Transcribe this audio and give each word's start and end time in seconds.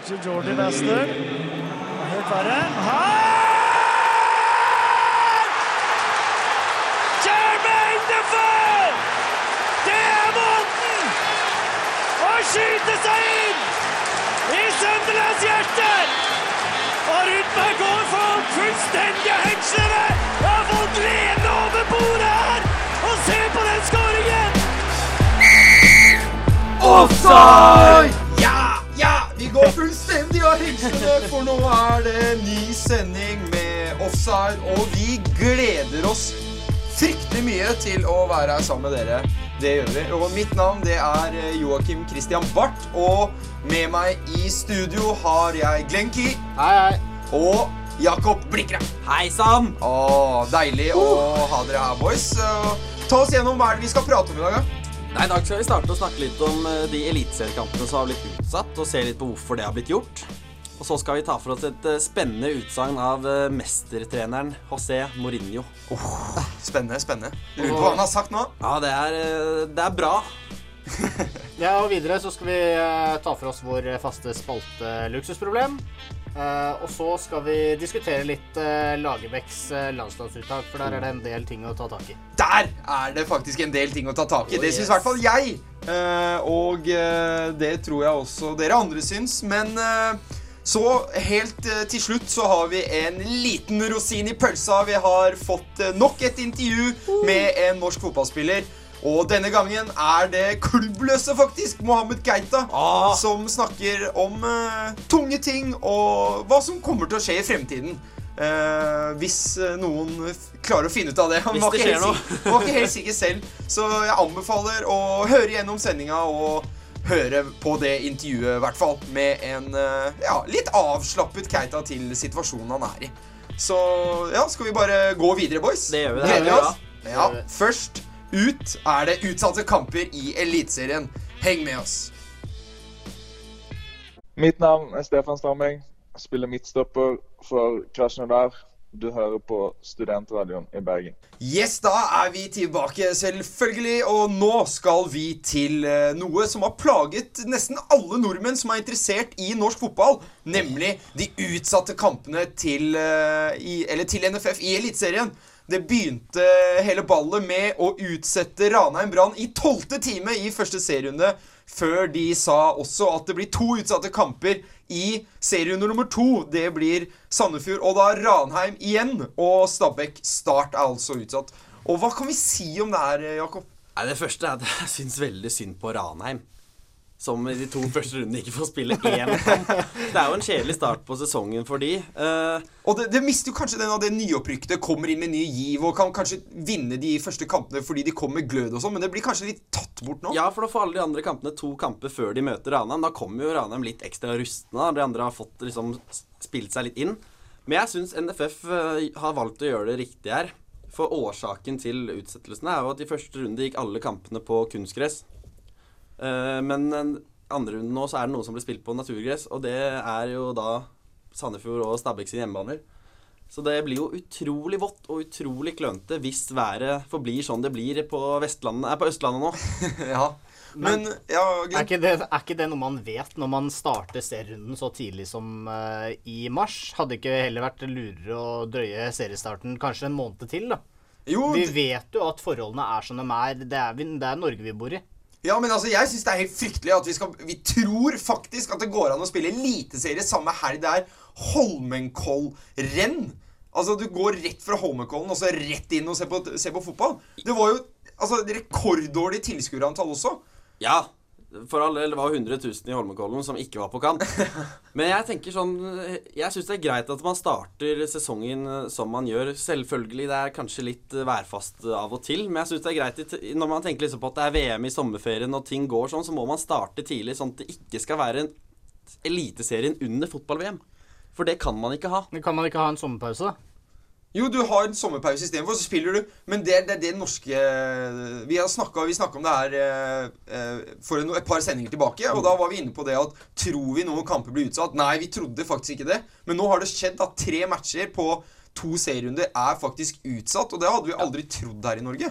Kanskje 0.00 0.30
Jordi 0.30 0.52
Master. 0.54 1.06
Helt 2.10 2.30
verre. 2.30 2.60
Her! 2.86 3.48
Jermaine 7.24 8.04
Defoe! 8.10 8.92
Det 9.84 10.00
er 10.12 10.30
måten 10.38 11.04
å 12.28 12.30
skyte 12.52 12.94
seg 13.04 13.26
inn 13.42 13.60
i 14.56 14.64
Sunderlands 14.78 15.44
hjerte! 15.44 15.92
Og 17.10 17.20
Rudberg 17.28 17.76
går 17.82 18.02
for 18.14 18.48
fullstendige 18.56 19.36
hengslene! 19.44 20.06
Jeg 20.40 20.48
har 20.48 20.64
fått 20.72 20.96
glede 20.96 21.52
over 21.66 21.84
bordet 21.92 22.32
her! 22.38 22.60
Og 23.10 23.20
se 23.28 23.38
på 23.52 23.68
den 23.68 23.86
skåringen! 23.92 24.50
Offside! 26.94 28.19
Fullstendig 30.58 31.28
for 31.30 31.44
nå 31.46 31.56
er 31.70 32.04
det 32.06 32.22
ny 32.42 32.60
sending 32.74 33.42
med 33.52 34.00
offside. 34.02 34.58
Og 34.74 34.86
vi 34.94 35.18
gleder 35.38 36.06
oss 36.08 36.30
fryktelig 36.96 37.42
mye 37.46 37.74
til 37.80 38.04
å 38.08 38.24
være 38.30 38.58
her 38.58 38.64
sammen 38.66 38.90
med 38.90 38.98
dere. 38.98 39.20
Det 39.60 39.74
gjør 39.78 39.92
vi. 39.94 40.04
Og 40.16 40.26
mitt 40.34 40.54
navn 40.58 40.82
det 40.84 40.96
er 41.00 41.36
Joakim 41.60 42.06
Christian 42.10 42.46
Barth. 42.56 42.88
Og 42.94 43.30
med 43.70 43.90
meg 43.92 44.32
i 44.40 44.50
studio 44.52 45.14
har 45.22 45.56
jeg 45.58 45.86
Glenn 45.92 46.10
Key 46.14 46.34
Hei, 46.58 46.72
hei. 46.80 46.98
og 47.36 47.68
Jakob 48.00 48.42
Blikra. 48.52 48.80
Hei 49.04 49.28
sann! 49.32 49.74
Å, 49.84 50.46
deilig 50.50 50.90
å 50.96 51.06
ha 51.52 51.64
dere 51.68 51.82
her, 51.84 51.98
boys. 52.00 52.30
Ta 53.10 53.22
oss 53.24 53.32
gjennom 53.34 53.60
hva 53.60 53.74
er 53.74 53.80
det 53.80 53.84
vi 53.88 53.92
skal 53.92 54.06
prate 54.08 54.32
om 54.32 54.40
i 54.40 54.46
dag. 54.46 54.60
da? 54.60 54.80
Nei, 55.10 55.24
I 55.26 55.30
dag 55.32 55.42
skal 55.44 55.58
vi 55.58 55.66
starte 55.66 55.90
å 55.90 55.98
snakke 55.98 56.22
litt 56.22 56.38
om 56.46 56.66
eh, 56.70 56.84
de 56.92 57.00
eliteseriekampene 57.10 57.88
som 57.90 57.98
har 57.98 58.12
blitt 58.12 58.26
utsatt, 58.38 58.70
og 58.78 58.86
se 58.86 59.02
litt 59.02 59.18
på 59.18 59.26
hvorfor 59.32 59.58
det 59.58 59.66
har 59.66 59.74
blitt 59.74 59.90
gjort. 59.90 60.22
Og 60.80 60.86
så 60.88 60.96
skal 60.96 61.18
vi 61.18 61.24
ta 61.26 61.36
for 61.36 61.52
oss 61.52 61.64
et 61.68 61.86
eh, 61.86 61.98
spennende 62.00 62.54
utsagn 62.56 62.96
av 62.96 63.26
eh, 63.28 63.50
mestertreneren 63.52 64.54
José 64.70 65.02
Mourinho. 65.20 65.60
Spennende, 66.64 66.96
spennende. 67.02 67.36
Lurer 67.58 67.74
på 67.74 67.82
hva 67.82 67.90
han 67.92 68.00
har 68.00 68.08
sagt 68.08 68.32
nå. 68.32 68.46
Ja, 68.62 68.78
det 68.80 68.92
er, 68.96 69.18
eh, 69.18 69.66
det 69.68 69.84
er 69.84 69.98
bra. 70.00 70.14
Ja, 71.60 71.74
og 71.82 71.90
videre 71.92 72.16
så 72.16 72.30
skal 72.32 72.48
vi 72.48 72.56
ta 73.20 73.34
for 73.36 73.50
oss 73.50 73.58
vår 73.60 73.90
faste 74.00 74.32
spalte 74.32 75.10
Luksusproblem. 75.12 75.74
Eh, 76.32 76.80
og 76.80 76.88
så 76.88 77.10
skal 77.20 77.42
vi 77.44 77.56
diskutere 77.76 78.24
litt 78.24 78.56
uh, 78.56 78.96
Lagerbäcks 78.96 79.58
landslagsuttak, 79.92 80.70
for 80.70 80.80
der 80.80 80.96
er 80.96 81.04
det 81.04 81.10
en 81.12 81.20
del 81.26 81.44
ting 81.44 81.68
å 81.68 81.74
ta 81.76 81.90
tak 81.92 82.08
i. 82.08 82.16
Der 82.40 82.70
er 82.80 83.12
det 83.12 83.26
faktisk 83.28 83.60
en 83.60 83.76
del 83.76 83.92
ting 83.92 84.08
å 84.08 84.16
ta 84.16 84.24
tak 84.24 84.48
i. 84.48 84.56
Oh, 84.56 84.64
Det 84.64 84.72
syns 84.72 84.86
yes. 84.86 84.88
i 84.88 84.94
hvert 84.94 85.08
fall 85.10 85.20
jeg. 85.20 85.56
Eh, 85.84 86.48
og 86.48 86.88
det 87.60 87.74
tror 87.84 88.06
jeg 88.06 88.24
også 88.24 88.54
dere 88.56 88.80
andre 88.80 89.04
syns. 89.04 89.42
Men 89.44 89.76
så 90.64 91.06
helt 91.14 91.66
eh, 91.66 91.84
til 91.88 92.00
slutt 92.02 92.28
så 92.30 92.44
har 92.46 92.66
vi 92.68 92.82
en 93.00 93.16
liten 93.42 93.80
rosin 93.92 94.28
i 94.28 94.34
pølsa. 94.38 94.82
Vi 94.86 94.94
har 94.94 95.34
fått 95.40 95.80
eh, 95.80 95.94
nok 95.96 96.20
et 96.22 96.38
intervju 96.38 96.92
med 97.26 97.56
en 97.68 97.80
norsk 97.80 98.00
fotballspiller. 98.04 98.62
Og 99.00 99.24
denne 99.30 99.48
gangen 99.48 99.88
er 99.96 100.26
det 100.28 100.46
klubbløse, 100.60 101.32
faktisk, 101.38 101.80
Mohammed 101.88 102.18
Keita, 102.26 102.66
Ah. 102.76 103.14
som 103.16 103.46
snakker 103.48 104.10
om 104.20 104.34
uh, 104.44 104.90
tunge 105.08 105.38
ting 105.40 105.70
og 105.80 106.44
hva 106.50 106.58
som 106.60 106.82
kommer 106.84 107.08
til 107.08 107.16
å 107.16 107.22
skje 107.24 107.38
i 107.40 107.46
fremtiden. 107.46 107.96
Uh, 108.36 109.16
hvis 109.20 109.56
noen 109.80 110.12
klarer 110.64 110.88
å 110.88 110.92
finne 110.92 111.12
ut 111.16 111.18
av 111.24 111.32
det. 111.32 111.40
Han 111.46 111.56
var 111.60 111.72
ikke 111.72 111.88
helt 111.88 112.04
sikker- 112.04 112.52
var 112.52 112.60
ikke 112.66 112.76
helt 112.76 112.92
sikker 112.92 113.16
selv. 113.16 113.48
Så 113.68 113.88
jeg 114.04 114.18
anbefaler 114.20 114.84
å 114.88 114.98
høre 115.32 115.48
gjennom 115.56 115.80
sendinga 115.80 116.20
og 116.28 116.68
høre 117.08 117.44
på 117.62 117.76
det 117.80 117.94
intervjuet, 118.08 118.56
i 118.56 118.62
hvert 118.64 118.76
fall. 118.76 118.98
Med 119.14 119.42
en 119.46 119.74
eh, 119.74 120.22
ja, 120.24 120.36
litt 120.50 120.70
avslappet 120.76 121.50
Keita 121.50 121.82
til 121.86 122.10
situasjonen 122.16 122.76
han 122.76 122.86
er 122.90 123.08
i. 123.08 123.10
Så 123.60 123.76
ja, 124.32 124.46
skal 124.48 124.70
vi 124.70 124.76
bare 124.76 125.14
gå 125.18 125.34
videre, 125.36 125.60
boys? 125.60 125.88
Det 125.92 126.04
gjør 126.04 126.14
vi. 126.16 126.22
Det 126.22 126.30
Gleder 126.30 126.46
er 126.46 126.54
vi 126.54 126.60
oss? 126.60 126.86
Ja, 127.10 127.26
først 127.48 128.02
ut 128.32 128.76
er 128.86 129.08
det 129.08 129.20
utsatte 129.26 129.64
kamper 129.66 130.06
i 130.12 130.34
Eliteserien. 130.38 131.10
Heng 131.40 131.64
med 131.64 131.80
oss. 131.80 132.12
Mitt 134.36 134.60
navn 134.60 134.94
er 134.94 135.02
Stefan 135.02 135.38
Stamming. 135.38 135.82
Spiller 136.16 136.48
midtstopper 136.48 137.16
for 137.48 137.82
Krasjnodar. 137.96 138.54
Du 138.90 139.06
hører 139.14 139.38
på 139.38 139.58
Studentradioen 139.86 140.64
i 140.74 140.80
Bergen. 140.82 141.14
Yes, 141.38 141.76
da 141.78 141.92
er 142.24 142.32
vi 142.34 142.48
tilbake, 142.50 143.12
selvfølgelig. 143.14 144.00
Og 144.10 144.32
nå 144.34 144.64
skal 144.66 145.06
vi 145.12 145.26
til 145.46 145.84
eh, 145.86 146.10
noe 146.18 146.46
som 146.50 146.66
har 146.66 146.74
plaget 146.80 147.44
nesten 147.46 147.78
alle 147.94 148.18
nordmenn 148.18 148.58
som 148.58 148.72
er 148.74 148.82
interessert 148.82 149.36
i 149.38 149.52
norsk 149.58 149.84
fotball. 149.84 150.18
Nemlig 150.42 150.96
de 151.14 151.30
utsatte 151.46 151.94
kampene 151.94 152.48
til, 152.58 152.98
eh, 152.98 154.04
til 154.10 154.26
NFF 154.26 154.58
i 154.58 154.74
Eliteserien. 154.80 155.30
Det 155.70 155.84
begynte 155.86 156.42
hele 156.82 157.06
ballet 157.06 157.46
med 157.46 157.78
å 157.78 157.92
utsette 157.94 158.72
Ranheim 158.74 159.12
Brann 159.14 159.38
i 159.38 159.52
tolvte 159.54 160.00
time 160.02 160.34
i 160.34 160.50
første 160.50 160.82
serierunde. 160.82 161.36
Før 161.70 162.08
de 162.10 162.26
sa 162.34 162.72
også 162.74 163.06
at 163.14 163.30
det 163.30 163.36
blir 163.38 163.50
to 163.54 163.76
utsatte 163.78 164.10
kamper 164.10 164.64
i 164.90 165.22
serierunde 165.40 165.88
nummer 165.88 166.08
to. 166.10 166.44
Det 166.50 166.66
blir 166.76 167.06
Sandefjord 167.32 167.84
og 167.86 167.96
da 167.98 168.10
Ranheim 168.18 168.76
igjen. 168.78 169.16
Og 169.40 169.66
Stabæk 169.70 170.20
Start 170.26 170.74
er 170.74 170.84
altså 170.84 171.16
utsatt. 171.20 171.54
Og 171.86 171.98
hva 172.02 172.10
kan 172.14 172.28
vi 172.28 172.36
si 172.36 172.72
om 172.82 172.90
det 172.92 173.00
her, 173.00 173.26
Jakob? 173.40 173.64
Nei, 173.96 174.06
Det 174.10 174.18
første 174.18 174.46
er 174.46 174.58
at 174.58 174.66
jeg 174.66 174.88
syns 174.96 175.20
veldig 175.20 175.50
synd 175.52 175.78
på 175.80 175.94
Ranheim. 175.96 176.42
Som 177.20 177.44
i 177.50 177.52
de 177.52 177.66
to 177.68 177.82
første 177.92 178.16
rundene 178.16 178.40
ikke 178.40 178.54
får 178.54 178.68
spille 178.70 178.96
én 178.96 179.28
kamp. 179.44 179.68
Det 179.68 180.16
er 180.16 180.30
jo 180.30 180.36
en 180.38 180.44
kjedelig 180.44 180.76
start 180.78 181.02
på 181.04 181.18
sesongen 181.20 181.66
for 181.68 181.82
de. 181.82 181.98
Uh, 182.16 182.64
Og 182.88 182.96
det, 182.96 183.10
det 183.12 183.20
mister 183.20 183.52
jo 183.52 183.56
kanskje 183.58 183.76
den 183.82 183.92
av 183.92 184.00
det 184.00 184.08
nyopprykkede. 184.14 184.78
Kommer 184.80 185.12
inn 185.12 185.20
med 185.20 185.34
ny 185.34 185.42
giv 185.44 185.84
og 185.84 185.92
kan 185.98 186.14
kanskje 186.16 186.38
vinne 186.64 186.96
de 187.02 187.10
første 187.20 187.44
kampene 187.50 187.82
fordi 187.84 188.06
de 188.08 188.14
kommer 188.16 188.40
med 188.40 188.48
glød 188.48 188.72
og 188.72 188.80
sånn, 188.80 188.94
men 188.96 189.04
det 189.04 189.10
blir 189.12 189.24
kanskje 189.26 189.50
litt 189.50 189.60
tatt 189.68 190.00
bort 190.06 190.24
nå? 190.24 190.32
Ja, 190.32 190.46
for 190.54 190.64
da 190.64 190.70
får 190.72 190.86
alle 190.86 190.96
de 190.96 191.02
andre 191.04 191.24
kampene 191.26 191.52
to 191.60 191.74
kamper 191.80 192.12
før 192.14 192.32
de 192.36 192.46
møter 192.46 192.72
Ranheim. 192.72 193.04
Da 193.04 193.12
kommer 193.12 193.44
jo 193.44 193.52
Ranheim 193.58 193.84
litt 193.84 194.00
ekstra 194.08 194.38
rustne. 194.40 194.88
De 194.96 195.04
andre 195.04 195.28
har 195.28 195.36
fått 195.36 195.60
liksom 195.66 195.98
spilt 196.40 196.72
seg 196.72 196.88
litt 196.88 197.02
inn. 197.04 197.18
Men 197.68 197.82
jeg 197.82 197.92
syns 197.92 198.16
NFF 198.16 198.62
eh, 198.64 199.10
har 199.20 199.36
valgt 199.36 199.60
å 199.60 199.68
gjøre 199.68 199.92
det 199.92 200.00
riktig 200.00 200.32
her. 200.32 200.54
For 200.90 201.12
årsaken 201.12 201.76
til 201.84 202.08
utsettelsene 202.16 202.72
er 202.72 202.80
jo 202.82 202.94
at 202.94 203.04
i 203.04 203.10
første 203.12 203.44
runde 203.44 203.68
gikk 203.68 203.76
alle 203.78 204.00
kampene 204.02 204.40
på 204.42 204.64
kunstgress. 204.72 205.20
Eh, 206.20 206.60
Men 206.62 206.88
andre 207.50 207.76
runden 207.78 207.96
nå 207.96 208.06
så 208.06 208.20
er 208.20 208.28
det 208.28 208.36
noen 208.36 208.46
som 208.46 208.54
blir 208.54 208.64
spilt 208.64 208.84
på 208.86 208.94
naturgress, 208.94 209.48
og 209.50 209.64
det 209.64 209.76
er 209.98 210.32
jo 210.34 210.50
da 210.56 210.82
Sandefjord 211.34 211.82
og 211.86 211.98
Stabæk 212.00 212.30
sine 212.30 212.44
hjemmebaner. 212.44 212.80
Så 213.50 213.64
det 213.66 213.80
blir 213.82 213.98
jo 213.98 214.10
utrolig 214.14 214.78
vått 214.78 215.08
og 215.10 215.24
utrolig 215.24 215.72
klønete 215.78 216.20
hvis 216.22 216.44
været 216.54 217.08
forblir 217.10 217.42
sånn 217.42 217.64
det 217.64 217.72
blir 217.74 217.98
på, 218.06 218.20
Vestlandet, 218.42 218.86
nei, 218.86 218.94
på 219.00 219.08
Østlandet 219.10 219.42
nå. 219.42 219.50
ja. 220.14 220.28
Men, 220.78 221.02
ja, 221.26 221.42
Er 221.66 221.80
ikke, 221.82 221.98
det, 221.98 222.12
er 222.22 222.44
ikke 222.44 222.54
det 222.60 222.68
noe 222.70 222.78
man 222.78 223.00
vet 223.02 223.34
når 223.42 223.50
man 223.50 223.72
starter 223.74 224.22
serierunden 224.22 224.78
så 224.78 224.92
tidlig 224.94 225.26
som 225.26 225.66
uh, 225.66 226.12
i 226.30 226.44
mars? 226.46 226.92
Hadde 226.94 227.18
ikke 227.18 227.40
heller 227.48 227.66
vært 227.66 227.82
lurere 227.90 228.38
å 228.38 228.68
drøye 228.70 229.08
seriestarten 229.16 229.74
kanskje 229.82 230.06
en 230.12 230.18
måned 230.20 230.46
til, 230.46 230.68
da? 230.70 230.78
Jo, 231.26 231.50
Vi 231.56 231.66
vet 231.74 232.14
jo 232.14 232.22
at 232.30 232.38
forholdene 232.42 232.86
er 232.94 233.06
som 233.06 233.18
de 233.18 233.26
er. 233.34 233.66
Det 233.66 233.82
er, 233.82 233.98
vi, 233.98 234.06
det 234.22 234.30
er 234.30 234.38
Norge 234.38 234.62
vi 234.62 234.78
bor 234.78 234.94
i. 234.94 235.02
ja, 235.46 235.56
men 235.60 235.72
altså, 235.72 235.88
jeg 235.88 236.08
syns 236.10 236.24
det 236.26 236.32
er 236.32 236.42
helt 236.42 236.56
fryktelig 236.56 236.92
at 236.92 237.06
vi 237.08 237.14
skal 237.16 237.46
Vi 237.48 237.56
tror 237.64 238.16
faktisk 238.20 238.74
at 238.74 238.82
det 238.82 238.90
går 238.92 239.14
an 239.14 239.22
å 239.24 239.28
spille 239.28 239.52
eliteserie 239.54 240.24
samme 240.26 240.52
helg 240.62 240.82
det 240.82 240.90
er 240.98 241.06
Holmenkollrenn. 241.52 243.30
Altså, 243.70 243.94
du 243.96 244.04
går 244.12 244.40
rett 244.42 244.60
fra 244.64 244.76
Holmenkollen 244.80 245.30
og 245.32 245.38
så 245.38 245.52
rett 245.54 245.94
inn 245.96 246.10
og 246.10 246.18
ser 246.18 246.28
på, 246.28 246.42
ser 246.60 246.74
på 246.74 246.82
fotball. 246.84 247.16
Det 247.38 247.54
var 247.56 247.72
jo 247.72 247.78
altså, 248.18 248.42
rekorddårlig 248.44 249.40
tilskuerantall 249.46 250.12
også. 250.12 250.34
Ja, 250.82 251.04
for 251.68 251.82
all 251.82 251.96
del, 251.98 252.12
det 252.12 252.18
var 252.18 252.34
100 252.34 252.58
000 252.62 252.90
i 252.90 252.94
Holmenkollen 252.94 253.42
som 253.44 253.58
ikke 253.58 253.80
var 253.82 253.90
på 253.90 254.00
kamp. 254.02 254.22
Men 254.98 255.10
jeg 255.10 255.26
tenker 255.28 255.54
sånn 255.54 255.72
Jeg 256.36 256.50
syns 256.54 256.68
det 256.68 256.76
er 256.76 256.84
greit 256.84 257.10
at 257.10 257.24
man 257.26 257.38
starter 257.38 258.02
sesongen 258.10 258.62
eh, 258.66 258.88
som 258.92 259.10
man 259.10 259.26
gjør. 259.28 259.52
Selvfølgelig, 259.58 260.28
det 260.30 260.38
er 260.38 260.54
kanskje 260.54 260.86
litt 260.86 261.16
eh, 261.16 261.26
værfast 261.26 261.82
av 261.86 262.14
og 262.14 262.22
til, 262.26 262.46
men 262.48 262.62
jeg 262.62 262.72
syns 262.72 262.84
det 262.86 262.92
er 262.92 262.98
greit 263.00 263.36
når 263.58 263.70
man 263.70 263.84
tenker 263.84 264.06
liksom 264.06 264.22
på 264.22 264.30
at 264.30 264.38
det 264.38 264.46
er 264.46 264.56
VM 264.56 264.86
i 264.86 264.92
sommerferien 264.94 265.58
og 265.58 265.66
ting 265.66 265.88
går 265.90 266.12
sånn, 266.12 266.26
så 266.26 266.34
må 266.36 266.46
man 266.48 266.60
starte 266.60 267.04
tidlig, 267.06 267.36
sånn 267.38 267.54
at 267.54 267.62
det 267.62 267.70
ikke 267.74 268.02
skal 268.02 268.20
være 268.20 268.44
en 268.44 268.52
Eliteserien 269.26 269.96
under 270.06 270.30
fotball-VM. 270.30 270.76
For 271.34 271.48
det 271.48 271.56
kan 271.62 271.74
man 271.78 271.96
ikke 271.96 272.10
ha. 272.12 272.20
Men 272.30 272.44
Kan 272.44 272.54
man 272.54 272.68
ikke 272.68 272.78
ha 272.78 272.92
en 272.92 273.00
sommerpause, 273.00 273.50
da? 273.50 273.69
Jo, 274.30 274.46
du 274.46 274.60
har 274.62 274.84
en 274.86 274.94
sommerpause 274.94 275.42
istedenfor, 275.42 275.74
så 275.74 275.88
spiller 275.88 276.14
du. 276.14 276.34
Men 276.46 276.62
det, 276.62 276.76
det 276.86 276.94
er 276.94 277.00
det 277.02 277.16
norske 277.18 277.62
Vi 278.46 278.60
snakket, 278.70 279.16
snakka 279.16 279.40
om 279.40 279.46
det 279.46 279.54
her 279.56 279.74
eh, 279.80 280.28
eh, 280.54 280.92
for 281.02 281.18
en, 281.18 281.32
et 281.34 281.48
par 281.48 281.64
sendinger 281.64 281.90
tilbake, 281.90 282.28
og 282.30 282.44
da 282.46 282.54
var 282.58 282.70
vi 282.70 282.78
inne 282.78 282.94
på 282.94 283.06
det 283.08 283.18
at 283.18 283.34
tror 283.58 283.90
vi 283.96 284.06
noen 284.06 284.26
kamper 284.26 284.54
blir 284.54 284.70
utsatt? 284.70 284.94
Nei, 284.98 285.16
vi 285.22 285.32
trodde 285.34 285.66
faktisk 285.66 285.96
ikke 285.96 286.12
det. 286.12 286.20
Men 286.46 286.60
nå 286.60 286.68
har 286.70 286.78
det 286.78 286.92
skjedd 286.92 287.18
at 287.24 287.34
tre 287.42 287.64
matcher 287.70 288.12
på 288.14 288.28
to 288.78 288.94
serierunder 289.02 289.50
er 289.50 289.80
faktisk 289.80 290.22
utsatt, 290.22 290.76
og 290.76 290.78
det 290.78 290.94
hadde 290.94 291.10
vi 291.10 291.18
aldri 291.26 291.44
trodd 291.50 291.90
her 291.90 291.98
i 291.98 292.06
Norge. 292.06 292.30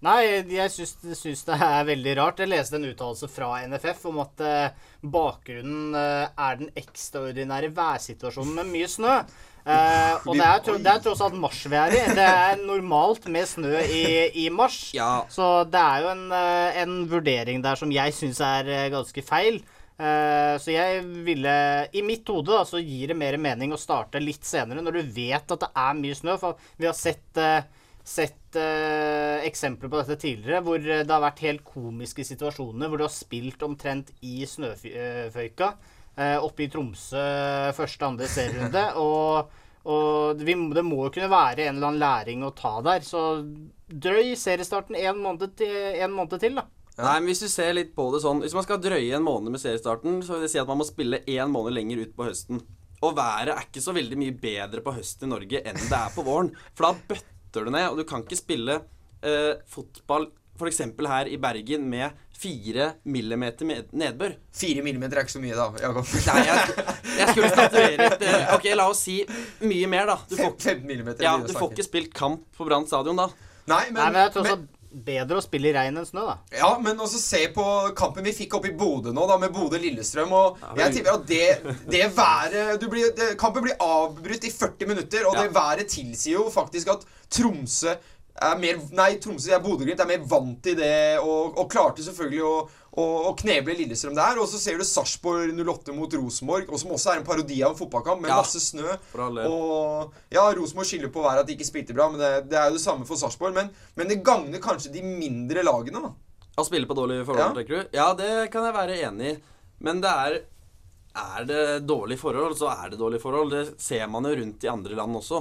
Nei, 0.00 0.20
jeg 0.48 0.72
syns, 0.72 0.94
syns 1.18 1.42
det 1.44 1.56
er 1.60 1.82
veldig 1.84 2.14
rart. 2.16 2.40
Jeg 2.40 2.48
leste 2.48 2.78
en 2.78 2.88
uttalelse 2.88 3.28
fra 3.28 3.50
NFF 3.68 4.06
om 4.08 4.22
at 4.22 4.40
eh, 4.40 4.86
bakgrunnen 5.04 5.92
eh, 6.00 6.30
er 6.32 6.56
den 6.62 6.70
ekstraordinære 6.80 7.68
værsituasjonen 7.76 8.56
med 8.62 8.70
mye 8.72 8.88
snø. 8.88 9.18
Eh, 9.60 10.14
og 10.24 10.38
det 10.38 10.46
er, 10.46 10.78
det 10.80 10.92
er 10.92 11.02
tross 11.04 11.20
alt 11.24 11.36
mars 11.40 11.58
vi 11.68 11.76
er 11.76 11.96
i. 11.96 12.04
Det 12.16 12.26
er 12.26 12.62
normalt 12.62 13.26
med 13.32 13.48
snø 13.48 13.74
i, 13.82 14.04
i 14.44 14.46
mars. 14.52 14.78
Ja. 14.96 15.26
Så 15.32 15.50
det 15.70 15.82
er 15.82 16.06
jo 16.06 16.14
en, 16.14 16.24
eh, 16.36 16.80
en 16.84 16.96
vurdering 17.10 17.60
der 17.64 17.80
som 17.80 17.92
jeg 17.94 18.16
syns 18.16 18.40
er 18.44 18.70
eh, 18.70 18.88
ganske 18.92 19.24
feil. 19.26 19.60
Uh, 20.00 20.56
så 20.56 20.72
jeg 20.72 21.02
ville 21.26 21.50
I 21.92 22.00
mitt 22.00 22.24
hode 22.32 22.48
da, 22.48 22.62
så 22.64 22.78
gir 22.80 23.10
det 23.10 23.18
mer 23.20 23.36
mening 23.36 23.74
å 23.76 23.76
starte 23.76 24.22
litt 24.22 24.46
senere, 24.48 24.80
når 24.80 24.96
du 24.96 25.10
vet 25.12 25.52
at 25.52 25.60
det 25.60 25.68
er 25.76 25.98
mye 25.98 26.16
snø. 26.16 26.38
For 26.40 26.56
vi 26.80 26.88
har 26.88 26.96
sett 26.96 27.36
uh, 27.36 27.60
sett 28.00 28.56
uh, 28.56 29.44
eksempler 29.44 29.92
på 29.92 30.00
dette 30.00 30.16
tidligere, 30.22 30.62
hvor 30.64 30.80
det 30.80 31.04
har 31.04 31.20
vært 31.20 31.44
helt 31.44 31.66
komiske 31.68 32.24
situasjoner 32.24 32.88
hvor 32.88 32.96
du 32.96 33.04
har 33.04 33.12
spilt 33.12 33.60
omtrent 33.66 34.08
i 34.24 34.40
snøføyka 34.48 35.74
oppe 36.16 36.66
i 36.66 36.68
Tromsø 36.72 37.22
første, 37.76 38.06
andre 38.06 38.28
serierunde. 38.28 38.84
Og, 39.04 39.56
og 39.90 40.42
vi, 40.44 40.52
det 40.76 40.82
må 40.84 41.06
jo 41.06 41.12
kunne 41.14 41.30
være 41.32 41.64
en 41.64 41.78
eller 41.78 41.88
annen 41.88 42.02
læring 42.02 42.42
å 42.44 42.50
ta 42.52 42.74
der. 42.84 43.00
Så 43.06 43.22
drøy 43.88 44.34
seriestarten 44.36 44.98
en 44.98 45.22
måned 45.22 45.56
til, 45.56 45.72
en 45.96 46.12
måned 46.12 46.36
til 46.42 46.58
da. 46.58 46.66
Nei, 47.00 47.14
men 47.16 47.30
hvis 47.30 47.40
du 47.44 47.48
ser 47.48 47.72
litt 47.76 47.94
på 47.96 48.10
det 48.12 48.20
sånn 48.20 48.42
Hvis 48.42 48.52
man 48.56 48.64
skal 48.66 48.80
drøye 48.82 49.14
en 49.16 49.24
måned 49.24 49.54
med 49.54 49.62
seriestarten, 49.62 50.20
så 50.26 50.34
vil 50.34 50.44
det 50.44 50.50
si 50.52 50.60
at 50.60 50.68
man 50.68 50.80
må 50.80 50.86
spille 50.88 51.22
én 51.24 51.52
måned 51.52 51.72
lenger 51.76 52.02
ut 52.04 52.12
på 52.16 52.26
høsten. 52.28 52.60
Og 53.00 53.14
været 53.16 53.54
er 53.54 53.64
ikke 53.64 53.80
så 53.80 53.94
veldig 53.96 54.18
mye 54.20 54.36
bedre 54.36 54.82
på 54.84 54.92
høsten 54.92 55.28
i 55.28 55.32
Norge 55.32 55.62
enn 55.64 55.80
det 55.80 55.96
er 55.96 56.12
på 56.12 56.24
våren. 56.26 56.50
For 56.76 56.90
da 56.90 57.06
bøtter 57.14 57.64
du 57.64 57.72
ned, 57.72 57.86
og 57.88 58.02
du 58.02 58.04
kan 58.08 58.26
ikke 58.26 58.36
spille 58.36 58.82
eh, 59.24 59.54
fotball 59.70 60.28
f.eks. 60.60 60.82
her 61.08 61.30
i 61.30 61.38
Bergen 61.40 61.88
med 61.88 62.18
fire 62.40 62.86
millimeter 63.04 63.68
med 63.68 63.90
nedbør. 63.92 64.32
Fire 64.56 64.82
millimeter 64.86 65.20
er 65.20 65.26
ikke 65.26 65.34
så 65.36 65.42
mye, 65.42 65.54
da. 65.58 65.68
Jakob. 65.82 66.08
Nei, 66.26 66.42
jeg, 66.48 66.88
jeg 67.20 67.28
skulle 67.34 67.52
statuere 67.56 68.10
et 68.14 68.26
eh, 68.30 68.54
Ok, 68.56 68.68
la 68.80 68.88
oss 68.88 69.02
si 69.04 69.18
mye 69.60 69.86
mer, 69.92 70.06
da. 70.14 70.18
Du 70.30 70.36
får, 70.40 70.54
15 70.56 70.84
millimeter. 70.88 71.24
ja, 71.26 71.36
du 71.44 71.52
får 71.52 71.72
ikke 71.76 71.88
spilt 71.90 72.12
kamp 72.16 72.46
på 72.56 72.68
Brann 72.68 72.86
stadion 72.88 73.18
da. 73.20 73.28
Nei, 73.70 73.86
men, 73.92 74.00
Nei, 74.00 74.10
men 74.14 74.22
jeg 74.24 74.32
tror 74.38 74.46
men, 74.48 74.52
også 74.58 74.76
bedre 75.06 75.38
å 75.38 75.42
spille 75.44 75.68
i 75.70 75.72
regn 75.76 76.00
enn 76.00 76.06
snø, 76.08 76.24
da. 76.26 76.32
ja, 76.56 76.68
men 76.82 76.98
også 76.98 77.20
se 77.22 77.44
på 77.54 77.62
kampen 77.94 78.24
vi 78.26 78.32
fikk 78.34 78.56
opp 78.58 78.64
i 78.66 78.72
Bodø 78.74 79.12
nå, 79.14 79.22
da, 79.30 79.36
med 79.38 79.52
Bodø-Lillestrøm. 79.54 80.32
Og 80.34 80.56
men- 80.64 80.80
jeg 80.82 80.96
tipper 80.96 81.18
at 81.20 81.28
det, 81.28 81.76
det 81.92 82.08
været 82.16 82.80
du 82.82 82.88
blir, 82.90 83.12
det, 83.14 83.28
Kampen 83.38 83.62
blir 83.68 83.76
avbrutt 83.84 84.48
i 84.48 84.50
40 84.50 84.88
minutter, 84.90 85.28
og 85.28 85.36
Ja. 85.38 85.44
det 85.44 85.54
været 85.54 85.86
tilsier 85.92 86.40
jo 86.40 86.48
faktisk 86.50 86.90
at 86.96 87.04
Tromsø 87.30 87.94
er 88.40 88.58
mer 88.60 88.78
Nei, 88.96 89.14
Tromsø 89.20 89.52
er 89.52 89.60
Bodø-Glimt 89.64 90.00
er 90.00 90.08
mer 90.08 90.22
vant 90.30 90.60
til 90.64 90.76
det, 90.78 91.18
og, 91.20 91.58
og 91.60 91.66
klarte 91.72 92.02
selvfølgelig 92.06 92.42
å, 92.46 92.52
å, 92.96 93.04
å 93.28 93.34
kneble 93.38 93.74
Lillestrøm 93.76 94.14
der. 94.16 94.38
Og 94.40 94.48
så 94.48 94.58
ser 94.62 94.78
du 94.80 94.84
Sarpsborg 94.88 95.52
08 95.58 95.92
mot 95.96 96.16
Rosenborg, 96.16 96.70
og 96.72 96.80
som 96.80 96.94
også 96.96 97.12
er 97.12 97.20
en 97.20 97.26
parodi 97.28 97.58
av 97.62 97.74
en 97.74 97.78
fotballkamp, 97.80 98.22
med 98.24 98.32
Ja. 98.32 98.38
masse 98.40 98.62
snø. 98.64 98.96
Og 99.50 100.16
ja, 100.32 100.46
Rosenborg 100.56 100.88
skylder 100.88 101.12
på 101.12 101.22
været 101.26 101.42
at 101.44 101.50
de 101.50 101.56
ikke 101.58 101.68
spilte 101.68 101.96
bra, 101.96 102.08
men 102.12 102.20
det, 102.22 102.32
det 102.50 102.58
er 102.60 102.70
jo 102.70 102.78
det 102.78 102.84
samme 102.86 103.04
for 103.08 103.20
Sarpsborg. 103.20 103.54
Men, 103.56 103.70
men 104.00 104.08
det 104.10 104.22
gagner 104.26 104.62
kanskje 104.64 104.92
de 104.96 105.02
mindre 105.04 105.62
lagene, 105.66 106.00
da. 106.08 106.14
Å 106.60 106.64
spille 106.66 106.88
på 106.90 106.96
dårlige 106.98 107.24
forhold, 107.28 107.44
Ja. 107.46 107.54
tenker 107.60 107.76
du? 107.76 107.94
Ja, 107.96 108.08
det 108.18 108.50
kan 108.52 108.64
jeg 108.66 108.74
være 108.76 108.96
enig 109.06 109.34
i. 109.34 109.36
Men 109.84 110.00
det 110.04 110.10
er 110.24 110.40
Er 111.20 111.44
det 111.44 111.62
dårlige 111.90 112.20
forhold, 112.20 112.52
så 112.54 112.68
er 112.70 112.90
det 112.92 112.98
dårlige 113.00 113.20
forhold. 113.22 113.50
Det 113.50 113.80
ser 113.82 114.06
man 114.06 114.22
jo 114.28 114.34
rundt 114.38 114.62
i 114.62 114.68
andre 114.70 114.94
land 114.94 115.16
også. 115.18 115.40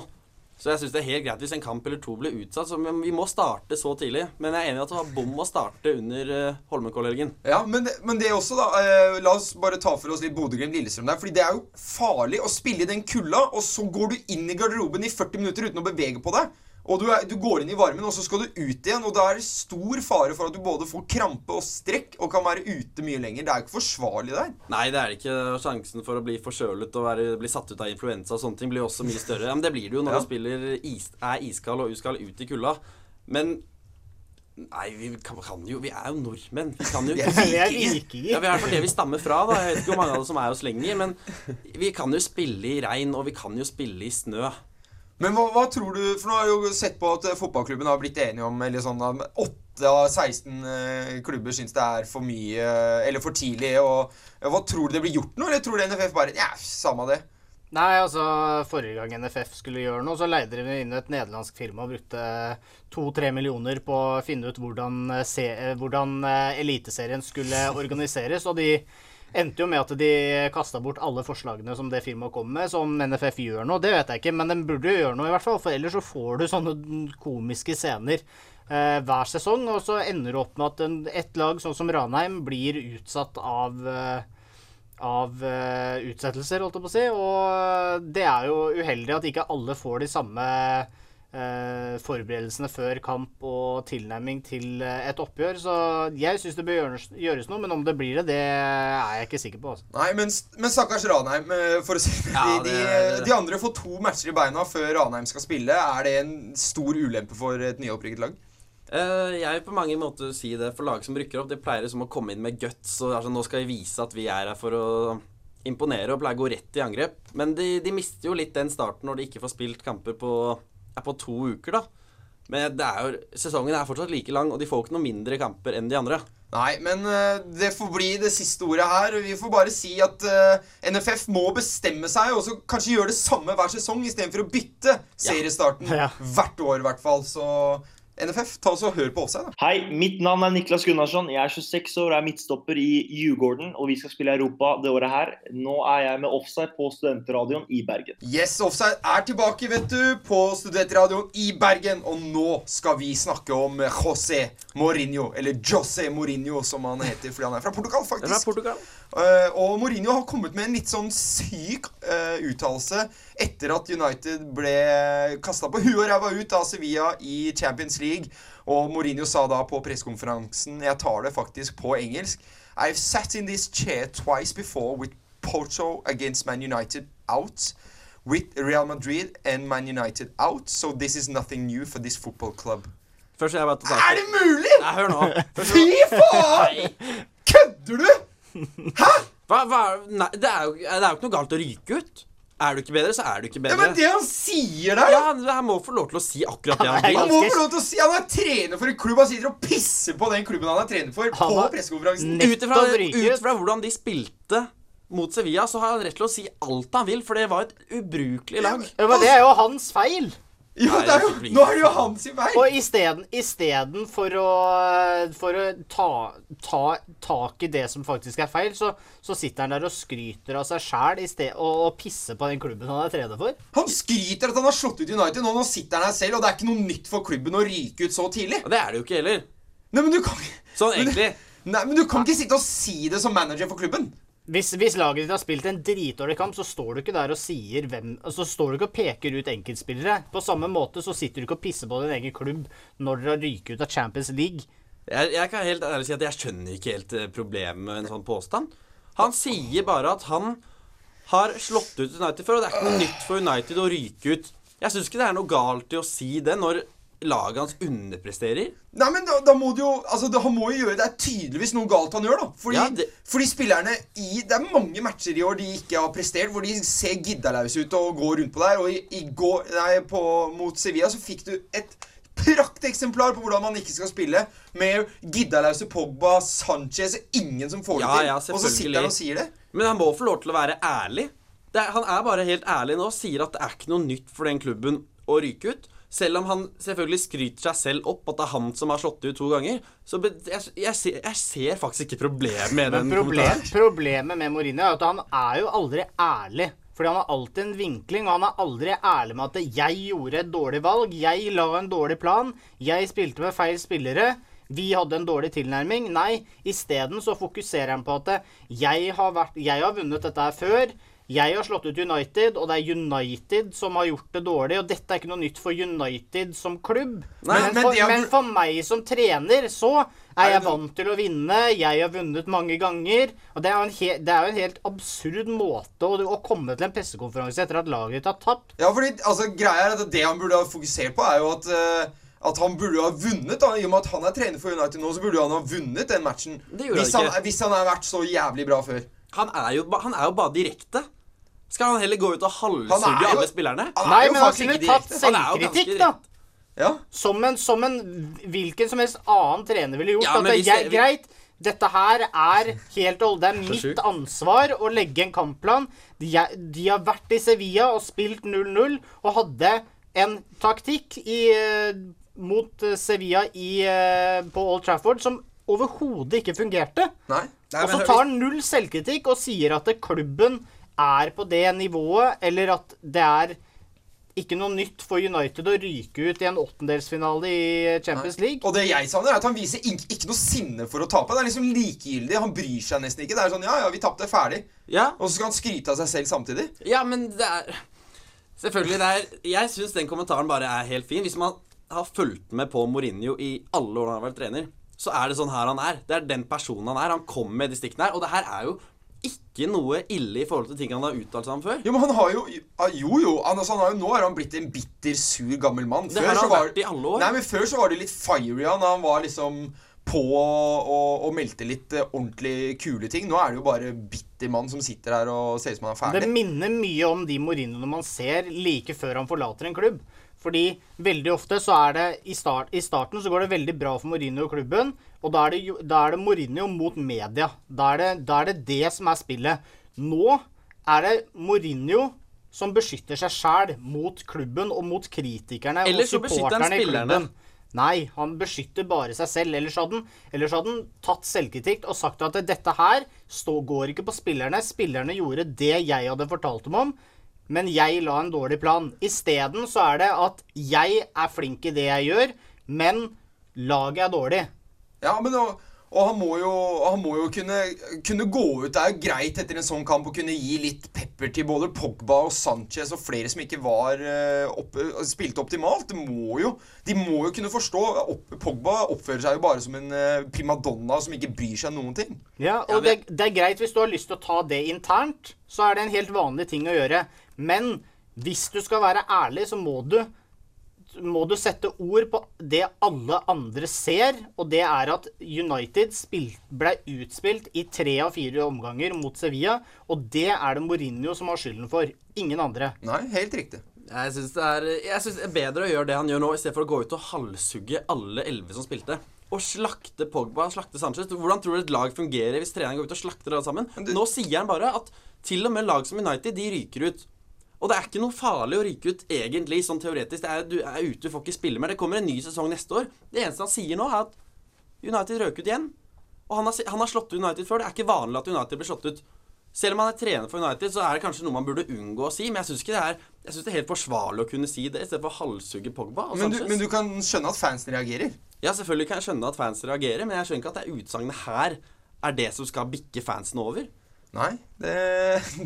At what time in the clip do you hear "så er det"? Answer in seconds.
395.00-395.38, 421.60-422.08, 449.70-450.10, 475.50-475.88, 520.72-521.04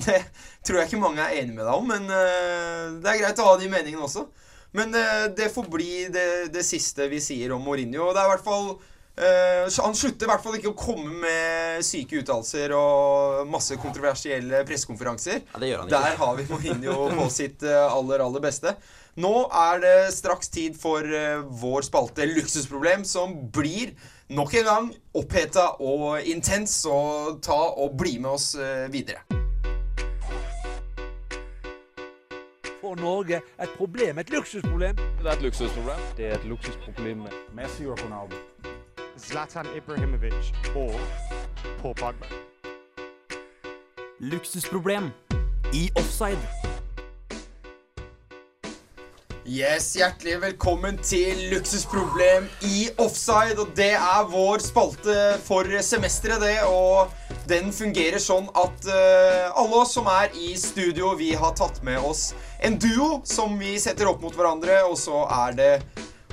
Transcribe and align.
det 0.06 0.22
tror 0.64 0.80
jeg 0.80 0.88
ikke 0.90 1.02
mange 1.02 1.24
er 1.24 1.42
enig 1.42 1.58
med 1.58 1.66
deg 1.68 1.76
om, 1.76 1.90
men 1.90 2.08
eh, 2.08 2.96
det 3.04 3.12
er 3.12 3.20
greit 3.20 3.44
å 3.44 3.50
ha 3.50 3.60
de 3.60 3.68
meningene 3.72 4.08
også. 4.08 4.30
Men 4.78 4.96
eh, 4.96 5.28
det 5.36 5.52
får 5.54 5.68
bli 5.72 6.08
det, 6.14 6.28
det 6.54 6.64
siste 6.66 7.10
vi 7.12 7.20
sier 7.22 7.54
om 7.54 7.64
Mourinho. 7.66 8.10
Det 8.16 8.22
er 8.24 8.30
i 8.30 8.32
hvert 8.32 8.46
fall 8.46 8.72
eh, 9.20 9.68
Han 9.84 9.94
slutter 10.00 10.26
i 10.26 10.32
hvert 10.32 10.46
fall 10.46 10.58
ikke 10.58 10.72
å 10.72 10.80
komme 10.80 11.12
med 11.26 11.84
syke 11.86 12.24
uttalelser 12.24 12.74
og 12.78 13.52
masse 13.52 13.78
kontroversielle 13.84 14.64
pressekonferanser. 14.70 15.44
Ja. 15.68 15.84
Der 15.92 16.18
har 16.24 16.40
vi 16.40 16.48
Mourinho 16.50 17.12
på 17.20 17.30
sitt 17.36 17.68
aller, 17.68 18.24
aller 18.24 18.48
beste. 18.48 18.78
Nå 19.20 19.36
er 19.52 19.84
det 19.84 19.96
straks 20.16 20.50
tid 20.50 20.80
for 20.80 21.06
vår 21.62 21.86
spalte 21.86 22.26
Luksusproblem, 22.32 23.04
som 23.06 23.36
blir 23.54 23.92
nok 24.30 24.54
en 24.54 24.66
gang 24.66 24.94
oppheta 25.14 25.66
og 25.80 26.22
intens. 26.26 26.70
Så 26.70 27.40
ta 27.42 27.60
og 27.78 27.98
bli 27.98 28.18
med 28.18 28.30
oss 28.30 28.56
eh, 28.56 28.92
videre. 28.94 29.24
For 32.82 32.96
Norge 32.96 33.42
et 33.64 33.70
problem, 33.78 34.20
et 34.20 34.30
luksusproblem. 34.30 34.96
Det 34.96 35.28
er 35.28 35.32
et 35.32 35.42
luksusproblem. 35.42 36.00
Det 36.18 36.26
er 36.28 36.36
et 36.36 36.46
luksusproblem 36.46 37.18
med 37.18 37.32
Messi 37.56 37.86
og 37.86 38.00
Ronaldo. 38.04 38.36
Zlatan 39.18 39.66
Ibrahimovic 39.78 40.52
og 40.76 41.00
Paul 41.82 41.96
Pogba. 41.96 42.28
Luksusproblem 44.20 45.04
i 45.74 45.92
offside. 45.96 46.73
Yes, 49.44 49.90
Hjertelig 49.98 50.38
velkommen 50.40 50.96
til 51.04 51.36
Luksusproblem 51.52 52.46
i 52.64 52.86
offside. 52.96 53.58
Og 53.60 53.74
det 53.76 53.92
er 53.98 54.30
vår 54.32 54.64
spalte 54.64 55.16
for 55.44 55.68
semesteret, 55.84 56.40
det. 56.40 56.62
Og 56.64 57.12
den 57.52 57.68
fungerer 57.76 58.24
sånn 58.24 58.48
at 58.56 58.88
uh, 58.88 59.52
alle 59.60 59.82
oss 59.82 59.98
som 59.98 60.08
er 60.08 60.32
i 60.40 60.54
studio, 60.56 61.12
vi 61.20 61.34
har 61.36 61.58
tatt 61.60 61.82
med 61.84 62.00
oss 62.00 62.30
en 62.64 62.80
duo 62.80 63.20
som 63.28 63.60
vi 63.60 63.76
setter 63.84 64.08
opp 64.14 64.24
mot 64.24 64.32
hverandre. 64.32 64.80
Og 64.88 64.96
så 65.02 65.26
er 65.28 65.60
det 65.60 65.72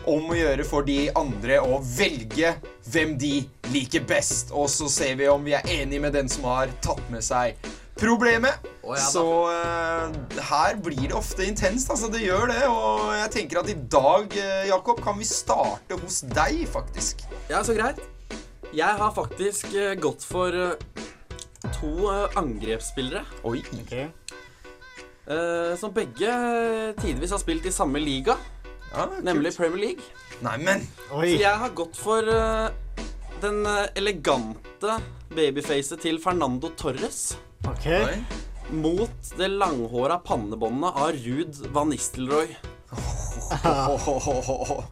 om 0.07 0.31
å 0.31 0.38
gjøre 0.38 0.69
for 0.71 0.87
de 0.87 1.09
andre 1.19 1.59
å 1.67 1.83
velge 1.83 2.55
hvem 2.93 3.19
de 3.19 3.40
liker 3.75 4.07
best. 4.07 4.55
Og 4.55 4.71
så 4.71 4.87
ser 4.87 5.19
vi 5.19 5.26
om 5.26 5.43
vi 5.43 5.59
er 5.59 5.67
enige 5.81 6.07
med 6.07 6.14
den 6.14 6.31
som 6.31 6.47
har 6.47 6.71
tatt 6.79 7.02
med 7.11 7.26
seg 7.26 7.59
problemet. 7.99 8.71
Ja 8.97 9.06
så 9.12 9.25
uh, 9.50 10.40
her 10.50 10.78
blir 10.82 11.09
det 11.09 11.16
ofte 11.16 11.44
intenst. 11.47 11.90
Altså, 11.92 12.09
det 12.12 12.23
gjør 12.25 12.50
det. 12.50 12.62
Og 12.68 13.11
jeg 13.14 13.30
tenker 13.35 13.61
at 13.62 13.70
i 13.70 13.76
dag, 13.92 14.37
eh, 14.38 14.68
Jakob, 14.70 15.03
kan 15.05 15.18
vi 15.18 15.26
starte 15.29 15.98
hos 16.00 16.22
deg, 16.31 16.64
faktisk. 16.70 17.24
Ja, 17.50 17.62
så 17.66 17.76
greit. 17.76 18.00
Jeg 18.74 18.98
har 19.00 19.12
faktisk 19.14 19.74
eh, 19.74 19.96
gått 19.98 20.24
for 20.24 20.55
to 21.76 21.92
angrepsspillere. 22.38 23.24
Oi. 23.44 23.61
Okay. 23.83 24.09
Uh, 25.31 25.76
som 25.79 25.92
begge 25.94 26.31
tidvis 26.98 27.31
har 27.31 27.42
spilt 27.42 27.68
i 27.68 27.74
samme 27.74 28.00
liga, 28.03 28.35
Ja, 28.90 29.05
nemlig. 29.22 29.53
Premier 29.55 29.79
League. 29.79 30.03
Neimen! 30.42 30.83
Oi. 31.12 31.37
Så 31.37 31.42
jeg 31.44 31.59
har 31.62 31.70
gått 31.79 32.00
for 32.00 32.26
uh, 32.26 32.72
den 33.44 33.62
elegante 33.94 34.96
babyfacet 35.31 36.03
til 36.03 36.18
Fernando 36.22 36.72
Torres 36.74 37.37
Okay. 37.68 38.03
Oi. 38.03 38.49
Mot 38.68 39.38
det 39.38 39.49
langhåra 39.49 40.18
pannebåndet 40.18 40.96
av 40.96 41.12
Ruud 41.12 41.55
van 41.75 41.90
Nistelrooy. 41.90 42.57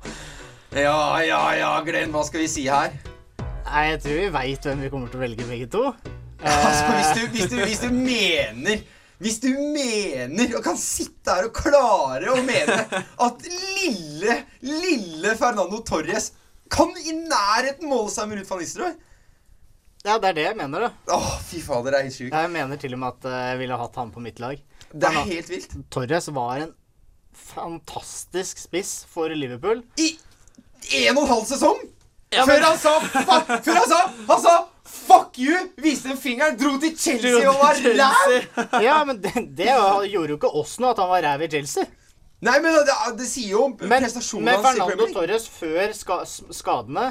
Ja, 0.70 1.22
ja, 1.24 1.56
ja, 1.56 1.80
Glenn, 1.80 2.10
hva 2.12 2.20
skal 2.28 2.42
vi 2.44 2.48
si 2.52 2.66
her? 2.68 2.92
Nei, 3.40 3.84
jeg 3.88 4.00
tror 4.04 4.18
vi 4.18 4.26
veit 4.34 4.66
hvem 4.68 4.82
vi 4.84 4.90
kommer 4.92 5.08
til 5.08 5.16
å 5.16 5.22
velge, 5.22 5.46
begge 5.48 5.64
to. 5.72 5.80
Altså, 6.38 6.90
hvis 6.92 7.08
du, 7.16 7.22
hvis, 7.32 7.48
du, 7.50 7.56
hvis 7.64 7.80
du 7.82 7.88
mener 7.90 8.84
Hvis 9.18 9.40
du 9.42 9.48
mener 9.74 10.52
og 10.54 10.62
kan 10.62 10.76
sitte 10.78 11.34
her 11.34 11.48
og 11.48 11.56
klare 11.56 12.28
å 12.30 12.44
mene 12.46 12.76
at 13.24 13.40
lille, 13.48 14.36
lille 14.62 15.32
Fernando 15.40 15.80
Torres 15.82 16.28
kan 16.70 16.92
i 17.00 17.16
nærheten 17.16 17.88
måle 17.90 18.12
seg 18.12 18.28
med 18.30 18.38
Ruud 18.38 18.50
van 18.52 18.62
Nistelrooy 18.62 18.94
Ja, 20.08 20.16
det 20.16 20.30
er 20.30 20.36
det 20.38 20.44
jeg 20.46 20.56
mener, 20.56 20.86
da. 20.86 21.14
Åh, 21.14 21.32
fy 21.44 21.60
fader, 21.60 21.92
det 21.92 21.98
er 21.98 22.06
helt 22.06 22.16
sjukt. 22.16 22.32
Jeg 22.32 22.52
mener 22.54 22.80
til 22.80 22.94
og 22.96 23.00
med 23.02 23.16
at 23.18 23.28
eh, 23.28 23.42
jeg 23.50 23.58
ville 23.60 23.80
hatt 23.82 23.98
han 24.00 24.12
på 24.14 24.22
mitt 24.24 24.40
lag. 24.40 24.62
Det 24.88 25.10
er 25.10 25.26
helt 25.28 25.50
vilt. 25.52 25.74
Torres 25.92 26.30
var 26.32 26.62
en 26.64 26.72
fantastisk 27.38 28.58
spiss 28.62 29.02
for 29.10 29.28
Liverpool. 29.36 29.82
I 30.00 30.08
en 31.04 31.18
og 31.18 31.26
en 31.26 31.32
halv 31.34 31.46
sesong! 31.50 31.84
Før 32.28 32.60
han 32.60 32.76
sa 32.76 32.90
fuck, 33.00 33.46
Før 33.64 33.78
han 33.78 33.86
sa 33.88 33.98
Han 34.28 34.40
sa 34.42 34.54
fuck 34.84 35.38
you! 35.40 35.60
Viste 35.80 36.10
en 36.12 36.18
fingeren, 36.20 36.58
dro 36.60 36.74
til 36.80 36.92
Chelsea 36.96 37.44
og 37.48 37.56
var 37.60 37.78
ræv! 37.84 38.34
Ja, 38.84 38.98
men 39.08 39.22
det, 39.24 39.32
det 39.56 39.68
gjorde 39.68 40.34
jo 40.34 40.36
ikke 40.36 40.50
oss 40.60 40.76
noe 40.80 40.92
at 40.92 41.00
han 41.00 41.08
var 41.12 41.24
ræv 41.24 41.46
i 41.46 41.50
Chelsea. 41.56 41.88
Nei, 42.44 42.58
men 42.62 42.76
det, 42.86 42.96
det 43.18 43.26
sier 43.26 43.56
jo 43.56 43.64
om 43.66 43.72
Men, 43.80 44.04
prestasjonen 44.04 44.52
hans 44.52 44.60
i 44.60 44.66
Fernando 44.68 44.90
Premier 44.90 45.08
League. 45.08 45.16
Torres 45.16 45.48
før 45.50 45.94
ska, 45.96 46.18
skadene 46.54 47.06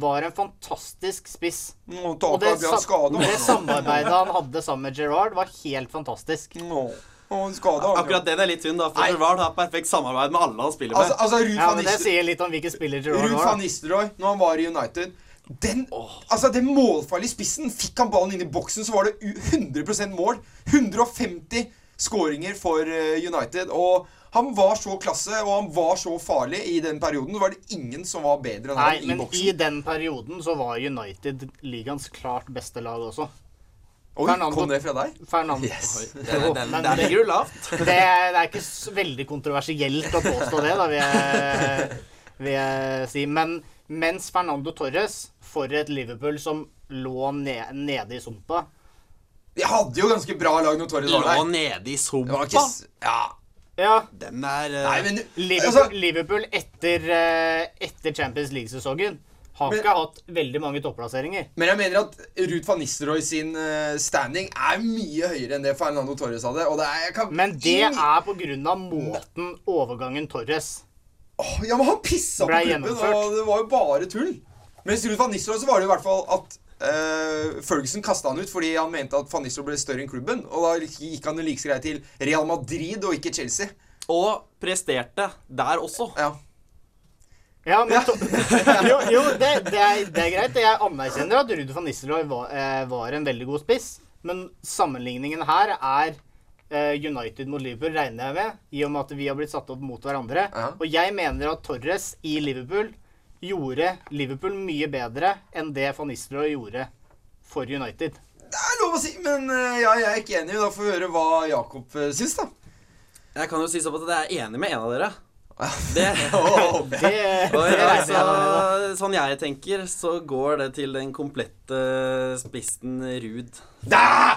var 0.00 0.26
en 0.26 0.32
fantastisk 0.36 1.28
spiss. 1.28 1.60
Nå, 1.90 2.14
Og 2.14 2.40
det, 2.40 2.54
skade. 2.82 3.20
det 3.20 3.36
samarbeidet 3.42 4.12
han 4.12 4.32
hadde 4.36 4.62
sammen 4.62 4.88
med 4.88 4.98
Gerard, 4.98 5.36
var 5.36 5.50
helt 5.64 5.92
fantastisk. 5.92 6.56
Nå, 6.60 6.86
nå, 7.30 7.42
skade. 7.56 7.92
Akkurat 8.00 8.26
den 8.26 8.40
er 8.42 8.50
litt 8.50 8.66
synd, 8.66 8.80
da, 8.82 8.90
for 8.92 9.02
Nei. 9.04 9.12
Gerrard 9.14 9.42
har 9.44 9.54
perfekt 9.58 9.90
samarbeid 9.90 10.34
med 10.34 10.48
alle 10.48 10.66
han 10.68 10.74
spiller 10.74 10.96
med. 10.96 11.04
Altså, 11.04 11.20
altså 11.26 11.44
Ja, 11.52 11.70
men 11.74 11.88
Det 11.88 11.98
sier 12.02 12.26
litt 12.26 12.42
om 12.44 12.52
hvilken 12.54 12.74
spiller 12.74 13.04
Gerard 13.04 13.30
Ruud 13.30 13.38
van. 13.40 13.62
Nistelrooy, 13.62 14.10
når 14.16 14.34
han 14.34 14.42
var 14.42 14.62
i 14.62 14.68
United 14.72 15.14
den, 15.46 15.84
altså 16.26 16.48
den 16.50 16.66
målfarlige 16.66 17.30
spissen 17.30 17.70
Fikk 17.70 18.00
han 18.02 18.10
ballen 18.10 18.34
inn 18.34 18.42
i 18.42 18.50
boksen, 18.50 18.82
så 18.82 18.94
var 18.96 19.06
det 19.06 19.34
100% 19.52 20.14
mål. 20.18 20.40
150 20.72 21.68
skåringer 21.96 22.56
for 22.58 22.82
eh, 22.82 23.22
United. 23.22 23.70
Og 23.70 24.08
han 24.36 24.52
var 24.56 24.76
så 24.78 24.94
klasse, 25.02 25.32
og 25.42 25.50
han 25.54 25.66
var 25.74 25.96
så 26.00 26.12
farlig 26.22 26.60
i 26.70 26.76
den 26.84 27.00
perioden. 27.02 27.38
Var 27.40 27.54
det 27.56 27.74
ingen 27.76 28.04
som 28.08 28.22
var 28.26 28.38
bedre 28.44 28.74
enn 28.74 28.78
Nei, 28.78 28.92
han 28.98 29.02
i 29.04 29.10
men 29.10 29.18
boksen. 29.24 29.42
i 29.48 29.52
den 29.64 29.82
perioden 29.86 30.42
så 30.44 30.54
var 30.60 30.78
United 30.78 31.48
ligaens 31.66 32.08
klart 32.12 32.46
beste 32.52 32.80
lag 32.84 33.00
også. 33.10 33.28
Oi, 34.16 34.24
Fernando- 34.30 34.56
kom 34.56 34.68
det 34.70 34.78
fra 34.80 34.92
deg? 34.96 35.16
Fernando 35.28 35.66
Yes. 35.68 36.12
Den, 36.14 36.46
den, 36.56 36.70
Men 36.72 36.82
der 36.86 36.96
ligger 36.96 37.18
du 37.24 37.24
lavt. 37.28 37.56
det, 37.84 37.96
er- 38.00 38.30
det 38.32 38.38
er 38.40 38.46
ikke 38.48 38.62
veldig 38.96 39.26
kontroversielt 39.28 40.14
å 40.16 40.22
påstå 40.24 40.62
det, 40.64 40.70
da, 40.80 40.86
vil 40.88 41.02
jeg, 41.02 41.98
vil 42.38 42.52
jeg 42.54 43.10
si. 43.12 43.26
Men 43.28 43.58
mens 43.92 44.30
Fernando 44.32 44.72
Torres, 44.72 45.18
for 45.44 45.68
et 45.68 45.92
Liverpool 45.92 46.38
som 46.40 46.64
lå 46.88 47.28
ned, 47.36 47.74
nede 47.76 48.16
i 48.16 48.20
sumpa 48.22 48.62
De 49.56 49.64
hadde 49.66 50.00
jo 50.00 50.08
ganske 50.10 50.34
bra 50.38 50.52
lag 50.64 50.76
når 50.80 50.88
Torres 50.90 51.12
var 51.12 51.22
Lå 51.24 51.34
der. 51.34 51.50
nede 51.52 51.92
i 51.92 51.96
sumpa. 52.00 52.46
Ja. 53.04 53.20
Ja, 53.76 54.06
Den 54.12 54.44
er 54.48 54.72
uh, 54.72 54.82
Nei, 54.88 55.00
men 55.04 55.18
Liverpool, 55.36 55.66
altså, 55.68 55.82
Liverpool 55.92 56.44
etter, 56.56 57.02
uh, 57.12 57.64
etter 57.84 58.14
Champions 58.16 58.52
League-sesongen 58.56 59.18
har 59.56 59.70
Men- 59.72 59.78
ikke 59.82 59.92
hatt 59.96 60.18
veldig 60.36 60.60
mange 60.60 60.80
topplasseringer. 60.84 61.46
Men 61.56 61.68
jeg 61.70 61.78
mener 61.80 61.98
at 62.02 62.16
Ruud 62.50 62.64
van 62.68 62.80
Nistelrooy 62.80 63.22
sin 63.24 63.54
uh, 63.56 63.94
standing 64.00 64.48
er 64.52 64.80
mye 64.84 65.30
høyere 65.32 65.56
enn 65.58 65.64
det 65.64 65.76
Fernando 65.78 66.16
Torres 66.16 66.44
hadde. 66.44 66.66
Og 66.68 66.76
det 66.80 66.88
er, 66.88 67.04
jeg 67.06 67.14
kan, 67.20 67.30
Men 67.36 67.54
det 67.56 67.76
ingen- 67.78 67.96
er 68.00 68.20
på 68.26 68.34
grunn 68.36 68.66
av 68.72 68.82
måten 68.84 69.54
overgangen 69.68 70.28
Torres 70.28 70.70
oh, 71.40 71.54
Ja, 71.68 71.76
men 71.76 71.86
han 71.88 72.00
pissa 72.04 72.44
på 72.44 72.52
klubben, 72.52 72.68
gjennomført. 72.72 73.16
og 73.16 73.36
det 73.36 73.46
var 73.48 73.58
jo 73.64 73.68
bare 73.72 74.08
tull. 74.12 74.34
Mens 74.86 75.04
Ruud 75.08 75.16
van 75.20 75.32
Nistelrooy 75.36 75.60
så 75.64 75.68
var 75.72 75.80
det 75.80 75.88
i 75.88 75.92
hvert 75.92 76.04
fall 76.04 76.24
at 76.36 76.58
eh, 76.80 77.58
Ferguson 77.64 78.04
kasta 78.04 78.32
han 78.32 78.40
ut 78.40 78.50
fordi 78.50 78.74
han 78.76 78.92
mente 78.92 79.18
at 79.18 79.30
van 79.32 79.44
Nistelrooy 79.46 79.72
ble 79.72 79.80
større 79.80 80.04
enn 80.04 80.10
klubben. 80.10 80.44
Og 80.50 80.66
da 80.66 80.74
gikk 80.86 81.28
han 81.28 81.42
like 81.42 81.62
greit 81.62 81.86
til 81.86 82.02
Real 82.20 82.46
Madrid 82.48 83.04
og 83.04 83.16
ikke 83.16 83.34
Chelsea. 83.34 83.70
Og 84.12 84.46
presterte 84.62 85.30
der 85.48 85.82
også. 85.82 86.12
Ja. 86.18 86.34
Ja, 87.66 87.80
men 87.82 87.98
to 88.06 88.14
Jo, 88.90 89.00
jo 89.10 89.22
det, 89.40 89.48
det, 89.66 89.80
er, 89.80 90.04
det 90.06 90.22
er 90.22 90.34
greit. 90.36 90.60
Jeg 90.62 90.78
anerkjenner 90.86 91.40
at 91.40 91.50
Ruud 91.50 91.72
van 91.74 91.88
Nistelrooy 91.88 92.28
var, 92.30 92.52
eh, 92.54 92.84
var 92.86 93.16
en 93.16 93.26
veldig 93.26 93.48
god 93.48 93.64
spiss, 93.64 93.88
men 94.26 94.44
sammenligningen 94.62 95.42
her 95.48 95.72
er 95.74 96.12
eh, 96.70 96.94
United 96.94 97.50
mot 97.50 97.62
Liverpool, 97.62 97.96
regner 97.98 98.28
jeg 98.28 98.36
med, 98.38 98.60
i 98.70 98.84
og 98.86 98.92
med 98.94 99.02
at 99.02 99.16
vi 99.18 99.26
har 99.26 99.38
blitt 99.38 99.50
satt 99.50 99.72
opp 99.74 99.82
mot 99.82 99.98
hverandre. 99.98 100.46
Ja. 100.46 100.68
Og 100.78 100.86
jeg 100.86 101.14
mener 101.18 101.56
at 101.56 101.66
Torres 101.66 102.12
i 102.22 102.38
Liverpool 102.44 102.92
gjorde 103.44 103.96
Liverpool 104.10 104.54
mye 104.58 104.88
bedre 104.90 105.34
enn 105.52 105.72
det 105.76 105.90
van 105.98 106.08
Nistelrooy 106.08 106.54
gjorde 106.54 106.86
for 107.46 107.66
United. 107.68 108.16
Det 108.46 108.62
er 108.62 108.80
lov 108.82 108.94
å 108.96 109.00
si, 109.02 109.16
men 109.24 109.50
eh, 109.50 109.80
ja, 109.82 109.92
jeg 110.00 110.08
er 110.12 110.20
ikke 110.22 110.40
enig. 110.42 110.54
Da 110.60 110.70
får 110.72 110.84
vi 110.86 110.94
høre 110.94 111.08
hva 111.12 111.24
Jakob 111.50 111.96
uh, 111.98 112.08
syns, 112.14 112.36
da. 112.38 112.46
Jeg 113.36 113.50
kan 113.50 113.60
jo 113.60 113.68
si 113.68 113.82
sånn 113.84 113.96
at 113.98 114.08
jeg 114.30 114.40
er 114.40 114.46
enig 114.46 114.60
med 114.62 114.72
en 114.72 114.84
av 114.86 114.92
dere. 114.94 115.08
Det, 115.96 116.04
Åh, 116.36 116.82
Det, 116.92 117.10
og 117.56 117.62
det 117.64 117.84
så, 118.04 118.22
sånn 119.00 119.14
jeg 119.16 119.38
tenker, 119.40 119.86
så 119.88 120.18
går 120.28 120.58
det 120.60 120.66
til 120.76 120.92
den 120.92 121.14
komplette 121.16 121.78
spissen 122.42 122.98
Ruud! 123.24 123.60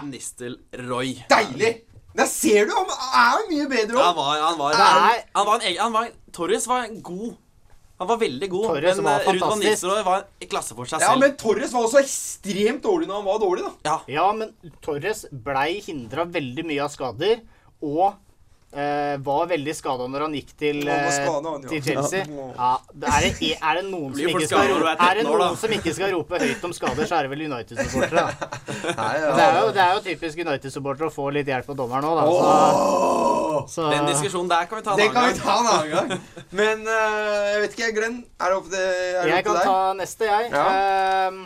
Nistelrooy. 0.08 1.18
Deilig! 1.32 1.74
Der 2.16 2.26
ser 2.28 2.66
du, 2.68 2.72
han 2.74 3.44
er 3.44 3.44
mye 3.52 3.68
bedre 3.70 4.00
Han 4.00 4.16
òg. 4.16 4.18
var, 4.18 4.40
han 4.42 4.58
var, 4.60 4.72
Det 4.74 4.88
er- 4.88 5.26
han 5.36 5.46
var 5.48 5.60
en 5.60 5.68
egen 5.70 5.82
han 5.84 5.94
var, 5.94 6.08
Torres 6.36 6.66
var 6.68 6.88
god. 7.06 7.36
Han 8.00 8.08
var 8.08 8.18
veldig 8.22 8.48
god. 8.54 8.66
Torres 8.70 8.96
men 9.02 9.08
var 9.10 9.20
eh, 9.26 9.34
Ruud 9.34 9.44
van. 9.44 9.60
Nistelrooy 9.60 10.04
var 10.08 10.24
i 10.40 10.48
klasse 10.48 10.78
for 10.78 10.88
seg 10.88 11.04
Ja, 11.04 11.12
men 11.20 11.36
Torres 11.40 11.74
var 11.76 11.84
også 11.90 12.00
ekstremt 12.00 12.82
dårlig 12.86 13.10
når 13.10 13.20
han 13.20 13.28
var 13.28 13.44
dårlig, 13.44 13.66
da. 13.68 13.76
Ja, 13.90 13.98
Ja, 14.20 14.28
men 14.38 14.54
Torres 14.86 15.26
blei 15.32 15.82
hindra 15.84 16.24
veldig 16.32 16.64
mye 16.70 16.86
av 16.86 16.94
skader, 16.94 17.42
og 17.84 18.06
eh, 18.72 19.18
var 19.26 19.50
veldig 19.52 19.76
skada 19.76 20.08
når 20.12 20.26
han 20.28 20.38
gikk 20.40 20.54
til, 20.64 20.80
Han 20.88 20.94
eh, 20.96 21.12
skadet, 21.18 21.52
han, 21.52 21.66
ja. 21.68 21.74
til 21.74 21.84
Chelsea. 21.90 22.24
Ja. 22.40 22.72
Er, 23.10 23.28
det, 23.28 23.52
er 23.58 23.82
det 23.82 23.86
noen 23.90 24.16
som 24.16 24.32
ikke 24.32 24.48
skal 24.48 24.72
er 24.72 24.86
det 24.86 24.96
13 24.96 25.32
år, 25.34 25.44
da? 25.44 25.50
noen 25.50 25.60
som 25.66 25.76
ikke 25.80 25.96
skal 26.00 26.16
rope 26.16 26.42
høyt 26.46 26.66
om 26.70 26.78
skader, 26.80 27.10
så 27.10 27.20
er 27.20 27.28
det 27.28 27.34
vel 27.36 27.46
United-supportere. 27.50 28.26
Det 28.80 29.44
er 29.44 29.56
jo, 29.60 29.70
det 29.76 29.82
er 29.84 29.92
jo 29.98 30.02
typisk 30.06 30.40
United-supportere 30.40 31.10
å 31.10 31.14
få 31.14 31.28
litt 31.36 31.48
hjelp 31.52 31.68
av 31.74 31.78
dommeren 31.84 32.08
òg, 32.10 32.20
da. 32.20 32.24
Så, 32.32 33.39
så 33.70 33.88
Den 33.94 34.10
diskusjonen 34.10 34.50
der 34.52 34.66
kan 34.70 34.82
vi 34.82 34.86
ta 34.88 34.96
en 34.96 35.04
annen 35.06 35.16
gang. 35.16 35.40
ta 35.40 35.56
en 35.60 35.70
annen 35.74 35.94
gang. 35.94 36.26
Men 36.60 36.84
uh, 36.88 37.46
jeg 37.54 37.62
vet 37.64 37.78
ikke, 37.78 37.92
Glenn. 38.00 38.20
Er 38.40 38.52
det 38.52 38.58
opp 38.60 38.68
til, 38.72 38.90
deg? 38.90 39.32
jeg 39.36 39.48
kan 39.48 39.62
ta 39.62 39.78
neste, 40.00 40.30
jeg. 40.30 40.52
Ehm, 40.64 41.40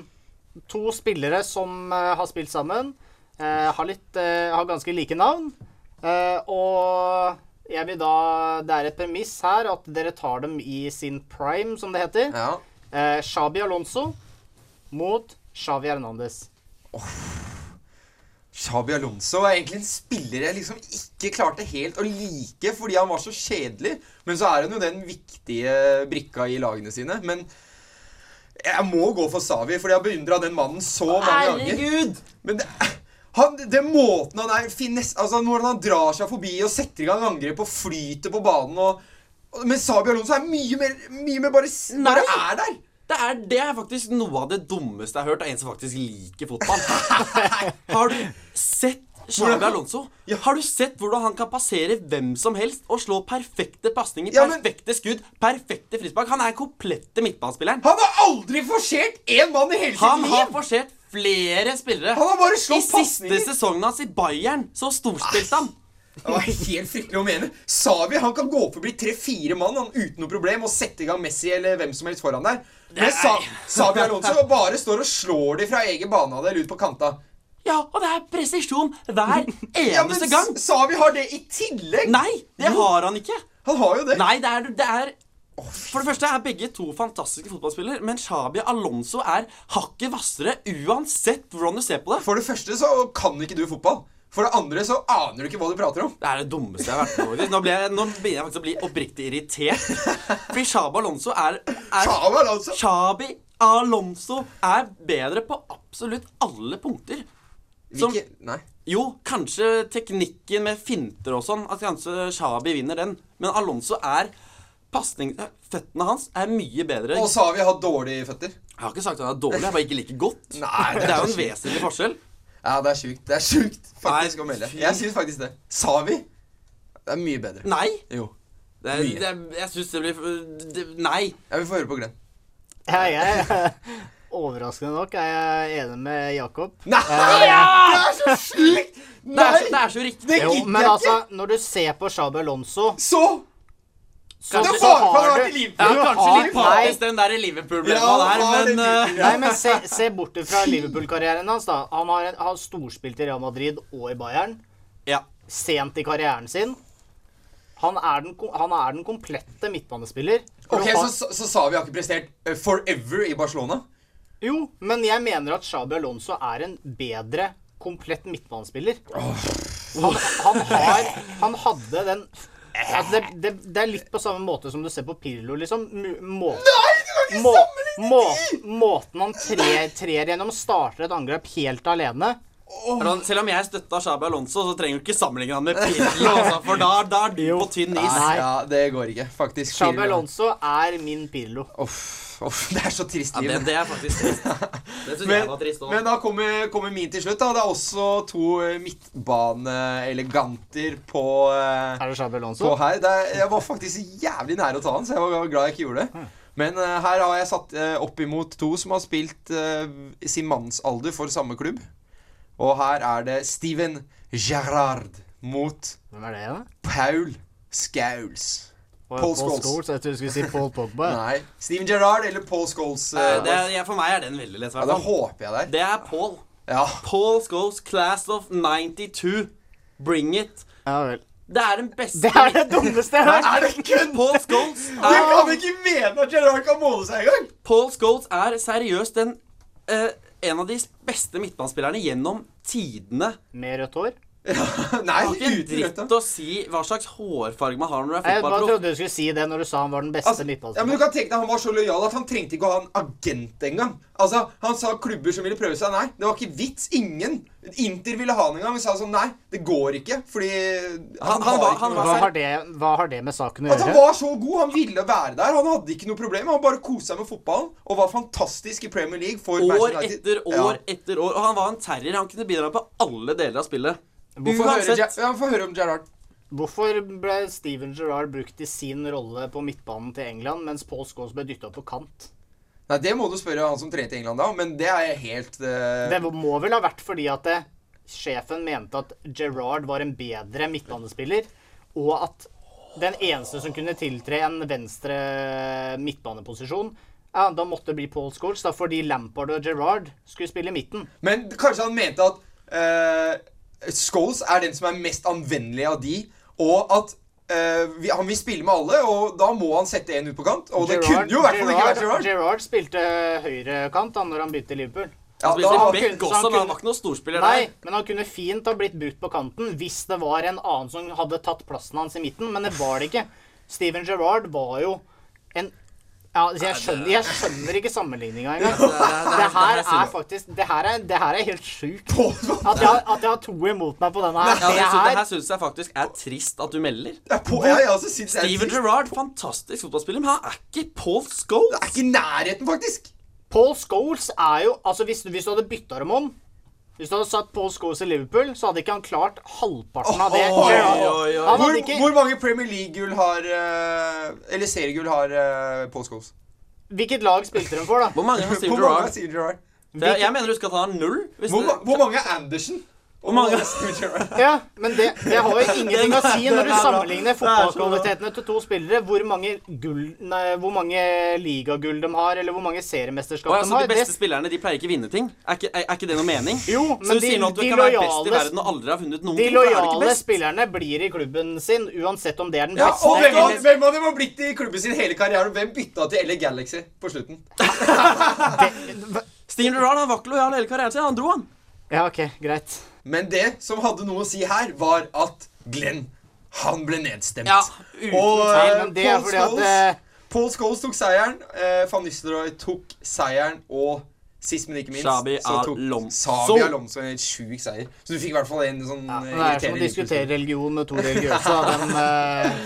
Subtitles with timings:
[0.71, 2.93] to spillere som uh, har spilt sammen,
[3.37, 5.51] eh, har, litt, har ganske like navn.
[6.03, 7.39] Eh, og
[7.71, 8.15] jeg vil da
[8.67, 12.33] Det er et premiss her at dere tar dem i sin prime, som det heter.
[12.35, 12.59] Ja.
[12.91, 14.11] Eh, Xabi Alonso
[14.91, 16.49] mot Shavi Hernandez.
[18.53, 23.09] Xabi Alonso er egentlig en spiller jeg liksom ikke klarte helt å like fordi han
[23.09, 23.95] var så kjedelig.
[24.27, 25.77] Men så er han jo den viktige
[26.11, 27.17] brikka i lagene sine.
[27.25, 27.41] Men
[28.63, 31.71] jeg må gå for Savi, fordi jeg har beundra den mannen så mange ganger.
[31.71, 32.21] Herregud!
[32.45, 32.69] Men det,
[33.33, 37.09] han, den måten han er finnes, altså Når han drar seg forbi og setter i
[37.09, 39.01] gang angrep og flyter på banen og,
[39.65, 41.71] Men Sabi Alonso er mye mer, mye mer bare,
[42.05, 42.77] bare er der.
[43.09, 45.71] Det er, det er faktisk noe av det dummeste jeg har hørt av en som
[45.73, 46.79] faktisk liker fotball.
[47.95, 48.21] Har du
[48.57, 50.05] sett Xabi Alonso?
[50.45, 54.95] Har du sett hvordan han kan passere hvem som helst og slå perfekte pasninger, perfekte
[54.97, 56.31] skudd, perfekte frispark?
[56.33, 57.83] Han er komplette midtbanespilleren.
[57.85, 60.09] Han har aldri forsert én mann i hele sitt liv!
[60.09, 62.17] Han har forsert flere spillere.
[62.17, 65.71] Han har bare slått I siste sesongen hans i Bayern så storspilte han.
[66.13, 67.49] Det var helt fryktelig å mene.
[67.65, 71.21] Savi han kan gå forbi tre-fire mann han, uten noe problem og sette i gang
[71.21, 72.59] Messi eller hvem som helst foran der.
[72.93, 73.35] Men Sa
[73.67, 77.13] Sabi Alonso bare står og slår de fra egen banehalvdel ut på kanta.
[77.65, 79.45] Ja, og det er presisjon hver
[79.79, 80.49] Ja, men eneste gang.
[80.57, 82.09] S- Savi har det i tillegg!
[82.11, 83.37] Nei, det har han ikke.
[83.69, 84.17] Han har jo det.
[84.19, 85.13] Nei, det er, det er
[85.63, 91.47] For det første er begge to fantastiske fotballspillere, men Sabi Alonso er hakket hvassere uansett
[91.55, 92.21] hvordan du ser på det.
[92.25, 94.03] For det første så kan ikke du fotball.
[94.33, 96.13] For det andre så aner du ikke hva du prater om.
[96.17, 97.47] Det er det dummeste jeg har vært med på.
[97.53, 99.83] Nå, jeg, nå begynner jeg faktisk å bli oppriktig irritert.
[100.49, 103.27] Fordi Xabi Alonso er, er Shaba Alonso Xabi
[103.63, 107.21] Alonso er bedre på absolutt alle punkter.
[107.93, 108.57] Som, Hvilke Nei.
[108.89, 113.13] jo, kanskje teknikken med finter og sånn, at kanskje Xabi vinner den.
[113.37, 114.33] Men Alonso er
[114.93, 115.35] pasning,
[115.73, 117.17] Føttene hans er mye bedre.
[117.21, 118.51] Og Savi har dårlige føtter.
[118.73, 120.43] Jeg har ikke sagt at han er dårlig, jeg bare ikke like godt.
[120.61, 122.13] Nei, det er jo en vesentlig forskjell.
[122.63, 123.23] Ja, det er sjukt.
[123.27, 124.69] Det er sjukt faktisk å melde.
[124.79, 125.51] Jeg syns faktisk det.
[125.69, 126.21] Sa vi?
[127.03, 127.63] det er mye bedre.
[127.67, 127.89] Nei.
[128.15, 128.29] Jo.
[128.83, 129.19] Det er, Mye.
[129.19, 130.15] det er, jeg syns det blir
[130.75, 131.23] det, Nei.
[131.49, 132.13] Jeg vil få høre på Glenn.
[132.87, 133.71] Ja, jeg,
[134.39, 136.73] overraskende nok er jeg enig med Jakob.
[136.91, 136.99] Nei!
[137.07, 138.99] Det er så sjukt!
[139.23, 139.69] Det er, så- Nei!
[139.69, 140.27] det er så riktig.
[140.31, 143.21] Det Jo, gidder men jeg altså, når du ser på Xabi Alonso Så
[144.43, 148.71] så, Det er så har du Ja, kanskje litt patisk, den der Liverpool-problemet der, men
[148.81, 151.77] det eh, Nei, men se, se bort fra Liverpool-karrieren hans, da.
[151.93, 154.57] Han har, en, har storspilt i Real Madrid og i Bayern.
[155.07, 155.21] Ja.
[155.47, 156.75] Sent i karrieren sin.
[157.83, 160.43] Han er den, han er den komplette midtbanespiller.
[160.67, 163.79] Ok, har- så, så, sa Savi har ikke prestert eh, forever i Barcelona?
[164.43, 167.53] Jo, men jeg mener at Xabi Alonso er en bedre
[167.83, 168.99] komplett midtbanespiller.
[169.15, 171.09] Han, han har
[171.41, 172.23] Han hadde den
[172.73, 175.85] altså det, det, det er litt på samme måte som du ser på Pirlo, liksom.
[175.93, 176.53] Mu- Må,
[177.43, 178.21] sammenligne må,
[178.81, 182.33] måten han trer, trer gjennom, starter et angrep helt alene.
[183.23, 186.31] Selv om jeg støtta Xabi Alonso, så trenger du ikke sammenligne han med Pirlo.
[186.33, 188.15] Altså, for da, da er du på tynn is.
[188.17, 188.33] Nei.
[188.39, 189.27] Ja, det går ikke.
[189.37, 189.75] Faktisk.
[189.77, 191.63] Xabi Alonso er min Pirlo.
[191.79, 194.43] Uff, uff, det er så trist Ja, det, det er faktisk trist.
[195.03, 195.89] Det syns jeg Men, var trist òg.
[195.91, 197.39] men da kommer, kommer min til slutt.
[197.41, 202.75] da Det er også to eh, midtbaneeleganter på, eh, Er det på Alonso?
[202.79, 202.99] her.
[203.03, 205.73] Det er, jeg var faktisk jævlig nær å ta han, så jeg var glad jeg
[205.75, 206.25] ikke gjorde det.
[206.59, 209.85] Men uh, her har jeg satt uh, opp imot to som har spilt uh,
[210.21, 211.79] sin mannsalder for samme klubb.
[212.59, 216.59] Og her er det Steven Gerrard mot Hvem er det, da?
[216.83, 217.33] Paul
[217.71, 218.73] Scouls.
[219.09, 219.89] Paul Paul Scholes.
[219.89, 221.09] Jeg trodde du skulle si Paul Pogba.
[221.25, 221.41] Nei.
[221.59, 223.13] Steven Gerrard eller Paul Scholes?
[223.13, 224.75] Eh, det er, ja, for meg er den veldig lett.
[224.75, 225.71] ja, det håper jeg det er.
[225.75, 226.37] Det er Paul.
[226.69, 226.85] Ja.
[227.03, 229.49] Paul Scholes, class of 92.
[230.05, 230.65] Bring it.
[230.87, 231.21] Ja vel.
[231.53, 234.13] Det er den beste Det er det dummeste jeg har hørt!
[234.19, 237.49] Paul Scholes Du er, kan ikke mene at Gerrard kan måle seg engang!
[237.67, 239.33] Paul Scholes er seriøst den
[239.91, 240.07] eh,
[240.43, 240.77] en av de
[241.07, 243.33] beste midtbanespillerne gjennom tidene.
[243.55, 244.22] Med rødt hår?
[245.07, 246.13] Nei, Det har ikke en uten dritt rødt.
[246.17, 249.13] å si hva slags hårfarge man har når du er Jeg bare trodde du skulle
[249.13, 250.43] si det når du sa han var den beste Altså,
[250.75, 252.73] ja, men du kan tenke deg Han var så lojal at han trengte ikke å
[252.73, 253.93] ha en agent engang.
[254.19, 255.91] Altså, Han sa klubber som ville prøve seg.
[255.95, 256.89] Nei, det var ikke vits.
[256.93, 257.39] Ingen.
[257.81, 258.75] Inter ville ha han en gang.
[258.75, 259.25] Men sa sånn Nei,
[259.55, 260.19] det går ikke.
[260.29, 262.45] Fordi han, Han- han var- han var Hva har, det,
[262.83, 263.79] hva har det med saken å gjøre?
[263.79, 264.59] At han var så god.
[264.59, 265.53] Han ville være der.
[265.57, 266.47] Han hadde ikke noe problem.
[266.51, 270.03] Han bare koste seg med fotballen og var fantastisk i Premier League for År Manchester
[270.03, 270.19] United.
[270.19, 271.31] etter år etter år.
[271.33, 272.13] Og han var en terrier.
[272.19, 273.97] Han kunne bidra på alle deler av spillet.
[274.37, 275.17] Høre, Uansett.
[275.19, 276.07] Ja, vi høre om Gerrard.
[276.53, 281.33] Hvorfor ble Steven Gerrard brukt i sin rolle på midtbanen til England, mens Paul Scholes
[281.33, 282.29] ble dytta på kant?
[282.91, 285.57] Nei, Det må du spørre han som trente i England da, men det er helt
[285.63, 286.09] uh...
[286.11, 287.59] Det må vel ha vært fordi at det,
[288.09, 291.47] sjefen mente at Gerrard var en bedre midtbanespiller,
[291.97, 292.49] og at
[293.01, 295.15] den eneste som kunne tiltre en venstre
[296.01, 296.91] midtbaneposisjon,
[297.33, 300.75] ja, da måtte det bli Paul Scholes, da, fordi Lampard og Gerrard skulle spille i
[300.75, 301.07] midten.
[301.25, 303.31] Men kanskje han mente at eh,
[303.91, 306.21] Scholes er den som er mest anvendelig av de,
[306.61, 307.17] og at
[307.51, 310.45] Uh, vi, han vil spille med alle, og da må han sette en ut på
[310.47, 310.69] kant.
[310.79, 312.23] Og det kunne jo i hvert fall ikke vært Gerard.
[312.23, 313.01] Gerard spilte
[313.43, 315.09] høyrekant da når han begynte i Liverpool.
[315.43, 317.73] Ja, Han spilte han back også, han men han var ikke noen storspiller Nei, der.
[317.83, 321.09] men han kunne fint ha blitt brukt på kanten hvis det var en annen som
[321.19, 323.25] hadde tatt plassen hans i midten, men det var det ikke.
[323.75, 324.93] Steven Gerrard var jo
[325.59, 325.67] en
[326.33, 328.79] ja, jeg, skjønner, jeg skjønner ikke sammenligninga engang.
[329.39, 332.15] Det her er faktisk Det her er, det her er helt sjukt.
[332.65, 334.49] At at jeg har to imot meg på denne her.
[334.49, 337.19] Ja, det, Det det her her syns jeg faktisk er trist at du melder.
[337.45, 338.69] På, ja, det er Steven.
[338.73, 341.75] Gerrard, fantastisk fotballspiller, men han er ikke Paul Scholes.
[341.75, 343.13] Det er ikke i nærheten, faktisk.
[343.53, 346.31] Paul Scholes er jo Altså, hvis, hvis du hadde bytta dem om
[346.97, 350.35] Hvis du hadde satt Paul Scholes i Liverpool, så hadde ikke han klart halvparten av
[350.35, 350.43] det.
[350.53, 351.55] Oi, oi, oi.
[351.57, 356.33] Hvor, ikke hvor mange Premier League-gull har eh, Eller seriegull har uh, Paul Scholes?
[356.93, 358.11] Hvilket lag spilte de for, da?
[358.13, 359.63] Hvor mange har Steve er Gerrard?
[359.97, 361.23] Jeg mener du skal ta null.
[361.41, 362.83] Hvis Hvor, du, hvor mange er Andersen?
[363.23, 364.33] Hvor mange- Steven Gerrard?
[364.37, 364.49] Ja,
[364.83, 368.43] men det, det har jo ingenting å si når du er sammenligner er fotballkvalitetene til
[368.49, 368.99] to spillere.
[369.07, 370.99] Hvor mange, gull, nei, hvor mange
[371.39, 373.87] ligagull de har, eller hvor mange seriemesterskap Å, de har.
[373.87, 375.29] de beste Det, spillerne de pleier ikke vinne ting.
[375.47, 376.59] Er ikke, er, er ikke det noe mening?
[376.67, 378.35] jo, Så men du de, sier nå at du de kan være best i lojale,
[378.43, 382.51] verden og aldri har vunnet noen de lojale spillerne blir i klubben sin, uansett om
[382.51, 383.07] det er den Ja, beste.
[383.07, 385.55] og hvem, har, hvem av dem har blitt i klubben sin hele karrieren?
[385.55, 387.39] Hvem bytta til LA Galaxy på slutten?
[389.47, 391.05] Steven Gerrard var ikke lojal hele karrieren sin.
[391.07, 391.47] Han dro, han.
[391.93, 392.81] Ja, ok, greit.
[393.03, 396.05] Men det som hadde noe å si her, var at Glenn,
[396.63, 397.49] han ble nedstemt.
[397.49, 397.59] Ja,
[397.99, 400.01] uten Og, Nei, eh, men det er Paul fordi at Scholes- eh,
[400.33, 401.37] Paul Scholes tok seieren.
[401.53, 403.59] Eh, Van Nistelrooy tok seieren.
[403.69, 404.01] Og
[404.43, 407.87] sist, men ikke minst, Shabi så tok Sabi Alonso en helt sjuk seier.
[408.03, 410.29] Så du fikk i hvert fall en sånn ja, eh, Det er som å diskutere
[410.29, 411.57] religion med to religiøse.
[411.69, 412.57] den, De, eh,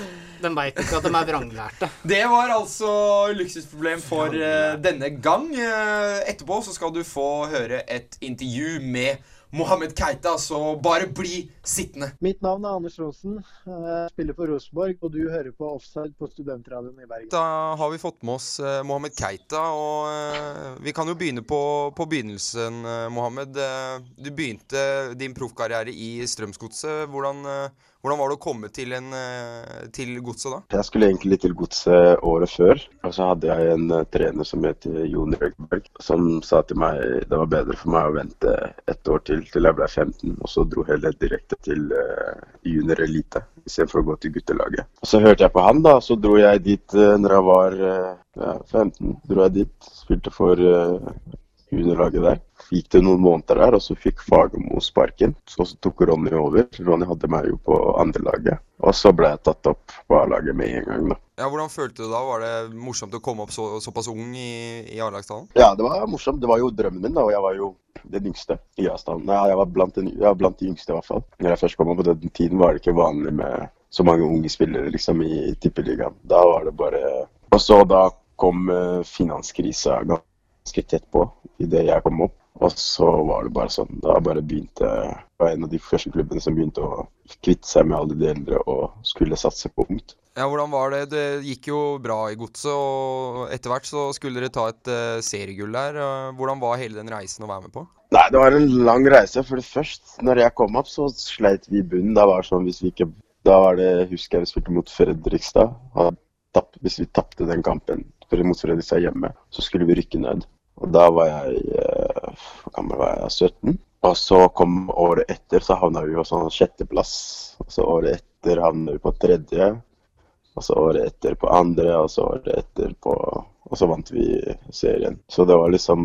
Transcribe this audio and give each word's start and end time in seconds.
de 0.42 0.54
veit 0.58 0.82
ikke 0.84 0.98
at 1.00 1.08
de 1.08 1.14
er 1.20 1.30
vranglærte. 1.32 1.90
Det 2.14 2.24
var 2.30 2.54
altså 2.56 2.90
luksusproblem 3.34 4.02
for 4.06 4.34
uh, 4.34 4.76
denne 4.82 5.10
gang. 5.22 5.48
Uh, 5.54 6.22
etterpå 6.30 6.60
så 6.66 6.76
skal 6.76 6.94
du 6.94 7.02
få 7.08 7.48
høre 7.50 7.82
et 7.90 8.18
intervju 8.22 8.80
med 8.82 9.18
Mohammed 9.50 9.98
Keita, 9.98 10.38
så 10.38 10.80
bare 10.84 11.08
bli 11.08 11.52
sittende. 11.64 12.12
Mitt 12.20 12.42
navn 12.42 12.66
er 12.66 12.76
Anders 12.76 13.00
Rosen. 13.00 13.38
Jeg 13.64 14.12
spiller 14.12 14.36
for 14.36 14.52
Rosenborg, 14.52 14.98
og 15.02 15.14
du 15.14 15.22
hører 15.32 15.54
på 15.56 15.70
Offside 15.72 16.12
på 16.20 16.28
Studentradioen 16.28 17.00
i 17.00 17.08
Bergen. 17.08 17.30
Da 17.32 17.76
har 17.80 17.92
vi 17.94 18.02
fått 18.02 18.20
med 18.28 18.36
oss 18.36 18.60
eh, 18.60 18.82
Mohammed 18.84 19.16
Keita, 19.16 19.64
og 19.72 20.12
eh, 20.12 20.78
vi 20.84 20.94
kan 20.96 21.08
jo 21.08 21.16
begynne 21.16 21.46
på, 21.48 21.62
på 21.96 22.08
begynnelsen, 22.12 22.82
eh, 22.84 23.08
Mohammed. 23.14 23.56
Du 24.20 24.32
begynte 24.36 25.14
din 25.16 25.36
proffkarriere 25.38 25.96
i 25.96 26.20
Strømsgodset. 26.28 27.08
Hvordan, 27.12 27.46
hvordan 28.02 28.20
var 28.20 28.30
det 28.30 28.38
å 28.38 28.42
komme 28.44 28.70
til, 28.74 28.92
en, 28.98 29.16
til 29.96 30.12
Godset 30.26 30.54
da? 30.54 30.60
Jeg 30.76 30.90
skulle 30.90 31.08
egentlig 31.10 31.40
til 31.44 31.56
Godset 31.58 32.20
året 32.26 32.52
før, 32.52 32.84
og 33.08 33.16
så 33.16 33.32
hadde 33.32 33.50
jeg 33.50 33.74
en 33.78 33.96
trener 34.12 34.48
som 34.48 34.68
het 34.68 34.88
Jon 35.08 35.36
Røgberg, 35.40 35.88
som 36.04 36.28
sa 36.46 36.62
til 36.68 36.80
meg 36.84 37.00
det 37.28 37.40
var 37.40 37.50
bedre 37.52 37.80
for 37.80 37.96
meg 37.96 38.12
å 38.12 38.18
vente 38.20 38.56
et 38.92 39.14
år 39.14 39.24
til 39.28 39.37
til 39.52 39.68
jeg 39.68 39.78
ble 39.78 39.88
15, 39.88 40.36
og 40.42 40.52
så 40.52 40.66
dro 40.70 40.86
heller 40.88 41.16
direkte 41.22 41.58
til 41.66 41.90
uh, 41.94 42.38
junior 42.66 43.02
elite 43.06 43.44
istedenfor 43.68 44.02
å 44.02 44.08
gå 44.12 44.18
til 44.22 44.34
guttelaget. 44.38 44.88
Så 45.06 45.22
hørte 45.24 45.46
jeg 45.46 45.54
på 45.56 45.66
han, 45.66 45.82
da, 45.86 45.98
så 46.04 46.18
dro 46.20 46.38
jeg 46.40 46.64
dit 46.66 46.98
uh, 46.98 47.16
når 47.22 47.38
jeg 47.38 47.48
var 47.50 47.82
uh, 47.82 48.14
ja, 48.42 48.56
15. 48.72 49.18
dro 49.30 49.46
jeg 49.48 49.56
dit, 49.62 49.92
Spilte 49.98 50.32
for 50.34 50.62
uh, 50.62 51.12
juniorlaget 51.74 52.24
der. 52.24 52.40
Gikk 52.72 52.90
det 52.96 53.02
noen 53.04 53.22
måneder 53.24 53.62
der, 53.62 53.78
og 53.78 53.84
så 53.84 53.96
fikk 54.00 54.24
Fagermo 54.26 54.82
sparken. 54.84 55.36
Så, 55.50 55.66
så 55.68 55.78
tok 55.84 56.06
Ronny 56.10 56.34
over. 56.38 56.68
Ronny 56.84 57.08
hadde 57.10 57.30
meg 57.32 57.50
jo 57.52 57.60
på 57.68 57.78
andrelaget. 58.02 58.64
Og 58.86 58.94
så 58.96 59.12
ble 59.16 59.32
jeg 59.34 59.44
tatt 59.48 59.70
opp 59.72 59.96
på 60.08 60.20
A-laget 60.20 60.58
med 60.58 60.76
en 60.80 60.88
gang, 60.88 61.08
da. 61.14 61.20
Ja, 61.38 61.50
Hvordan 61.52 61.70
følte 61.70 62.04
du 62.04 62.12
da? 62.12 62.22
Var 62.26 62.44
det 62.44 62.54
morsomt 62.78 63.16
å 63.18 63.22
komme 63.24 63.46
opp 63.46 63.54
så, 63.54 63.78
såpass 63.84 64.10
ung 64.12 64.34
i, 64.38 64.84
i 64.94 65.02
A-lagstallen? 65.04 65.50
Ja, 65.58 65.74
det 65.78 65.86
var 65.86 66.08
morsomt. 66.10 66.42
Det 66.42 66.50
var 66.50 66.62
jo 66.62 66.72
drømmen 66.74 67.04
min, 67.04 67.18
da, 67.18 67.26
og 67.26 67.34
jeg 67.34 67.44
var 67.46 67.58
jo 67.58 67.74
den 68.08 68.30
yngste 68.32 68.60
i 68.78 68.88
A-stallen. 68.92 69.28
Ja, 69.30 69.48
jeg 69.52 69.60
var 69.60 69.74
blant, 69.74 69.98
den, 69.98 70.12
jeg 70.14 70.28
var 70.28 70.38
blant 70.40 70.60
de 70.62 70.70
yngste, 70.72 70.94
i 70.94 70.98
hvert 70.98 71.10
fall. 71.10 71.26
Når 71.42 71.54
jeg 71.54 71.64
først 71.64 71.80
kom 71.80 71.92
opp 71.94 72.02
på 72.02 72.08
den 72.10 72.32
tiden, 72.32 72.62
var 72.62 72.74
det 72.74 72.84
ikke 72.84 72.98
vanlig 72.98 73.34
med 73.42 73.68
så 73.90 74.04
mange 74.04 74.24
unge 74.24 74.50
spillere 74.50 74.92
liksom 74.94 75.22
i 75.22 75.56
tippeligaen. 75.62 76.16
Da 76.22 76.44
var 76.46 76.66
det 76.66 76.76
bare 76.78 77.02
Og 77.56 77.62
så 77.62 77.84
da 77.88 78.10
kom 78.36 78.70
eh, 78.70 79.04
finanskrisa 79.08 80.04
ganske 80.04 80.84
tett 80.84 81.06
på 81.12 81.24
idet 81.64 81.88
jeg 81.90 82.04
kom 82.06 82.22
opp. 82.28 82.36
Og 82.58 82.74
så 82.74 83.06
var 83.28 83.46
det 83.46 83.54
bare 83.54 83.70
sånn 83.70 84.00
Da 84.02 84.16
bare 84.24 84.42
begynte 84.42 84.88
Det 84.88 85.44
var 85.44 85.52
en 85.52 85.68
av 85.68 85.70
de 85.70 85.78
første 85.78 86.10
klubbene 86.10 86.42
som 86.42 86.56
begynte 86.58 86.82
å 86.82 87.04
kvitte 87.46 87.70
seg 87.70 87.86
med 87.86 88.00
alle 88.00 88.18
de 88.18 88.32
eldre 88.32 88.62
og 88.66 88.96
skulle 89.06 89.38
satse 89.38 89.70
på 89.70 89.86
ungt. 89.86 90.16
Ja, 90.38 90.48
hvordan 90.50 90.74
var 90.74 90.94
det? 90.94 91.04
Det 91.12 91.26
gikk 91.46 91.70
jo 91.72 91.82
bra 92.02 92.18
i 92.30 92.38
Godset, 92.38 92.70
og 92.70 93.54
etter 93.54 93.74
hvert 93.74 93.88
så 93.90 94.08
skulle 94.14 94.38
dere 94.38 94.54
ta 94.54 94.68
et 94.70 94.90
uh, 94.90 95.22
seriegull 95.26 95.74
der. 95.74 95.98
Eh, 95.98 96.28
Hvordan 96.38 96.62
var 96.62 96.78
hele 96.78 96.98
den 97.00 97.10
reisen 97.10 97.46
å 97.46 97.50
være 97.50 97.66
med 97.66 97.74
på? 97.74 97.86
Nei, 98.14 98.26
det 98.34 98.42
var 98.44 98.54
en 98.54 98.68
lang 98.86 99.08
reise. 99.10 99.42
For 99.46 99.58
det 99.58 99.66
først, 99.66 100.20
når 100.26 100.44
jeg 100.44 100.56
kom 100.62 100.78
opp, 100.78 100.90
så 100.92 101.08
sleit 101.14 101.66
vi 101.72 101.82
i 101.82 101.88
bunnen. 101.94 102.14
Da 102.18 102.28
var 102.30 102.46
det 102.46 102.52
sånn 102.52 102.70
hvis 102.70 102.84
vi 102.86 102.94
ikke 102.94 103.10
Da 103.48 103.58
var 103.64 103.78
det 103.80 104.10
Husker 104.12 104.38
jeg 104.38 104.46
vi 104.46 104.52
spilte 104.54 104.76
mot 104.76 104.90
Fredrikstad. 104.92 105.74
tapp, 106.54 106.78
hvis 106.82 107.00
vi 107.02 107.10
tapte 107.18 107.46
den 107.46 107.66
kampen 107.66 108.06
mot 108.46 108.62
Fredrikstad 108.62 109.02
hjemme, 109.02 109.34
så 109.50 109.62
skulle 109.66 109.86
vi 109.88 109.98
rykke 110.02 110.20
ned. 110.22 110.46
Og 110.78 110.94
da 110.94 111.08
var 111.14 111.30
jeg 111.32 111.62
eh, 111.82 112.48
gammel 112.76 113.00
var 113.00 113.18
jeg? 113.24 113.50
17? 113.50 113.78
Og 114.08 114.18
så 114.18 114.40
kom 114.56 114.90
året 114.94 115.32
etter, 115.32 115.60
så 115.60 115.78
havna 115.82 116.04
vi 116.06 116.16
på 116.16 116.26
sånn 116.28 116.52
sjetteplass. 116.54 117.14
Og 117.64 117.74
så 117.74 117.86
året 117.86 118.22
etter 118.22 118.62
havna 118.62 118.94
vi 118.94 119.02
på 119.02 119.14
tredje. 119.18 119.72
Og 120.58 120.66
så 120.66 120.78
året 120.80 121.10
etter 121.10 121.38
på 121.38 121.50
andre, 121.54 121.92
og 121.98 122.10
så 122.10 122.30
året 122.34 122.50
etter 122.54 122.94
på 123.02 123.14
Og 123.68 123.76
så 123.76 123.84
vant 123.90 124.08
vi 124.16 124.24
serien. 124.72 125.18
Så 125.28 125.44
det 125.46 125.56
var 125.60 125.68
liksom 125.74 126.04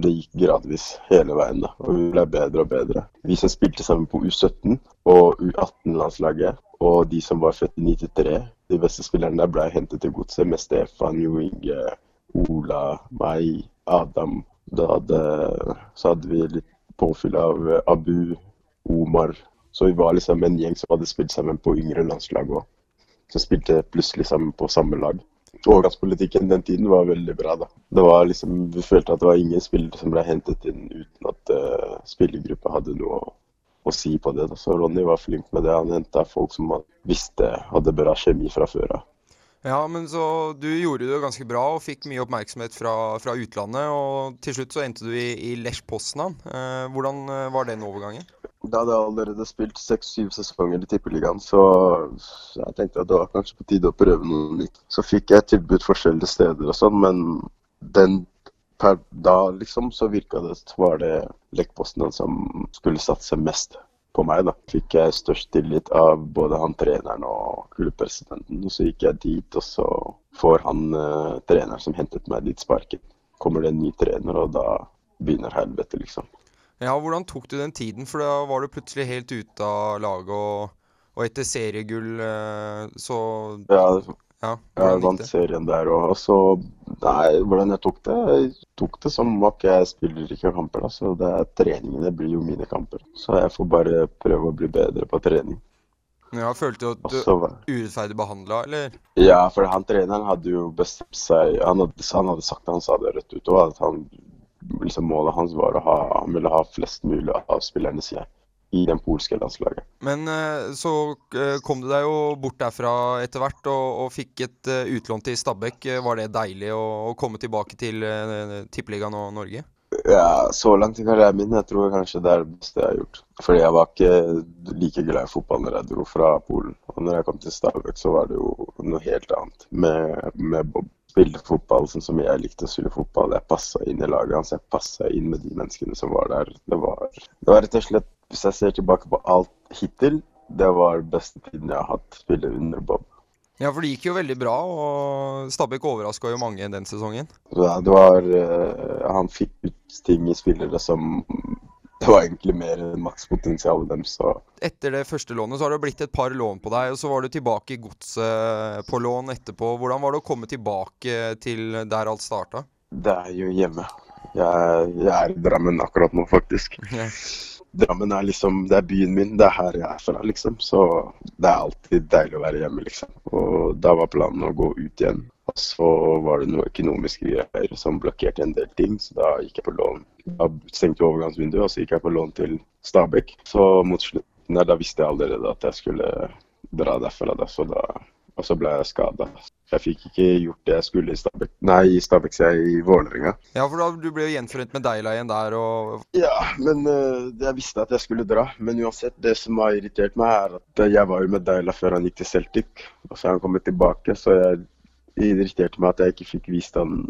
Det 0.00 0.08
gikk 0.08 0.38
gradvis 0.40 0.86
hele 1.10 1.36
veien, 1.36 1.60
da. 1.60 1.74
Og 1.84 1.98
vi 1.98 2.06
ble 2.14 2.24
bedre 2.32 2.64
og 2.64 2.70
bedre. 2.70 3.02
Vi 3.28 3.36
som 3.36 3.52
spilte 3.52 3.84
sammen 3.84 4.06
på 4.08 4.22
U17 4.24 4.78
og 5.12 5.42
U18-landslaget, 5.44 6.62
og 6.80 7.10
de 7.10 7.20
som 7.20 7.44
var 7.44 7.52
født 7.52 7.76
i 7.76 7.84
93, 7.92 8.40
de 8.72 8.80
beste 8.80 9.04
spillerne 9.04 9.36
der 9.42 9.52
ble 9.52 9.68
hentet 9.74 10.00
til 10.00 10.14
godset 10.16 10.48
med 10.48 10.62
Stefan, 10.62 11.20
Jo 11.20 11.36
Inge, 11.44 11.92
Ola, 12.48 12.96
meg, 13.20 13.66
Adam. 13.84 14.42
Da 14.64 14.86
hadde, 14.94 15.18
så 15.94 16.14
hadde 16.14 16.28
vi 16.28 16.46
litt 16.58 16.70
påfyll 16.96 17.36
av 17.36 17.70
eh, 17.70 17.80
Abu, 17.86 18.36
Omar. 18.88 19.36
Så 19.72 19.86
vi 19.86 19.92
var 19.92 20.14
liksom 20.14 20.42
en 20.42 20.58
gjeng 20.58 20.76
som 20.76 20.94
hadde 20.94 21.06
spilt 21.06 21.30
sammen 21.30 21.58
på 21.58 21.76
yngre 21.78 22.04
landslag 22.06 22.50
òg. 22.50 22.64
Som 23.32 23.42
spilte 23.42 23.82
plutselig 23.82 24.26
sammen 24.26 24.52
på 24.52 24.68
samme 24.68 24.96
lag. 25.00 25.18
Overgangspolitikken 25.66 26.48
den 26.48 26.62
tiden 26.62 26.88
var 26.88 27.04
veldig 27.04 27.36
bra. 27.36 27.56
da. 27.56 27.68
Det 27.88 28.02
var 28.02 28.24
liksom, 28.24 28.70
Vi 28.70 28.82
følte 28.82 29.12
at 29.12 29.20
det 29.20 29.26
var 29.26 29.40
ingen 29.40 29.60
spillere 29.60 29.98
som 29.98 30.12
ble 30.12 30.22
hentet 30.22 30.64
inn 30.68 30.90
uten 30.92 31.30
at 31.30 31.54
uh, 31.54 31.96
spillergruppa 32.04 32.74
hadde 32.74 32.96
noe 32.98 33.20
å, 33.20 33.32
å, 33.82 33.94
si 33.94 34.18
på 34.18 34.32
det. 34.36 34.48
da. 34.52 34.58
Så 34.60 34.76
Ronny 34.78 35.02
var 35.02 35.22
flink 35.22 35.46
med 35.52 35.64
det. 35.64 35.72
Han 35.72 35.94
henta 35.94 36.24
folk 36.28 36.52
som 36.52 36.70
han 36.74 36.84
visste 37.08 37.48
hadde 37.70 37.96
bra 37.96 38.14
kjemi 38.18 38.52
fra 38.52 38.68
før 38.70 38.98
av. 38.98 39.06
Ja, 39.64 39.78
men 39.88 40.04
så 40.08 40.52
du 40.60 40.68
gjorde 40.68 41.06
det 41.08 41.18
ganske 41.22 41.44
bra 41.48 41.62
og 41.72 41.80
fikk 41.80 42.04
mye 42.10 42.20
oppmerksomhet 42.20 42.74
fra, 42.76 42.92
fra 43.22 43.32
utlandet. 43.40 43.86
Og 43.88 44.36
til 44.44 44.58
slutt 44.58 44.76
så 44.76 44.82
endte 44.84 45.06
du 45.08 45.14
i, 45.16 45.30
i 45.40 45.54
Lech 45.56 45.80
Poznan. 45.88 46.36
Eh, 46.44 46.84
hvordan 46.92 47.22
eh, 47.32 47.46
var 47.54 47.70
den 47.70 47.86
overgangen? 47.86 48.26
Da 48.68 48.82
hadde 48.82 48.92
jeg 48.92 49.08
allerede 49.08 49.46
spilt 49.48 49.80
seks-syv 49.80 50.28
sesonger 50.36 50.84
i 50.84 50.88
Tippeligaen, 50.88 51.40
så 51.40 51.62
jeg 52.56 52.76
tenkte 52.76 53.02
at 53.02 53.08
det 53.10 53.18
var 53.18 53.32
kanskje 53.32 53.58
på 53.58 53.66
tide 53.72 53.90
å 53.90 53.96
prøve 53.96 54.24
noe 54.28 54.58
nytt. 54.60 54.78
Så 54.92 55.04
fikk 55.04 55.32
jeg 55.32 55.48
tilbud 55.52 55.84
forskjellige 55.84 56.28
steder 56.32 56.68
og 56.68 56.76
sånn, 56.76 57.00
men 57.00 57.24
den 57.96 58.22
per 58.80 58.98
da 59.24 59.50
liksom 59.54 59.90
så 59.94 60.08
virka 60.12 60.40
det 60.44 60.56
var 60.80 61.00
det 61.00 61.12
Lech 61.56 61.72
Poznan 61.76 62.12
som 62.12 62.66
skulle 62.76 63.00
satse 63.00 63.36
mest 63.40 63.78
på 64.14 64.24
meg. 64.26 64.44
da. 64.48 64.54
Fikk 64.70 64.96
jeg 64.96 65.16
størst 65.16 65.50
tillit 65.54 65.90
av 65.96 66.22
både 66.36 66.58
han 66.60 66.76
treneren 66.78 67.26
og 67.28 67.66
klubbpresidenten. 67.76 68.62
Og 68.64 68.72
så 68.72 68.88
gikk 68.88 69.06
jeg 69.08 69.20
dit, 69.24 69.58
og 69.58 69.66
så 69.66 69.88
får 70.38 70.64
han 70.66 70.86
uh, 70.94 71.40
treneren 71.50 71.82
som 71.82 71.96
hentet 71.98 72.30
meg 72.30 72.46
dit, 72.48 72.60
sparken. 72.60 73.02
Kommer 73.42 73.64
det 73.64 73.74
en 73.74 73.82
ny 73.82 73.92
trener, 74.00 74.38
og 74.44 74.54
da 74.54 74.78
begynner 75.24 75.54
helvete, 75.54 76.00
liksom. 76.00 76.28
Ja, 76.82 76.94
Hvordan 76.98 77.26
tok 77.26 77.46
du 77.50 77.58
den 77.58 77.72
tiden? 77.74 78.06
For 78.06 78.22
da 78.22 78.44
var 78.50 78.62
du 78.62 78.72
plutselig 78.72 79.06
helt 79.08 79.32
ute 79.32 79.66
av 79.66 80.00
laget, 80.02 80.34
og, 80.34 80.96
og 81.14 81.26
etter 81.26 81.46
seriegull 81.46 82.20
uh, 82.20 82.86
så 82.98 83.18
Ja, 83.70 83.86
ja, 84.44 84.54
jeg 84.80 85.02
vant 85.02 85.22
serien 85.26 85.66
der 85.68 85.90
òg. 85.90 86.10
Og 86.14 86.18
så 86.20 86.38
Nei, 87.04 87.40
hvordan 87.42 87.72
jeg 87.74 87.80
tok 87.84 87.96
det? 88.06 88.16
Jeg 88.30 88.50
tok 88.78 88.98
det 89.02 89.10
som 89.12 89.30
at 89.48 89.64
jeg 89.66 89.86
spiller 89.88 90.30
ikke 90.30 90.52
kamper. 90.54 90.84
da, 90.84 90.90
så 90.92 91.14
det 91.18 91.30
er 91.40 91.48
Treningene 91.58 92.12
blir 92.14 92.36
jo 92.36 92.42
mine 92.44 92.68
kamper. 92.70 93.02
Så 93.18 93.38
jeg 93.40 93.52
får 93.54 93.70
bare 93.72 94.04
prøve 94.22 94.50
å 94.50 94.56
bli 94.56 94.68
bedre 94.72 95.08
på 95.10 95.20
trening. 95.24 95.58
Ja, 96.34 96.52
Følte 96.56 96.86
du 96.86 96.90
at 96.92 97.12
du 97.14 97.34
var 97.40 97.56
urettferdig 97.68 98.16
behandla, 98.18 98.62
eller? 98.66 98.94
Ja, 99.20 99.42
for 99.54 99.68
han 99.70 99.84
treneren 99.86 100.26
hadde 100.26 100.50
jo 100.50 100.68
bestemt 100.74 101.14
seg 101.14 101.60
Han 101.62 101.82
hadde, 101.84 102.06
han 102.10 102.30
hadde 102.32 102.46
sagt 102.46 102.70
han 102.70 102.82
sa 102.82 102.96
det 103.02 103.12
rett 103.14 103.36
ut 103.36 103.50
òg, 103.52 103.70
at 103.70 103.82
han, 103.84 104.00
liksom, 104.82 105.06
målet 105.10 105.36
hans 105.36 105.54
var 105.54 105.78
å 105.78 105.84
ha 105.84 105.98
Han 106.20 106.34
ville 106.34 106.50
ha 106.50 106.64
flest 106.74 107.06
mulig 107.06 107.30
av 107.44 107.62
spillerne 107.62 108.02
sine 108.02 108.26
i 108.74 108.84
den 108.88 109.00
polske 109.02 109.38
landslaget. 109.38 109.86
Men 110.04 110.28
eh, 110.30 110.72
så 110.78 110.94
eh, 111.36 111.58
kom 111.64 111.82
du 111.82 111.90
deg 111.90 112.06
jo 112.06 112.16
bort 112.40 112.58
derfra 112.60 112.94
etter 113.24 113.42
hvert 113.42 113.70
og, 113.70 113.84
og 114.04 114.14
fikk 114.14 114.46
et 114.48 114.72
uh, 114.72 114.82
utlån 114.96 115.22
til 115.24 115.38
Stabæk. 115.38 115.90
Var 116.04 116.20
det 116.20 116.32
deilig 116.34 116.72
å, 116.74 116.82
å 117.10 117.14
komme 117.18 117.40
tilbake 117.42 117.78
til 117.80 118.02
Tippeligaen 118.74 119.16
og 119.18 119.32
Norge? 119.36 119.64
Ja, 120.04 120.48
så 120.52 120.76
langt 120.76 120.98
i 120.98 121.04
karrieren 121.04 121.36
min 121.36 121.54
jeg 121.54 121.66
tror 121.68 121.92
kanskje 121.92 122.20
det 122.24 122.32
er 122.32 122.42
det 122.42 122.56
beste 122.58 122.80
jeg 122.80 122.88
har 122.88 122.98
gjort. 122.98 123.20
Fordi 123.44 123.60
jeg 123.60 123.74
var 123.76 123.90
ikke 123.90 124.74
like 124.80 125.04
glad 125.06 125.28
i 125.28 125.32
fotball 125.32 125.62
når 125.64 125.78
jeg 125.78 125.88
dro 125.92 126.06
fra 126.08 126.32
Polen. 126.48 126.74
Og 126.92 126.98
når 127.04 127.18
jeg 127.18 127.26
kom 127.28 127.38
til 127.42 127.54
Stabæk, 127.54 127.96
så 128.00 128.12
var 128.16 128.28
det 128.30 128.40
jo 128.40 128.50
noe 128.82 129.02
helt 129.04 129.34
annet 129.38 129.66
med, 129.70 130.30
med 130.34 130.74
Bob. 130.74 130.90
Spille 131.14 131.38
fotball 131.46 131.84
sånn 131.86 132.02
som 132.02 132.18
jeg 132.18 132.40
likte 132.42 132.66
å 132.66 132.70
spille 132.72 132.90
fotball. 132.90 133.36
Jeg 133.36 133.46
passa 133.46 133.78
inn 133.86 134.02
i 134.02 134.08
laget 134.10 134.34
hans. 134.34 134.50
Jeg 134.50 134.64
passa 134.74 135.06
inn 135.14 135.28
med 135.30 135.44
de 135.46 135.52
menneskene 135.54 135.94
som 135.94 136.10
var 136.10 136.26
der. 136.32 136.50
Det 136.66 136.78
var, 136.82 137.04
det 137.14 137.52
var 137.52 137.62
rett 137.62 137.76
og 137.78 137.84
slett 137.86 138.08
hvis 138.34 138.44
jeg 138.48 138.58
ser 138.58 138.74
tilbake 138.74 139.10
på 139.10 139.22
alt 139.30 139.52
hittil, 139.78 140.20
det 140.50 140.70
var 140.76 141.04
beste 141.08 141.40
tiden 141.46 141.70
jeg 141.70 141.78
har 141.78 141.96
hatt 141.96 142.18
spille 142.18 142.50
under 142.50 142.82
Bob. 142.84 143.06
Ja, 143.62 143.70
for 143.70 143.84
det 143.84 143.92
gikk 143.92 144.08
jo 144.08 144.16
veldig 144.16 144.34
bra, 144.38 144.54
og 144.66 145.52
Stabæk 145.54 145.84
overraska 145.86 146.32
jo 146.32 146.40
mange 146.42 146.66
den 146.70 146.86
sesongen. 146.88 147.28
Ja, 147.54 147.76
det 147.78 147.92
var 147.92 148.26
uh, 148.26 149.04
Han 149.14 149.30
fikk 149.30 149.52
ut 149.68 150.00
ting 150.06 150.26
i 150.26 150.34
spillere 150.34 150.80
som 150.82 151.22
Det 152.02 152.10
var 152.10 152.24
egentlig 152.24 152.56
mer 152.58 152.82
makspotensial. 152.98 152.98
makspotensialet 153.06 153.92
deres. 153.92 154.16
Så. 154.18 154.32
Etter 154.58 154.98
det 154.98 155.04
første 155.06 155.38
lånet 155.38 155.60
så 155.60 155.68
har 155.68 155.76
det 155.76 155.84
blitt 155.86 156.02
et 156.02 156.12
par 156.12 156.34
lån 156.34 156.58
på 156.60 156.72
deg, 156.74 156.92
og 156.92 156.98
så 156.98 157.08
var 157.08 157.22
du 157.22 157.30
tilbake 157.30 157.76
i 157.76 157.80
godset 157.80 158.90
på 158.90 158.98
lån 159.06 159.30
etterpå. 159.38 159.76
Hvordan 159.78 160.02
var 160.02 160.12
det 160.12 160.20
å 160.20 160.26
komme 160.26 160.50
tilbake 160.50 161.36
til 161.40 161.86
der 161.86 162.10
alt 162.10 162.26
starta? 162.26 162.66
Det 162.90 163.14
er 163.14 163.32
jo 163.38 163.54
hjemme. 163.54 163.86
Jeg, 164.34 164.92
jeg 164.98 165.14
er 165.14 165.30
i 165.30 165.42
Drammen 165.46 165.78
akkurat 165.80 166.12
nå, 166.12 166.26
faktisk. 166.26 166.76
Ja. 166.90 167.06
Drammen 167.74 168.12
er 168.14 168.26
liksom, 168.28 168.64
det 168.70 168.76
er 168.78 168.88
byen 168.88 169.14
min, 169.16 169.36
det 169.40 169.46
er 169.48 169.56
her 169.56 169.78
jeg 169.80 169.86
er 169.88 170.02
fra, 170.02 170.20
liksom. 170.22 170.58
Så 170.62 170.80
det 171.34 171.50
er 171.50 171.64
alltid 171.66 172.08
deilig 172.12 172.38
å 172.38 172.42
være 172.44 172.60
hjemme, 172.62 172.84
liksom. 172.86 173.14
Og 173.34 173.80
da 173.82 173.94
var 173.98 174.12
planen 174.12 174.46
å 174.46 174.52
gå 174.54 174.70
ut 174.78 175.04
igjen. 175.04 175.24
Og 175.50 175.58
så 175.60 175.88
var 176.24 176.40
det 176.40 176.52
noe 176.52 176.68
økonomiske 176.70 177.28
greier 177.28 177.76
som 177.76 177.98
blokkerte 178.00 178.46
en 178.46 178.54
del 178.56 178.70
ting, 178.78 178.96
så 179.02 179.18
da 179.18 179.34
gikk 179.42 179.60
jeg 179.60 179.66
på 179.66 179.76
lån. 179.80 180.06
Da 180.38 180.48
stengte 180.72 181.04
jeg 181.04 181.10
overgangsvinduet, 181.10 181.66
og 181.66 181.72
så 181.72 181.82
gikk 181.82 181.96
jeg 181.96 182.06
på 182.06 182.14
lån 182.14 182.32
til 182.38 182.56
Stabæk. 182.86 183.36
Så 183.48 183.68
mot 183.84 184.02
slutten 184.02 184.58
der, 184.60 184.70
da 184.70 184.78
visste 184.80 185.04
jeg 185.04 185.10
allerede 185.10 185.52
at 185.52 185.68
jeg 185.68 185.80
skulle 185.82 186.10
dra 186.74 186.98
derfra, 187.02 187.36
da. 187.36 187.50
Så 187.50 187.66
da 187.68 187.84
og 188.34 188.46
så 188.46 188.56
ble 188.58 188.72
jeg 188.78 188.88
skada. 188.90 189.28
Jeg 189.74 189.82
fikk 189.82 190.04
ikke 190.10 190.26
gjort 190.44 190.68
det 190.68 190.74
jeg 190.76 190.86
skulle 190.86 191.14
i 191.14 191.18
Stabæk. 191.18 191.50
Nei, 191.66 191.82
i 191.96 192.02
Stabæk, 192.02 192.36
sier 192.36 192.54
jeg, 192.54 192.76
i 192.76 192.82
Vålerenga. 192.86 193.34
Ja, 193.56 193.64
for 193.66 193.80
da, 193.82 193.88
du 193.98 194.10
ble 194.14 194.28
jo 194.28 194.34
gjenforent 194.36 194.76
med 194.76 194.84
Deila 194.86 195.14
igjen 195.16 195.30
der 195.30 195.56
og 195.58 196.04
Ja, 196.16 196.34
men 196.60 196.84
uh, 196.86 197.30
jeg 197.42 197.56
visste 197.58 197.82
at 197.82 197.94
jeg 197.94 198.04
skulle 198.04 198.26
dra. 198.28 198.46
Men 198.58 198.82
uansett, 198.84 199.16
det 199.24 199.36
som 199.40 199.58
har 199.64 199.74
irritert 199.78 200.18
meg, 200.20 200.30
er 200.30 200.58
at 200.60 200.84
jeg 200.94 201.10
var 201.10 201.24
jo 201.24 201.34
med 201.34 201.46
Deila 201.48 201.74
før 201.74 201.98
han 201.98 202.06
gikk 202.06 202.20
til 202.22 202.30
Celtic. 202.30 202.86
Og 203.10 203.18
så 203.18 203.28
er 203.28 203.36
han 203.36 203.44
kommet 203.44 203.66
tilbake, 203.66 204.16
så 204.18 204.38
jeg 204.38 204.64
irriterte 205.34 205.82
meg 205.82 205.94
at 205.94 206.04
jeg 206.04 206.14
ikke 206.14 206.30
fikk 206.36 206.52
vist 206.54 206.78
han 206.78 207.02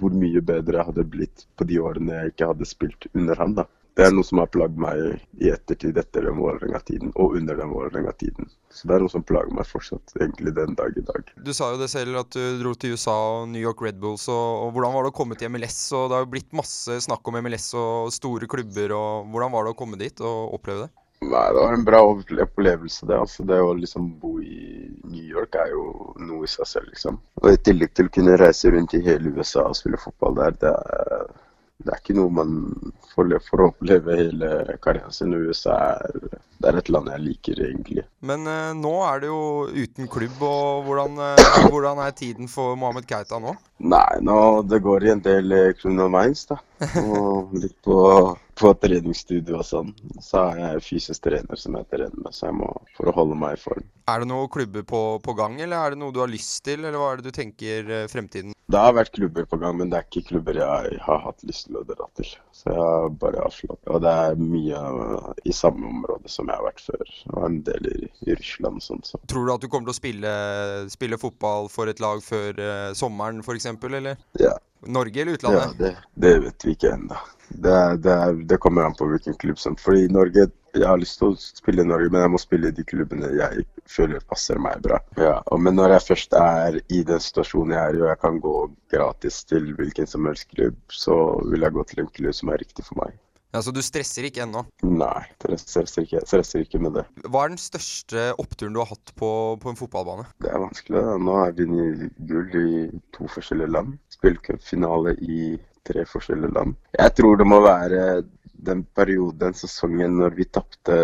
hvor 0.00 0.10
mye 0.10 0.40
bedre 0.42 0.80
jeg 0.80 0.88
hadde 0.88 1.04
blitt 1.06 1.44
på 1.54 1.66
de 1.68 1.76
årene 1.78 2.16
jeg 2.16 2.32
ikke 2.32 2.48
hadde 2.50 2.66
spilt 2.66 3.06
under 3.14 3.38
han. 3.38 3.54
da. 3.60 3.66
Det 3.96 4.04
er 4.04 4.12
noe 4.12 4.26
som 4.28 4.42
har 4.42 4.50
plagd 4.52 4.76
meg 4.76 4.98
i 5.40 5.48
ettertid 5.48 5.96
etter 5.96 6.26
den 6.28 6.36
Vålerenga-tiden, 6.36 7.14
og 7.16 7.38
under 7.38 7.56
den 7.56 7.70
Vålerenga-tiden. 7.72 8.50
Så 8.68 8.90
det 8.90 8.98
er 8.98 9.04
noe 9.06 9.12
som 9.12 9.24
plager 9.24 9.54
meg 9.56 9.64
fortsatt, 9.70 10.12
egentlig 10.20 10.52
den 10.58 10.76
dag 10.76 10.98
i 11.00 11.04
dag. 11.06 11.30
Du 11.46 11.48
sa 11.56 11.70
jo 11.72 11.80
det 11.80 11.88
selv 11.88 12.18
at 12.20 12.36
du 12.36 12.58
dro 12.60 12.74
til 12.76 12.92
USA 12.92 13.14
og 13.38 13.48
New 13.54 13.62
York 13.62 13.80
Red 13.80 13.96
Bulls. 14.02 14.26
Og, 14.28 14.66
og 14.66 14.74
hvordan 14.76 14.92
var 14.92 15.06
det 15.06 15.14
å 15.14 15.16
komme 15.16 15.38
til 15.40 15.48
MLS? 15.54 15.78
Og 15.96 16.10
det 16.10 16.18
har 16.18 16.26
jo 16.26 16.32
blitt 16.34 16.52
masse 16.60 16.98
snakk 17.06 17.24
om 17.24 17.40
MLS 17.40 17.70
og 17.80 18.12
store 18.12 18.50
klubber. 18.52 18.92
og 18.92 19.32
Hvordan 19.32 19.56
var 19.56 19.64
det 19.64 19.72
å 19.72 19.80
komme 19.80 20.00
dit 20.02 20.20
og 20.20 20.58
oppleve 20.58 20.84
det? 20.84 20.92
Nei, 21.24 21.46
Det 21.56 21.62
var 21.62 21.72
en 21.72 21.84
bra 21.88 22.02
opplevelse, 22.04 23.08
det. 23.08 23.16
altså 23.16 23.48
Det 23.48 23.56
å 23.64 23.72
liksom 23.80 24.12
bo 24.20 24.36
i 24.44 24.92
New 25.08 25.24
York 25.24 25.56
er 25.56 25.72
jo 25.72 26.12
noe 26.20 26.44
i 26.44 26.52
seg 26.52 26.68
selv, 26.68 26.92
liksom. 26.92 27.16
Og 27.40 27.48
i 27.54 27.56
tillegg 27.64 27.96
til 27.96 28.10
å 28.10 28.14
kunne 28.18 28.36
reise 28.44 28.76
rundt 28.76 28.92
i 28.92 29.00
hele 29.08 29.32
USA 29.32 29.64
og 29.70 29.80
spille 29.80 30.04
fotball 30.04 30.36
der, 30.36 30.60
det 30.60 30.76
er 30.76 31.30
det 31.84 31.92
er 31.92 32.00
ikke 32.00 32.16
noe 32.16 32.32
man 32.32 32.52
får, 33.12 33.32
oppleve 33.66 34.16
hele 34.16 34.50
karrieren 34.82 35.12
sin. 35.12 35.34
USA 35.34 35.76
er, 36.00 36.38
det 36.62 36.70
er 36.70 36.78
et 36.80 36.90
land 36.92 37.10
jeg 37.12 37.24
liker, 37.24 37.60
egentlig. 37.68 38.04
Men 38.24 38.48
eh, 38.48 38.72
nå 38.76 38.94
er 39.06 39.22
det 39.22 39.30
jo 39.30 39.40
uten 39.68 40.08
klubb, 40.12 40.40
og 40.46 40.86
hvordan, 40.88 41.20
eh, 41.26 41.68
hvordan 41.68 42.00
er 42.02 42.16
tiden 42.16 42.48
for 42.50 42.78
Mohammed 42.80 43.08
Keita 43.08 43.40
nå? 43.42 43.54
Nei, 43.84 44.20
nå 44.24 44.38
det 44.64 44.80
går 44.84 45.04
i 45.04 45.12
en 45.12 45.22
del 45.24 45.52
eh, 45.52 45.74
criminal 45.76 46.12
minds, 46.12 46.46
da. 46.48 46.58
Og 47.00 47.54
litt 47.56 47.76
på, 47.84 47.98
på 48.58 48.72
treningsstudio 48.82 49.60
og 49.60 49.66
sånn. 49.66 49.92
Så 50.22 50.42
er 50.50 50.60
jeg 50.62 50.84
fysisk 50.84 51.24
trener 51.26 51.60
som 51.60 51.78
jeg 51.78 51.88
trener 51.92 52.18
med, 52.20 52.34
så 52.36 52.50
jeg 52.50 52.58
må 52.58 52.68
for 52.96 53.10
å 53.10 53.16
holde 53.16 53.38
meg 53.38 53.56
i 53.56 53.62
form. 53.62 53.86
Er 54.10 54.22
det 54.22 54.28
noen 54.30 54.50
klubber 54.52 54.84
på, 54.86 55.00
på 55.24 55.36
gang, 55.38 55.56
eller 55.62 55.80
er 55.80 55.94
det 55.94 56.00
noe 56.02 56.14
du 56.14 56.20
har 56.22 56.30
lyst 56.30 56.60
til, 56.66 56.84
eller 56.84 57.00
hva 57.00 57.12
er 57.12 57.22
det 57.22 57.32
du 57.32 57.36
tenker 57.36 57.90
eh, 57.90 58.06
fremtiden? 58.12 58.54
Det 58.66 58.80
har 58.82 58.96
vært 58.96 59.12
klubber 59.14 59.46
på 59.46 59.60
gang, 59.62 59.76
men 59.78 59.92
det 59.92 59.98
er 59.98 60.06
ikke 60.08 60.28
klubber 60.32 60.56
jeg 60.58 60.96
har 61.04 61.20
hatt 61.22 61.44
lyst 61.46 61.68
til 61.68 61.78
å 61.78 61.84
dra 61.86 62.08
til. 62.18 62.30
Så 62.50 62.72
jeg 62.72 62.80
har 62.80 63.12
bare 63.22 63.44
avslått. 63.46 63.78
Og 63.94 64.00
det 64.02 64.14
er 64.26 64.40
mye 64.40 64.80
i 65.46 65.54
samme 65.54 65.86
område 65.86 66.32
som 66.32 66.50
jeg 66.50 66.58
har 66.58 66.66
vært 66.66 66.82
før. 66.82 67.12
Og 67.30 67.44
en 67.46 67.60
del 67.68 67.86
i, 67.92 68.08
i 68.26 68.34
Russland 68.34 68.82
og 68.82 68.86
sånt. 68.88 69.06
Så. 69.06 69.20
Tror 69.30 69.46
du 69.46 69.52
at 69.54 69.62
du 69.62 69.68
kommer 69.70 69.86
til 69.86 69.94
å 69.94 70.00
spille, 70.00 70.32
spille 70.90 71.20
fotball 71.22 71.70
for 71.70 71.92
et 71.92 72.02
lag 72.02 72.24
før 72.26 72.58
uh, 72.58 72.90
sommeren 72.98 73.38
f.eks., 73.44 73.70
eller? 73.70 74.18
Ja. 74.42 74.56
Norge 74.86 75.20
eller 75.22 75.36
Ja, 75.46 75.66
utlandet? 75.66 75.78
det, 75.78 75.96
det 76.14 76.34
vet 76.44 76.64
vi 76.66 76.74
ikke 76.76 76.92
ennå. 76.96 77.18
Det, 77.48 77.96
det, 78.02 78.14
det 78.50 78.58
kommer 78.58 78.82
an 78.88 78.94
på 78.98 79.06
hvilken 79.06 79.36
klubb 79.38 79.58
som 79.62 79.76
Fordi 79.78 80.08
Norge 80.10 80.48
Jeg 80.74 80.82
har 80.88 80.98
lyst 80.98 81.20
til 81.20 81.28
å 81.30 81.36
spille 81.38 81.84
i 81.84 81.86
Norge, 81.86 82.08
men 82.10 82.24
jeg 82.24 82.32
må 82.34 82.40
spille 82.42 82.68
i 82.68 82.74
de 82.74 82.82
klubbene 82.84 83.30
jeg 83.38 83.62
føler 83.88 84.20
passer 84.28 84.58
meg 84.60 84.82
bra. 84.84 84.98
Ja, 85.16 85.36
og 85.46 85.60
Men 85.62 85.78
når 85.78 85.94
jeg 85.94 86.04
først 86.08 86.34
er 86.36 86.80
i 86.92 86.98
den 87.06 87.22
situasjonen 87.22 87.72
jeg 87.76 87.80
er 87.92 87.96
i, 87.96 88.02
og 88.02 88.10
jeg 88.10 88.20
kan 88.24 88.40
gå 88.44 88.56
gratis 88.92 89.38
til 89.48 89.70
hvilken 89.78 90.10
som 90.10 90.26
helst 90.28 90.50
klubb, 90.52 90.76
så 90.92 91.16
vil 91.48 91.64
jeg 91.64 91.72
gå 91.78 91.84
til 91.88 92.02
en 92.04 92.10
klubb 92.18 92.34
som 92.36 92.52
er 92.52 92.60
riktig 92.60 92.84
for 92.84 92.98
meg. 93.00 93.14
Ja, 93.54 93.62
Så 93.62 93.72
du 93.72 93.80
stresser 93.84 94.26
ikke 94.28 94.42
ennå? 94.44 94.64
Nei, 94.84 95.22
jeg 95.46 95.60
stresser 95.62 96.04
ikke, 96.04 96.18
jeg 96.18 96.28
stresser 96.28 96.64
ikke 96.64 96.80
med 96.82 96.98
det. 96.98 97.04
Hva 97.24 97.44
er 97.46 97.54
den 97.54 97.60
største 97.62 98.26
oppturen 98.42 98.74
du 98.76 98.82
har 98.82 98.90
hatt 98.90 99.12
på, 99.16 99.30
på 99.62 99.70
en 99.72 99.78
fotballbane? 99.78 100.26
Det 100.44 100.50
er 100.52 100.60
vanskelig. 100.60 101.04
da. 101.06 101.14
Nå 101.22 101.36
har 101.38 101.52
jeg 101.52 101.58
vunnet 101.62 102.18
gull 102.28 102.58
i 102.60 102.72
to 103.16 103.30
forskjellige 103.32 103.72
land. 103.72 103.96
Spilt 104.12 104.42
cupfinale 104.44 105.14
i 105.22 105.54
tre 105.86 106.04
forskjellige 106.10 106.52
land. 106.56 106.76
Jeg 106.98 107.14
tror 107.16 107.38
det 107.40 107.48
må 107.48 107.62
være 107.64 108.02
den 108.66 108.82
perioden, 108.98 109.38
den 109.40 109.54
sesongen, 109.56 110.18
når 110.20 110.36
vi 110.36 110.48
tapte 110.50 110.96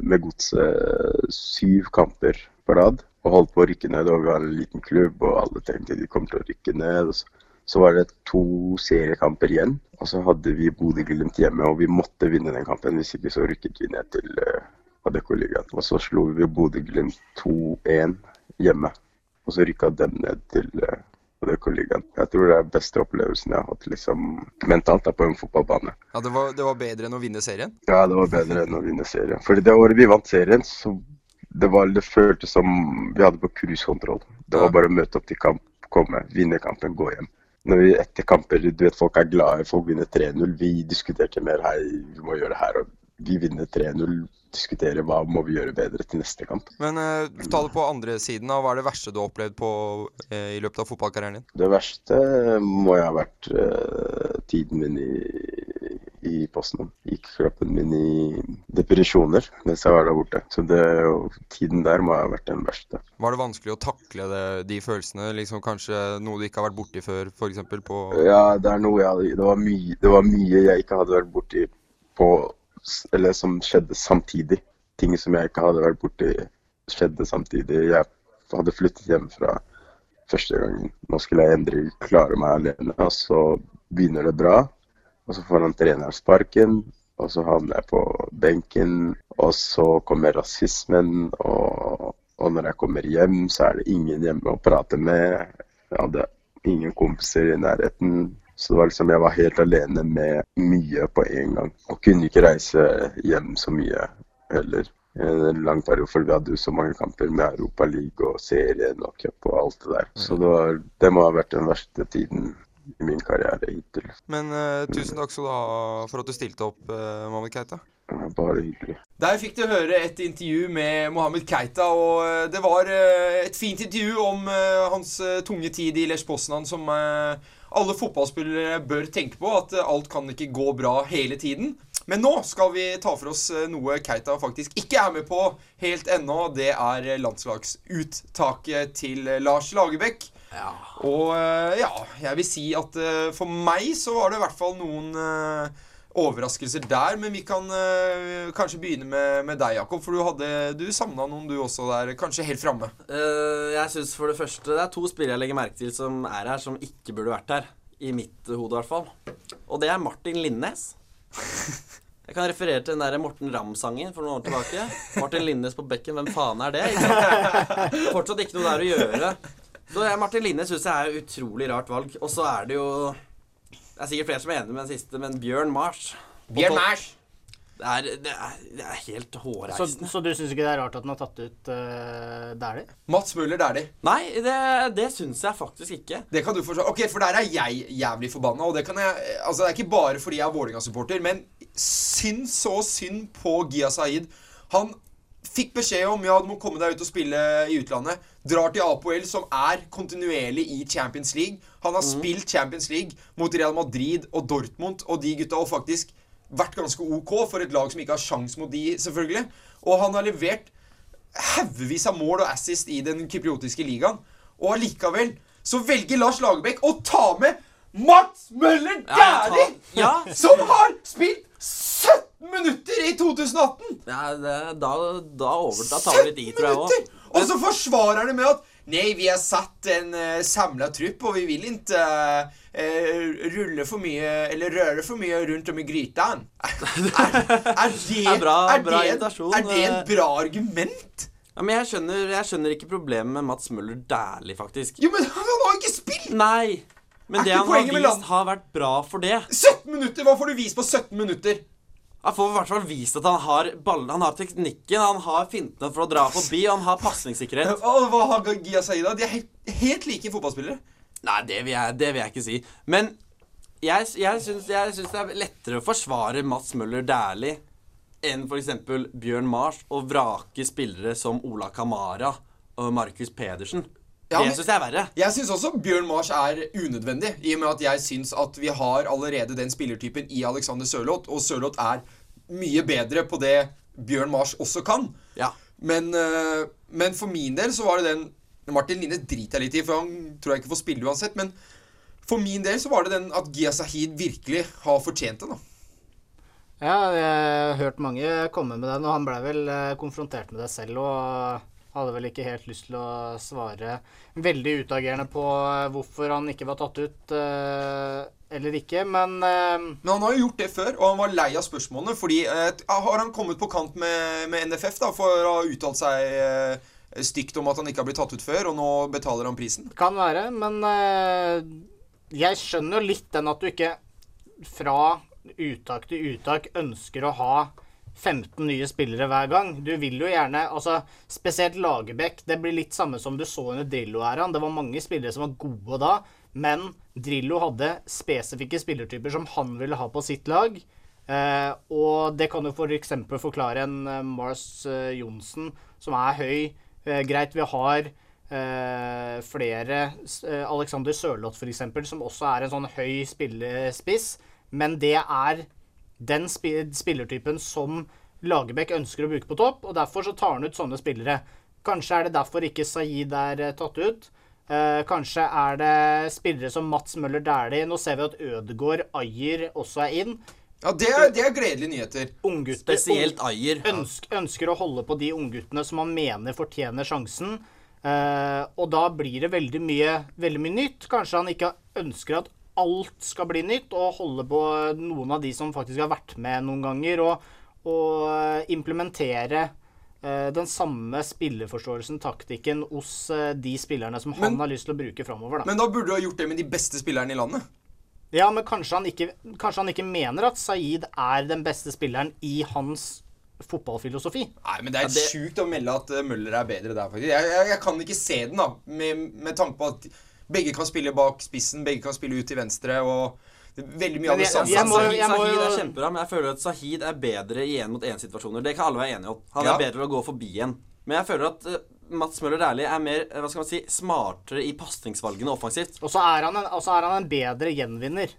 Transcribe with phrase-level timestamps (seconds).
[0.00, 4.08] med godset syv kamper på rad og holdt på å rykke ned.
[4.10, 7.12] Og vi var en liten klubb, og alle tenkte de kom til å rykke ned.
[7.12, 7.28] og så
[7.64, 8.44] så var det to
[8.80, 12.98] seriekamper igjen, og så hadde vi Bodø-Glimt hjemme, og vi måtte vinne den kampen.
[13.00, 14.60] Hvis ikke så rykket vi ned til uh,
[15.08, 15.70] Adeccoligaen.
[15.72, 18.18] Og så slo vi Bodø-Glimt 2-1
[18.62, 18.90] hjemme,
[19.44, 20.98] og så rykka dem ned til uh,
[21.44, 22.04] Adeccoligaen.
[22.18, 24.28] Jeg tror det er beste opplevelsen jeg har hatt liksom
[24.68, 25.96] mentalt da, på en fotballbane.
[26.12, 27.74] Ja, det var, det var bedre enn å vinne serien?
[27.88, 29.40] Ja, det var bedre enn å vinne serien.
[29.44, 30.96] Fordi det året vi vant serien, så
[31.48, 32.68] det, var, det føltes som
[33.14, 34.20] vi hadde på cruisekontroll.
[34.46, 35.62] Det var bare å møte opp til kamp,
[35.94, 37.28] komme, vinne kampen, gå hjem.
[37.64, 40.56] Når vi etter kamper, du vet folk er glade, folk vinner 3-0.
[40.60, 41.78] Vi diskuterte mer hei,
[42.12, 42.80] vi må gjøre det her.
[42.82, 42.90] og
[43.24, 44.18] Vi vinner 3-0,
[44.54, 46.68] diskutere hva må vi gjøre bedre til neste kamp.
[46.82, 48.52] Men eh, ta det på andre siden.
[48.52, 48.60] da.
[48.60, 49.70] Hva er det verste du har opplevd på,
[50.28, 51.46] eh, i løpet av fotballkarrieren din?
[51.64, 52.20] Det verste
[52.60, 55.10] må jo ha vært eh, tiden min i,
[56.24, 56.90] i Posten.
[57.08, 58.42] Gikk kroppen min i
[58.76, 60.42] depresjoner mens jeg var der borte.
[60.52, 60.80] Så det,
[61.52, 63.00] tiden der må ha vært den verste.
[63.22, 65.30] Var det vanskelig å takle det, de følelsene?
[65.38, 67.62] Liksom Kanskje noe du ikke har vært borti før, f.eks.
[67.86, 71.66] på Ja, det jeg Det var mye, det var mye jeg ikke hadde vært borti
[72.18, 72.30] på
[73.16, 74.60] Eller som skjedde samtidig.
[75.00, 76.32] Ting som jeg ikke hadde vært borti,
[76.92, 77.86] skjedde samtidig.
[77.90, 78.04] Jeg
[78.52, 79.56] hadde flyttet hjemmefra
[80.30, 80.92] første gangen.
[81.10, 82.94] Nå skulle jeg endelig klare meg alene.
[83.00, 83.40] Og så
[83.94, 84.58] begynner det bra.
[85.28, 86.82] Og så får han treneren sparken.
[87.16, 88.00] Og så havner jeg på
[88.32, 89.14] benken.
[89.38, 91.28] Og så kommer rasismen.
[91.38, 95.54] Og, og når jeg kommer hjem, så er det ingen hjemme å prate med.
[95.90, 96.26] Jeg hadde
[96.64, 98.34] ingen kompiser i nærheten.
[98.56, 101.72] Så det var liksom, jeg var helt alene med mye på en gang.
[101.90, 102.84] Og kunne ikke reise
[103.24, 104.10] hjem så mye
[104.52, 104.90] heller.
[105.14, 109.02] En lang periode, for vi hadde jo så mange kamper med Europa League og serien
[109.06, 110.08] og cup og alt det der.
[110.18, 112.48] Så det, var, det må ha vært den verste tiden
[113.00, 114.10] i min karriere hittil.
[114.30, 117.80] Men uh, tusen takk skal du ha for at du stilte opp, uh, Mohammed Keita.
[118.36, 118.98] Bare hyggelig.
[119.22, 123.80] Der fikk du høre et intervju med Mohammed Keita, og eh, det var et fint
[123.80, 124.50] intervju om
[124.92, 125.14] hans
[125.48, 130.50] tunge tid i Lech Poznan, som alle fotballspillere bør tenke på, at alt kan ikke
[130.52, 131.78] gå bra hele tiden.
[132.04, 135.40] Men nå skal vi ta for oss noe Keita faktisk ikke er med på
[135.80, 136.50] helt ennå.
[136.52, 140.28] Det er landslagsuttaket til Lars Lagerbäck.
[141.04, 141.90] Og eh, ja,
[142.22, 145.84] jeg vil si at eh, for meg så var det i hvert fall noen eh,
[146.14, 147.18] overraskelser der.
[147.20, 150.02] Men vi kan eh, kanskje begynne med, med deg, Jakob.
[150.04, 152.90] For du, hadde, du savna noen du også der, kanskje helt framme.
[153.08, 156.22] Uh, jeg synes for det første Det er to spillere jeg legger merke til som
[156.30, 157.72] er her, som ikke burde vært her.
[158.04, 159.06] I mitt hode, i hvert fall.
[159.70, 160.92] Og det er Martin Linnes.
[162.24, 164.86] Jeg kan referere til den der Morten Ramm-sangen for noen år tilbake.
[165.20, 166.84] Martin Linnes på bekken, hvem faen er det?
[168.14, 169.32] Fortsatt ikke noe der å gjøre.
[169.92, 172.14] Så Martin Linne syns jeg er et utrolig rart valg.
[172.20, 172.86] Og så er det jo
[173.94, 176.14] Det er sikkert flere som er enig med den siste, men Bjørn Mars.
[176.54, 177.12] Bjørn Mars!
[177.74, 180.06] Det er, det er, det er helt hårreisende.
[180.06, 182.94] så du syns ikke det er rart at den har tatt ut uh, Dæhlie?
[183.10, 183.88] Mats Møller Dæhlie.
[184.06, 184.54] Nei, det,
[184.94, 186.20] det syns jeg faktisk ikke.
[186.30, 186.86] Det kan du forstå.
[186.92, 188.68] Ok, For der er jeg jævlig forbanna.
[188.68, 189.10] Og det kan jeg
[189.42, 191.42] Altså, det er ikke bare fordi jeg er Vålerenga-supporter, men
[191.74, 194.30] synd så synd på Gia Saeed.
[194.76, 194.94] Han
[195.54, 197.38] fikk beskjed om ja, du må komme deg ut og spille
[197.70, 198.22] i utlandet.
[198.48, 201.60] Drar til Apoel, som er kontinuerlig i Champions League.
[201.86, 206.10] Han har spilt Champions League mot Real Madrid og Dortmund og de gutta, og faktisk
[206.54, 209.46] vært ganske OK for et lag som ikke har sjans mot de, selvfølgelig.
[209.86, 210.70] Og han har levert
[211.54, 214.20] haugevis av mål og assist i den kypriotiske ligaen.
[214.60, 215.34] Og allikevel
[215.64, 217.62] så velger Lars Lagerbäck å ta med
[217.94, 219.74] Mats Møller Ja, Dæhlie!
[219.96, 220.12] ja.
[220.34, 223.98] Som har spilt 17 minutter i 2018!
[224.08, 224.92] Ja, det, da,
[225.22, 227.12] da, over, da tar vi litt i, tror jeg òg.
[227.34, 231.38] Og så forsvarer det med at Nei, vi har satt en uh, samla trupp, og
[231.38, 232.00] vi vil ikke
[232.76, 236.26] eh, rulle for mye Eller røre for mye rundt om i gryta.
[236.36, 240.02] Er, er, det, er bra- er, bra det, er det en eh.
[240.10, 241.30] bra argument?
[241.54, 244.98] Ja, men jeg skjønner, jeg skjønner ikke problemet med Mats Møller Dæhlie, faktisk.
[245.00, 246.32] Jo, men han har jo ikke spilt!
[246.34, 246.82] Nei,
[247.30, 249.38] Men Er det han har vist, har vært bra for det.
[249.48, 250.26] 17 minutter!
[250.26, 251.62] Hva får du vist på 17 minutter?
[252.24, 255.48] Han får i hvert fall vist at han har ballen, han har teknikken, han har
[255.52, 257.82] fintene for å dra forbi, og han har pasningssikkerhet.
[257.90, 259.12] Og hva har Gia Saida?
[259.18, 259.50] De er helt,
[259.82, 260.78] helt like fotballspillere.
[261.24, 262.56] Nei, det vil jeg, det vil jeg ikke si.
[262.88, 263.12] Men
[263.84, 267.58] jeg, jeg syns det er lettere å forsvare Mats Møller Dæhlie
[268.24, 268.72] enn f.eks.
[269.12, 272.32] Bjørn Mars og vrake spillere som Ola Kamara
[272.80, 273.84] og Markus Pedersen.
[274.34, 275.06] Ja, men- det syns jeg er verre.
[275.16, 278.68] Jeg syns også Bjørn Mars er unødvendig, i og med at jeg syns at vi
[278.74, 282.02] har allerede den spillertypen i Alexander Sørloth, og Sørloth er
[282.50, 285.08] mye bedre på det Bjørn Mars også kan.
[285.38, 285.52] Ja.
[285.78, 288.30] Men, øh, men for min del så var det den
[288.72, 291.34] Martin Line driter jeg litt i, for han tror jeg ikke får spille uansett.
[291.36, 291.52] Men
[292.26, 295.48] for min del så var det den at Gia Sahid virkelig har fortjent det.
[295.50, 295.58] da.
[296.84, 300.60] Ja, jeg har hørt mange komme med den, og han ble vel eh, konfrontert med
[300.64, 301.60] det selv og
[301.94, 303.08] hadde vel ikke helt lyst til å
[303.42, 303.98] svare
[304.42, 308.24] veldig utagerende på eh, hvorfor han ikke var tatt ut eh,
[308.54, 311.48] eller ikke, men eh, Men han har jo gjort det før, og han var lei
[311.58, 312.16] av spørsmålene.
[312.18, 315.98] Fordi eh, Har han kommet på kant med, med NFF da, for å ha uttalt
[316.02, 316.90] seg
[317.22, 319.86] stygt om at han ikke har blitt tatt ut før, og nå betaler han prisen?
[319.98, 320.80] Kan være, men
[322.34, 323.92] jeg skjønner jo litt den at du ikke
[324.66, 325.20] fra
[325.54, 327.54] uttak til uttak ønsker å ha
[328.14, 329.72] 15 nye spillere hver gang.
[329.84, 331.00] Du vil jo gjerne altså
[331.30, 332.44] Spesielt Lagerbäck.
[332.46, 334.54] Det blir litt samme som du så under Drillo-æraen.
[334.54, 336.12] Det var mange spillere som var gode da,
[336.54, 340.78] men Drillo hadde spesifikke spillertyper som han ville ha på sitt lag.
[341.24, 343.14] Eh, og det kan jo f.eks.
[343.30, 346.58] For forklare en eh, Mars eh, Johnsen som er høy.
[347.04, 352.90] Eh, greit, vi har eh, flere eh, Alexander Sørloth f.eks., som også er en sånn
[352.96, 354.34] høy spillespiss.
[354.74, 355.64] Men det er
[356.18, 358.04] den spi spillertypen som
[358.44, 361.40] Lagerbäck ønsker å bruke på topp, og derfor så tar han ut sånne spillere.
[361.84, 364.28] Kanskje er det derfor ikke Saeed er eh, tatt ut.
[364.64, 367.88] Eh, kanskje er det spillere som Mats Møller Dæhlie.
[367.88, 370.36] Nå ser vi at Ødegaard, Ayer også er inn.
[370.84, 372.32] Ja, det er, det er gledelige nyheter.
[372.44, 373.80] Unggutter Spesielt Ayer.
[373.88, 377.56] ønsk, ønsker å holde på de ungguttene som han mener fortjener sjansen.
[378.04, 381.06] Uh, og da blir det veldig mye, veldig mye nytt.
[381.08, 382.50] Kanskje han ikke ønsker at
[382.80, 384.60] alt skal bli nytt, og holde på
[384.98, 387.44] noen av de som faktisk har vært med noen ganger, og,
[387.86, 389.62] og eh, implementere
[390.22, 394.98] eh, den samme spilleforståelsen, taktikken, hos eh, de spillerne som han har lyst til å
[394.98, 395.62] bruke framover.
[395.62, 395.70] Da.
[395.70, 397.62] Men da burde du ha gjort det med de beste spillerne i landet.
[398.34, 399.28] Ja, men kanskje han, ikke,
[399.62, 403.20] kanskje han ikke mener at Saeed er den beste spilleren i hans
[403.62, 404.48] fotballfilosofi.
[404.64, 407.30] Nei, men det er Ja, det- sjukt å melde at Møller er bedre der, faktisk.
[407.30, 408.66] Jeg, jeg, jeg kan ikke se den, da.
[408.90, 410.08] Med, med tanke på at
[410.54, 413.38] begge kan spille bak spissen, begge kan spille ut til venstre, og
[413.74, 414.70] det er veldig mye av det samme.
[414.70, 418.62] jeg jeg, jeg Sahid er kjempebra, men jeg føler at Sahid er bedre i én-mot-én-situasjoner.
[418.62, 419.40] Det kan alle være enige om.
[419.56, 419.74] Han Ja.
[419.74, 420.76] er bedre til å gå forbi en.
[421.04, 421.82] Men jeg føler at eh,
[422.14, 425.98] Mats Møller Dæhlie er mer eh, hva skal man si, smartere i pasningsvalgene offensivt.
[426.02, 428.32] Og så er han en, er han en bedre gjenvinner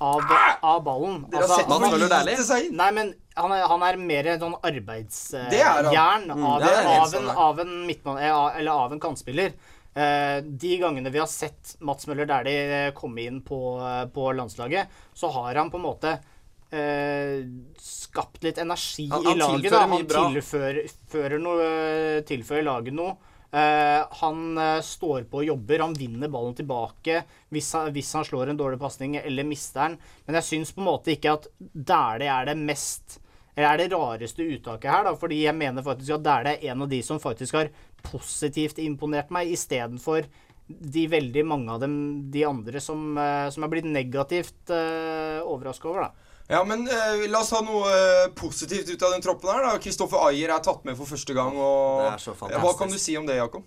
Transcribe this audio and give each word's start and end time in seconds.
av, 0.00 0.22
av 0.62 0.84
ballen. 0.86 1.24
Dere 1.26 1.42
har 1.42 1.48
Altså, 1.48 1.58
sett 1.58 1.72
Mats 1.72 1.90
Møller 1.90 2.12
Dæhlie? 2.14 2.70
Nei, 2.78 2.90
men 2.94 3.10
han 3.38 3.52
er, 3.54 3.64
han 3.70 3.82
er 3.88 3.98
mer 3.98 4.30
en 4.34 4.40
sånn 4.44 4.54
arbeidsjern 4.62 5.90
uh, 5.90 5.90
han. 5.90 6.30
arbeidsjern 6.30 6.30
av, 6.38 6.62
er 6.62 6.86
av, 7.02 7.14
en, 7.18 7.28
av 7.48 7.60
en 7.64 7.74
midtmann... 7.88 8.22
eh, 8.22 8.58
Eller 8.60 8.72
av 8.86 8.94
en 8.94 9.02
kantspiller. 9.02 9.52
Eh, 9.98 10.38
de 10.62 10.76
gangene 10.78 11.10
vi 11.10 11.18
har 11.18 11.26
sett 11.30 11.72
Mats 11.82 12.06
Møller 12.06 12.28
Dæhlie 12.28 12.92
komme 12.94 13.24
inn 13.26 13.40
på, 13.42 13.58
eh, 13.82 14.04
på 14.14 14.28
landslaget, 14.36 14.86
så 15.14 15.30
har 15.34 15.58
han 15.58 15.72
på 15.72 15.80
en 15.80 15.86
måte 15.88 16.12
eh, 16.70 17.40
skapt 17.80 18.44
litt 18.44 18.58
energi 18.62 19.08
Han- 19.10 19.26
i 19.26 19.34
laget. 19.34 19.70
Da. 19.72 19.86
Han 19.86 20.06
tilfører, 20.06 21.38
noe, 21.40 22.22
tilfører 22.28 22.62
laget 22.66 22.94
noe. 22.94 23.16
Eh, 23.50 24.04
han 24.20 24.58
eh, 24.58 24.80
står 24.84 25.24
på 25.30 25.40
og 25.40 25.46
jobber. 25.48 25.80
Han 25.86 25.94
vinner 25.96 26.28
ballen 26.28 26.54
tilbake 26.54 27.22
hvis 27.50 27.72
han, 27.72 27.88
hvis 27.94 28.12
han 28.12 28.26
slår 28.28 28.50
en 28.52 28.60
dårlig 28.60 28.78
pasning 28.78 29.16
eller 29.16 29.48
mister 29.48 29.88
den. 29.88 29.96
Men 30.26 30.36
jeg 30.38 30.44
syns 30.50 30.74
på 30.76 30.84
en 30.84 30.90
måte 30.90 31.14
ikke 31.16 31.32
at 31.38 31.48
Dæhlie 31.58 32.28
er 32.28 32.52
det 32.52 32.58
mest 32.60 33.18
eller 33.58 33.72
er 33.74 33.80
det 33.80 33.90
rareste 33.90 34.44
uttaket 34.54 34.86
her, 34.86 35.02
da, 35.02 35.12
fordi 35.18 35.40
jeg 35.42 35.56
mener 35.58 35.82
faktisk 35.82 36.12
at 36.14 36.22
Dæhlie 36.22 36.52
er 36.60 36.70
en 36.70 36.82
av 36.84 36.90
de 36.92 37.00
som 37.02 37.18
faktisk 37.18 37.56
har 37.58 37.70
positivt 38.06 38.78
imponert 38.82 39.32
meg, 39.34 39.50
istedenfor 39.54 40.28
de 40.68 41.06
veldig 41.08 41.44
mange 41.48 41.72
av 41.72 41.80
dem, 41.80 41.94
de 42.32 42.44
andre 42.44 42.80
som, 42.84 43.10
eh, 43.18 43.48
som 43.52 43.64
er 43.64 43.70
blitt 43.72 43.88
negativt 43.88 44.68
uh, 44.68 45.40
overraska 45.48 45.88
over, 45.88 46.08
da. 46.08 46.28
Ja, 46.48 46.64
men 46.64 46.88
eh, 46.88 47.26
la 47.28 47.42
oss 47.42 47.50
ha 47.52 47.60
noe 47.60 47.88
eh, 47.92 48.30
positivt 48.36 48.88
ut 48.88 49.02
av 49.04 49.12
den 49.12 49.24
troppen 49.24 49.50
her, 49.52 49.66
da. 49.66 49.80
Kristoffer 49.84 50.30
Ayer 50.30 50.54
er 50.54 50.62
tatt 50.64 50.86
med 50.88 50.96
for 50.96 51.10
første 51.10 51.36
gang, 51.36 51.56
og 51.60 52.06
Det 52.06 52.12
er 52.14 52.22
så 52.22 52.32
fantastisk. 52.32 52.64
Hva 52.64 52.78
kan 52.78 52.94
du 52.94 53.00
si 53.00 53.16
om 53.20 53.28
det, 53.28 53.36
Jakob? 53.36 53.66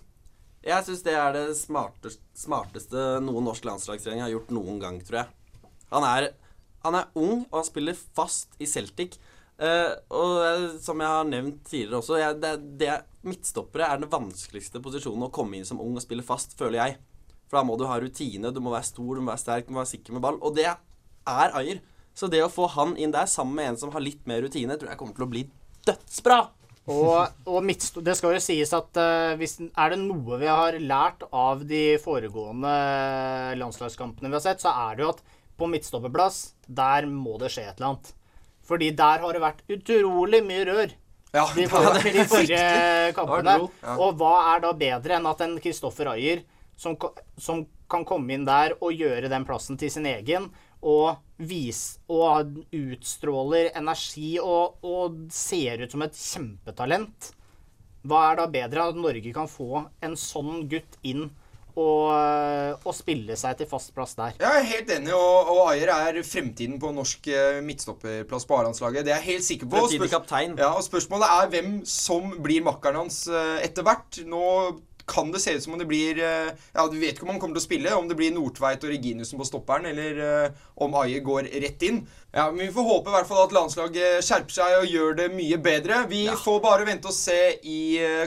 Jeg 0.66 0.86
syns 0.86 1.04
det 1.06 1.14
er 1.18 1.30
det 1.36 1.44
smarteste, 1.58 2.22
smarteste 2.38 3.04
noen 3.22 3.46
norsk 3.46 3.66
landslagstrening 3.66 4.22
har 4.22 4.32
gjort 4.34 4.50
noen 4.54 4.82
gang, 4.82 4.98
tror 5.06 5.20
jeg. 5.20 5.70
Han 5.94 6.06
er, 6.06 6.28
han 6.82 6.98
er 6.98 7.14
ung, 7.18 7.44
og 7.52 7.56
han 7.60 7.68
spiller 7.70 8.02
fast 8.18 8.58
i 8.62 8.66
Celtic. 8.70 9.14
Eh, 9.60 9.92
og 10.16 10.36
eh, 10.46 10.68
som 10.82 11.00
jeg 11.02 11.12
har 11.12 11.26
nevnt 11.28 11.60
tidligere 11.68 12.00
også, 12.00 12.18
jeg, 12.18 12.38
det, 12.42 12.52
det, 12.80 12.94
midtstoppere 13.28 13.86
er 13.86 14.00
den 14.00 14.10
vanskeligste 14.10 14.80
posisjonen 14.82 15.28
å 15.28 15.34
komme 15.34 15.58
inn 15.58 15.68
som 15.68 15.80
ung 15.82 15.94
og 15.98 16.04
spille 16.04 16.24
fast, 16.26 16.56
føler 16.58 16.80
jeg. 16.80 16.96
For 17.46 17.60
da 17.60 17.66
må 17.68 17.76
du 17.78 17.84
ha 17.86 17.98
rutine, 18.00 18.50
du 18.50 18.62
må 18.64 18.72
være 18.72 18.88
stor, 18.88 19.12
du 19.14 19.22
må 19.22 19.30
være 19.30 19.44
sterk, 19.44 19.68
du 19.68 19.74
må 19.76 19.82
være 19.82 19.92
sikker 19.92 20.16
med 20.16 20.24
ball. 20.24 20.40
Og 20.42 20.56
det 20.56 20.66
er 20.70 21.54
Ayer. 21.58 21.82
Så 22.16 22.28
det 22.28 22.42
å 22.44 22.50
få 22.52 22.66
han 22.74 22.96
inn 23.00 23.12
der 23.12 23.28
sammen 23.30 23.56
med 23.56 23.70
en 23.70 23.78
som 23.80 23.92
har 23.94 24.04
litt 24.04 24.24
mer 24.28 24.42
rutine, 24.44 24.76
tror 24.76 24.90
jeg 24.90 25.00
kommer 25.00 25.16
til 25.16 25.26
å 25.26 25.32
bli 25.32 25.46
dødsbra. 25.86 26.40
Og, 26.90 27.44
og 27.46 27.68
det 28.02 28.16
skal 28.18 28.34
jo 28.34 28.40
sies 28.42 28.72
at 28.74 28.98
uh, 28.98 29.34
hvis, 29.38 29.60
er 29.62 29.92
det 29.92 30.00
noe 30.02 30.38
vi 30.40 30.48
har 30.50 30.76
lært 30.82 31.22
av 31.30 31.62
de 31.68 32.00
foregående 32.02 32.72
landslagskampene 33.60 34.32
vi 34.32 34.36
har 34.36 34.44
sett, 34.44 34.64
så 34.64 34.74
er 34.88 34.98
det 34.98 35.06
jo 35.06 35.12
at 35.12 35.22
på 35.60 35.68
midtstopperplass, 35.70 36.40
der 36.66 37.06
må 37.06 37.36
det 37.38 37.52
skje 37.54 37.68
et 37.68 37.78
eller 37.78 37.92
annet. 37.92 38.12
Fordi 38.66 38.90
der 38.96 39.22
har 39.24 39.34
det 39.34 39.42
vært 39.42 39.62
utrolig 39.72 40.42
mye 40.46 40.66
rør. 40.68 40.96
Ja, 41.32 41.46
de, 41.56 41.64
for, 41.70 41.96
de 42.04 42.24
forrige 42.28 43.12
kampene. 43.16 43.54
Ja. 43.80 43.94
Og 43.96 44.18
hva 44.20 44.34
er 44.52 44.64
da 44.66 44.72
bedre 44.76 45.16
enn 45.16 45.28
at 45.30 45.40
en 45.44 45.56
Kristoffer 45.64 46.12
Ayer, 46.12 46.42
som, 46.76 46.96
som 47.40 47.64
kan 47.90 48.04
komme 48.08 48.34
inn 48.36 48.44
der 48.48 48.76
og 48.80 48.92
gjøre 48.96 49.30
den 49.32 49.46
plassen 49.48 49.80
til 49.80 49.92
sin 49.92 50.08
egen, 50.08 50.50
og 50.82 51.22
vis, 51.38 52.00
og 52.10 52.58
utstråler 52.74 53.70
energi 53.78 54.34
og, 54.42 54.82
og 54.82 55.22
ser 55.32 55.84
ut 55.84 55.94
som 55.94 56.04
et 56.04 56.18
kjempetalent. 56.18 57.30
Hva 58.02 58.24
er 58.32 58.40
da 58.40 58.48
bedre 58.50 58.82
enn 58.82 58.96
at 58.96 59.02
Norge 59.04 59.34
kan 59.34 59.50
få 59.50 59.84
en 60.02 60.16
sånn 60.18 60.66
gutt 60.70 60.98
inn 61.06 61.28
og, 61.72 62.12
eh, 62.12 62.74
og 62.84 62.94
spille 62.96 63.36
seg 63.38 63.56
til 63.58 63.68
fast 63.70 63.94
plass 63.96 64.14
der. 64.18 64.36
Jeg 64.40 64.60
er 64.60 64.68
helt 64.74 64.92
enig, 64.98 65.14
og, 65.16 65.48
og 65.54 65.62
Ayer 65.72 65.92
er 65.94 66.20
fremtiden 66.26 66.78
på 66.82 66.92
norsk 66.92 67.28
eh, 67.32 67.60
midtstopperplass 67.64 68.46
på 68.48 68.58
A-landslaget. 68.60 69.06
Det 69.06 69.14
er 69.14 69.20
jeg 69.22 69.30
helt 69.38 69.48
sikker 69.48 69.70
på. 69.70 69.82
Fremtidig 69.86 70.12
kaptein. 70.12 70.56
Ja, 70.60 70.74
og 70.76 70.84
Spørsmålet 70.84 71.32
er 71.38 71.52
hvem 71.54 71.74
som 71.88 72.34
blir 72.44 72.64
makkeren 72.66 73.04
hans 73.04 73.24
eh, 73.30 73.60
etter 73.64 73.86
hvert. 73.86 74.20
Nå 74.28 74.46
kan 75.08 75.32
det 75.34 75.40
se 75.42 75.56
ut 75.56 75.64
som 75.64 75.72
om 75.74 75.80
det 75.80 75.88
blir 75.90 76.20
Ja, 76.22 76.84
Du 76.86 76.94
vet 76.94 77.16
ikke 77.16 77.24
om 77.26 77.32
han 77.32 77.40
kommer 77.42 77.56
til 77.56 77.64
å 77.64 77.64
spille. 77.64 77.94
Om 77.98 78.06
det 78.08 78.14
blir 78.16 78.30
Nordtveit 78.32 78.84
og 78.86 78.92
Reginussen 78.92 79.40
på 79.40 79.48
stopperen, 79.48 79.88
eller 79.90 80.52
om 80.78 80.94
Ayer 81.00 81.24
går 81.26 81.48
rett 81.64 81.82
inn. 81.88 82.04
Ja, 82.30 82.46
men 82.52 82.68
Vi 82.68 82.72
får 82.76 82.86
håpe 82.86 83.10
i 83.10 83.16
hvert 83.16 83.28
fall 83.28 83.42
at 83.42 83.56
landslaget 83.56 84.22
skjerper 84.22 84.54
seg 84.54 84.76
og 84.78 84.86
gjør 84.94 85.18
det 85.18 85.26
mye 85.34 85.58
bedre. 85.60 86.04
Vi 86.08 86.22
får 86.44 86.62
bare 86.62 86.86
vente 86.86 87.10
og 87.10 87.16
se 87.18 87.40
i 87.66 87.80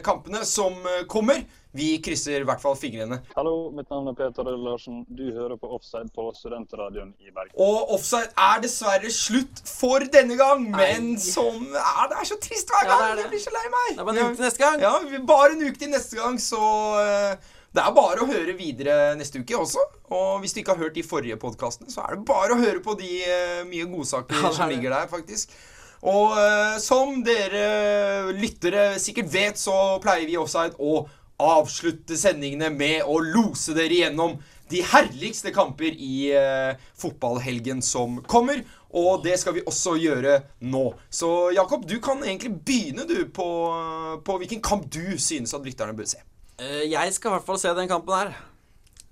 kampene 0.03 0.43
som 0.45 0.75
kommer. 1.07 1.45
Vi 1.75 1.97
krysser 1.99 2.39
i 2.39 2.45
hvert 2.47 2.61
fall 2.63 2.77
fingrene. 2.79 3.17
Hallo, 3.35 3.69
mitt 3.75 3.89
navn 3.91 4.07
er 4.07 4.15
Peter 4.15 4.47
Larsen. 4.47 5.01
Du 5.11 5.25
hører 5.35 5.57
på 5.59 5.67
Offside 5.75 6.07
på 6.15 6.29
Studentradioen 6.37 7.09
i 7.19 7.33
Bergen. 7.35 7.51
Og 7.59 7.91
offside 7.97 8.31
er 8.39 8.61
dessverre 8.63 9.11
slutt 9.11 9.59
for 9.67 10.05
denne 10.13 10.37
gang, 10.39 10.69
men 10.71 11.09
som 11.19 11.65
er, 11.75 12.05
Det 12.13 12.21
er 12.21 12.29
så 12.29 12.37
trist 12.39 12.71
hver 12.71 12.87
gang! 12.87 13.19
Jeg 13.19 13.33
blir 13.33 13.43
så 13.43 13.51
lei 13.57 13.65
meg. 13.73 13.89
Det 13.91 14.05
er 14.05 14.07
bare 14.07 14.23
en 14.23 14.29
uke 14.29 14.37
til 14.37 14.45
neste 14.47 14.63
gang. 14.63 14.85
Ja, 14.85 14.93
bare 15.33 15.49
en 15.57 15.65
uke 15.65 15.81
til 15.81 15.91
neste 15.91 16.19
gang, 16.21 16.39
så 16.39 16.61
eh, 17.01 17.51
det 17.75 17.83
er 17.83 17.97
bare 17.97 18.23
å 18.23 18.29
høre 18.29 18.55
videre 18.55 18.97
neste 19.19 19.43
uke 19.43 19.59
også. 19.59 19.83
Og 20.15 20.39
hvis 20.45 20.55
du 20.55 20.61
ikke 20.61 20.77
har 20.77 20.85
hørt 20.85 20.95
de 20.95 21.03
forrige 21.03 21.39
podkastene, 21.41 21.91
så 21.91 22.05
er 22.05 22.15
det 22.15 22.27
bare 22.29 22.55
å 22.55 22.61
høre 22.61 22.79
på 22.85 22.95
de 23.01 23.11
eh, 23.27 23.65
mye 23.67 23.89
godsaker 23.91 24.39
Ja, 24.45 24.53
som 24.55 24.71
ligger 24.71 24.95
der, 24.95 25.11
faktisk. 25.11 25.51
Og 26.07 26.39
eh, 26.39 26.79
som 26.79 27.19
dere 27.25 28.31
lyttere 28.39 28.93
sikkert 29.01 29.27
vet, 29.35 29.59
så 29.59 29.97
pleier 29.99 30.23
vi 30.29 30.39
Offside 30.39 30.79
å 30.79 31.03
avslutte 31.41 32.17
sendingene 32.17 32.69
med 32.71 33.03
å 33.07 33.17
lose 33.23 33.73
dere 33.75 34.01
gjennom 34.05 34.37
de 34.71 34.81
herligste 34.81 35.51
kamper 35.53 35.93
i 36.01 36.31
eh, 36.33 36.79
fotballhelgen 36.97 37.83
som 37.85 38.21
kommer. 38.25 38.63
Og 38.95 39.21
det 39.25 39.35
skal 39.41 39.57
vi 39.57 39.65
også 39.67 39.97
gjøre 39.99 40.39
nå. 40.71 40.85
Så 41.11 41.51
Jakob, 41.53 41.83
du 41.85 41.97
kan 42.01 42.23
egentlig 42.23 42.53
begynne 42.65 43.03
du 43.09 43.25
på, 43.35 43.47
på 44.25 44.37
hvilken 44.39 44.63
kamp 44.63 44.87
du 44.93 45.17
synes 45.19 45.53
at 45.53 45.65
lytterne 45.67 45.93
bør 45.97 46.07
se. 46.15 46.23
Eh, 46.57 46.85
Jeg 46.87 47.13
skal 47.17 47.33
i 47.33 47.35
hvert 47.35 47.49
fall 47.49 47.59
se 47.61 47.73
den 47.77 47.91
kampen 47.91 48.15
her. 48.15 48.35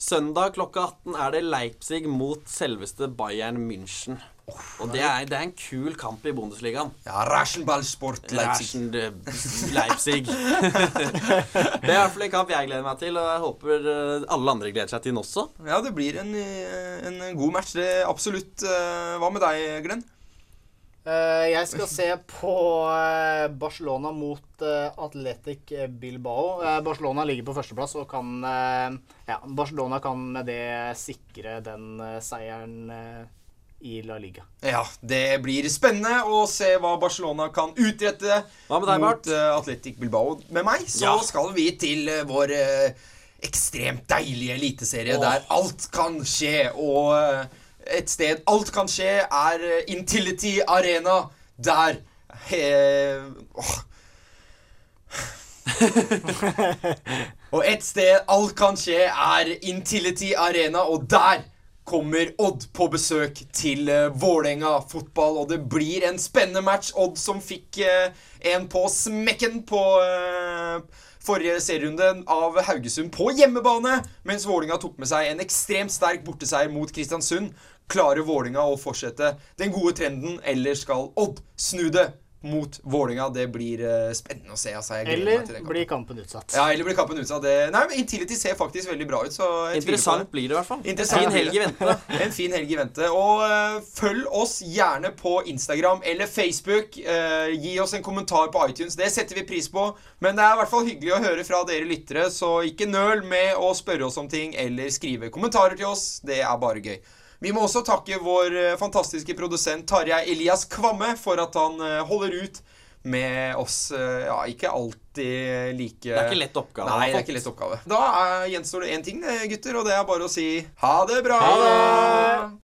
Søndag 0.03 0.55
klokka 0.55 0.87
18 1.05 1.19
er 1.27 1.35
det 1.35 1.43
Leipzig 1.47 2.01
mot 2.11 2.47
selveste 2.49 3.07
Bayern 3.07 3.59
München. 3.67 4.17
Og 4.51 4.89
det 4.91 4.99
er, 4.99 5.23
det 5.23 5.37
er 5.37 5.45
en 5.45 5.53
kul 5.55 5.93
kamp 5.95 6.25
i 6.27 6.33
Bundesligaen. 6.35 6.89
Ja, 7.05 7.23
Raschenballsport 7.29 8.31
Leipzig. 8.35 8.81
Eh, 8.99 9.13
Leipzig. 9.71 10.25
det 11.85 11.87
er 11.87 11.93
i 11.93 11.99
hvert 12.01 12.15
fall 12.15 12.25
en 12.27 12.33
kamp 12.33 12.49
jeg 12.51 12.67
gleder 12.67 12.83
meg 12.83 12.97
til, 12.99 13.15
og 13.15 13.29
jeg 13.29 13.43
håper 13.45 13.85
eh, 13.93 14.25
alle 14.35 14.55
andre 14.57 14.71
gleder 14.73 14.91
seg 14.91 15.05
til 15.05 15.13
den 15.13 15.21
også. 15.21 15.45
Ja, 15.63 15.79
det 15.85 15.93
blir 15.95 16.19
en, 16.19 16.33
eh, 16.35 17.05
en 17.07 17.21
god 17.39 17.53
match. 17.55 17.77
Det 17.77 17.85
er 18.01 18.09
absolutt. 18.09 18.65
Hva 19.21 19.29
med 19.31 19.45
deg, 19.45 19.77
Glenn? 19.85 20.03
Eh, 21.03 21.45
jeg 21.53 21.69
skal 21.71 21.87
se 21.91 22.07
på 22.33 22.55
Barcelona 23.59 24.11
mot 24.15 24.65
Atletic 24.65 25.71
Bilbao. 26.01 26.57
Barcelona 26.83 27.23
ligger 27.27 27.47
på 27.47 27.55
førsteplass 27.61 27.95
og 28.01 28.09
kan 28.11 28.43
Ja, 28.43 29.39
Barcelona 29.47 30.01
kan 30.03 30.27
med 30.35 30.51
det 30.51 30.65
sikre 30.99 31.61
den 31.63 31.95
seieren 32.23 32.91
i 33.83 34.01
La 34.07 34.15
Liga. 34.21 34.45
Ja, 34.63 34.81
det 35.03 35.41
blir 35.43 35.67
spennende 35.71 36.23
å 36.23 36.45
se 36.47 36.69
hva 36.79 36.95
Barcelona 37.01 37.49
kan 37.53 37.73
utrette 37.75 38.43
Hva 38.69 38.79
med 38.79 38.87
deg, 38.87 39.01
Bart? 39.03 39.03
mot 39.03 39.31
uh, 39.33 39.57
Atletic 39.57 39.97
Bilbao. 39.99 40.37
Med 40.55 40.63
meg 40.67 40.85
så 40.87 41.05
Ja. 41.09 41.17
skal 41.23 41.51
vi 41.55 41.67
til 41.79 42.07
eh, 42.09 42.23
vår 42.29 42.53
eh, 42.55 42.93
ekstremt 43.43 44.05
deilige 44.09 44.55
eliteserie 44.55 45.17
oh. 45.17 45.23
der 45.25 45.43
alt 45.51 45.89
kan 45.93 46.21
skje. 46.23 46.71
Og 46.79 47.11
eh, 47.17 47.45
et 47.99 48.09
sted 48.09 48.43
alt 48.47 48.71
kan 48.73 48.87
skje, 48.87 49.17
er 49.27 49.65
Intility 49.91 50.59
Arena. 50.63 51.25
Der 51.59 51.99
eh, 52.55 53.19
åh. 53.59 53.75
Og 57.53 57.61
et 57.69 57.83
sted 57.85 58.23
alt 58.31 58.55
kan 58.57 58.77
skje, 58.79 59.03
er 59.11 59.51
Intility 59.69 60.31
Arena, 60.37 60.87
og 60.89 61.05
der 61.11 61.43
kommer 61.83 62.31
Odd 62.41 62.65
på 62.73 62.87
besøk 62.93 63.41
til 63.55 63.89
uh, 63.91 64.11
Vålerenga 64.15 64.77
fotball. 64.89 65.41
Og 65.43 65.49
det 65.51 65.61
blir 65.69 66.05
en 66.07 66.19
spennende 66.21 66.63
match. 66.65 66.93
Odd 66.95 67.19
som 67.19 67.41
fikk 67.43 67.81
eh, 67.83 68.13
en 68.53 68.67
på 68.71 68.85
smekken 68.91 69.61
på 69.67 69.81
eh, 70.03 71.03
forrige 71.23 71.59
serierunde 71.63 72.09
av 72.31 72.59
Haugesund 72.67 73.13
på 73.15 73.29
hjemmebane, 73.37 73.99
mens 74.27 74.47
Vålerenga 74.47 74.79
tok 74.81 74.97
med 75.01 75.11
seg 75.11 75.29
en 75.29 75.43
ekstremt 75.43 75.93
sterk 75.93 76.25
borteseier 76.27 76.71
mot 76.71 76.91
Kristiansund. 76.91 77.53
Klarer 77.91 78.23
Vålerenga 78.27 78.63
å 78.63 78.79
fortsette 78.79 79.35
den 79.59 79.73
gode 79.75 79.95
trenden, 79.99 80.39
eller 80.43 80.75
skal 80.79 81.11
Odd 81.19 81.43
snu 81.59 81.89
det 81.93 82.09
mot 82.43 82.79
Vålinga, 82.83 83.29
Det 83.29 83.47
blir 83.47 83.81
eh, 83.81 84.11
spennende 84.15 84.51
å 84.53 84.59
se. 84.59 84.73
Altså. 84.75 84.97
Jeg 84.99 85.07
gleder 85.07 85.23
meg 85.23 85.33
Eller 85.33 85.45
til 85.45 85.55
den 85.55 85.61
kampen. 85.61 85.73
blir 85.73 85.85
kampen 85.89 86.19
utsatt? 86.23 86.55
Ja, 86.55 86.65
eller 86.73 86.87
blir 86.87 86.97
kampen 86.97 87.21
utsatt. 87.21 87.43
Det... 87.45 87.53
Nei, 87.71 87.83
men 87.89 88.01
Intility 88.01 88.35
ser 88.35 88.57
faktisk 88.59 88.91
veldig 88.91 89.07
bra 89.07 89.21
ut. 89.23 89.35
Så 89.35 89.47
jeg 89.71 89.83
Interessant 89.83 90.31
blir 90.31 90.49
det 90.49 90.55
i 90.55 90.59
hvert 90.59 90.69
fall. 90.69 90.83
En 90.83 90.99
Fin 91.13 91.37
helg 91.37 91.55
i 91.55 91.63
vente. 91.63 91.97
En 92.23 92.35
fin 92.35 92.55
helg 92.57 92.75
i 92.75 92.79
vente. 92.79 93.09
Og 93.15 93.43
uh, 93.47 93.79
følg 93.95 94.27
oss 94.43 94.57
gjerne 94.65 95.13
på 95.15 95.37
Instagram 95.53 96.03
eller 96.11 96.27
Facebook. 96.27 96.99
Uh, 96.99 97.49
gi 97.55 97.77
oss 97.79 97.95
en 97.95 98.05
kommentar 98.05 98.51
på 98.53 98.67
iTunes. 98.69 98.99
Det 98.99 99.09
setter 99.13 99.39
vi 99.39 99.47
pris 99.47 99.71
på. 99.71 99.89
Men 100.23 100.37
det 100.37 100.45
er 100.45 100.55
i 100.55 100.61
hvert 100.61 100.71
fall 100.71 100.87
hyggelig 100.87 101.15
å 101.15 101.23
høre 101.23 101.47
fra 101.47 101.63
dere 101.67 101.87
lyttere, 101.87 102.29
så 102.31 102.57
ikke 102.67 102.87
nøl 102.91 103.25
med 103.27 103.57
å 103.59 103.73
spørre 103.77 104.07
oss 104.07 104.19
om 104.19 104.29
ting 104.31 104.55
eller 104.59 104.91
skrive 104.93 105.31
kommentarer 105.33 105.79
til 105.79 105.91
oss. 105.91 106.19
Det 106.23 106.43
er 106.43 106.59
bare 106.59 106.83
gøy. 106.83 106.99
Vi 107.43 107.51
må 107.51 107.65
også 107.67 107.81
takke 107.83 108.21
vår 108.23 108.53
eh, 108.55 108.75
fantastiske 108.79 109.35
produsent 109.35 109.83
Tarjei 109.89 110.21
Elias 110.31 110.63
Kvamme 110.71 111.13
for 111.19 111.41
at 111.43 111.57
han 111.59 111.75
eh, 111.83 111.99
holder 112.07 112.37
ut 112.45 112.61
med 113.03 113.57
oss. 113.59 113.91
eh, 113.91 114.25
Ja, 114.29 114.37
ikke 114.47 114.71
alltid 114.71 115.75
like 115.75 116.07
Det 116.07 116.15
er 116.15 116.29
ikke 116.31 116.39
lett 116.39 116.55
oppgave 116.61 116.87
Nei, 116.89 117.09
det 117.11 117.19
er 117.19 117.25
ikke 117.25 117.35
lett 117.35 117.49
oppgave. 117.51 117.79
Da 117.91 117.99
er, 118.23 118.45
gjenstår 118.55 118.85
det 118.87 118.93
én 118.95 119.03
ting, 119.03 119.19
gutter, 119.51 119.75
og 119.81 119.85
det 119.89 119.97
er 119.97 120.05
bare 120.07 120.23
å 120.29 120.31
si 120.31 120.47
ha 120.85 120.93
det 121.11 121.19
bra. 121.27 121.41
Ha 121.43 121.57
det! 121.59 122.59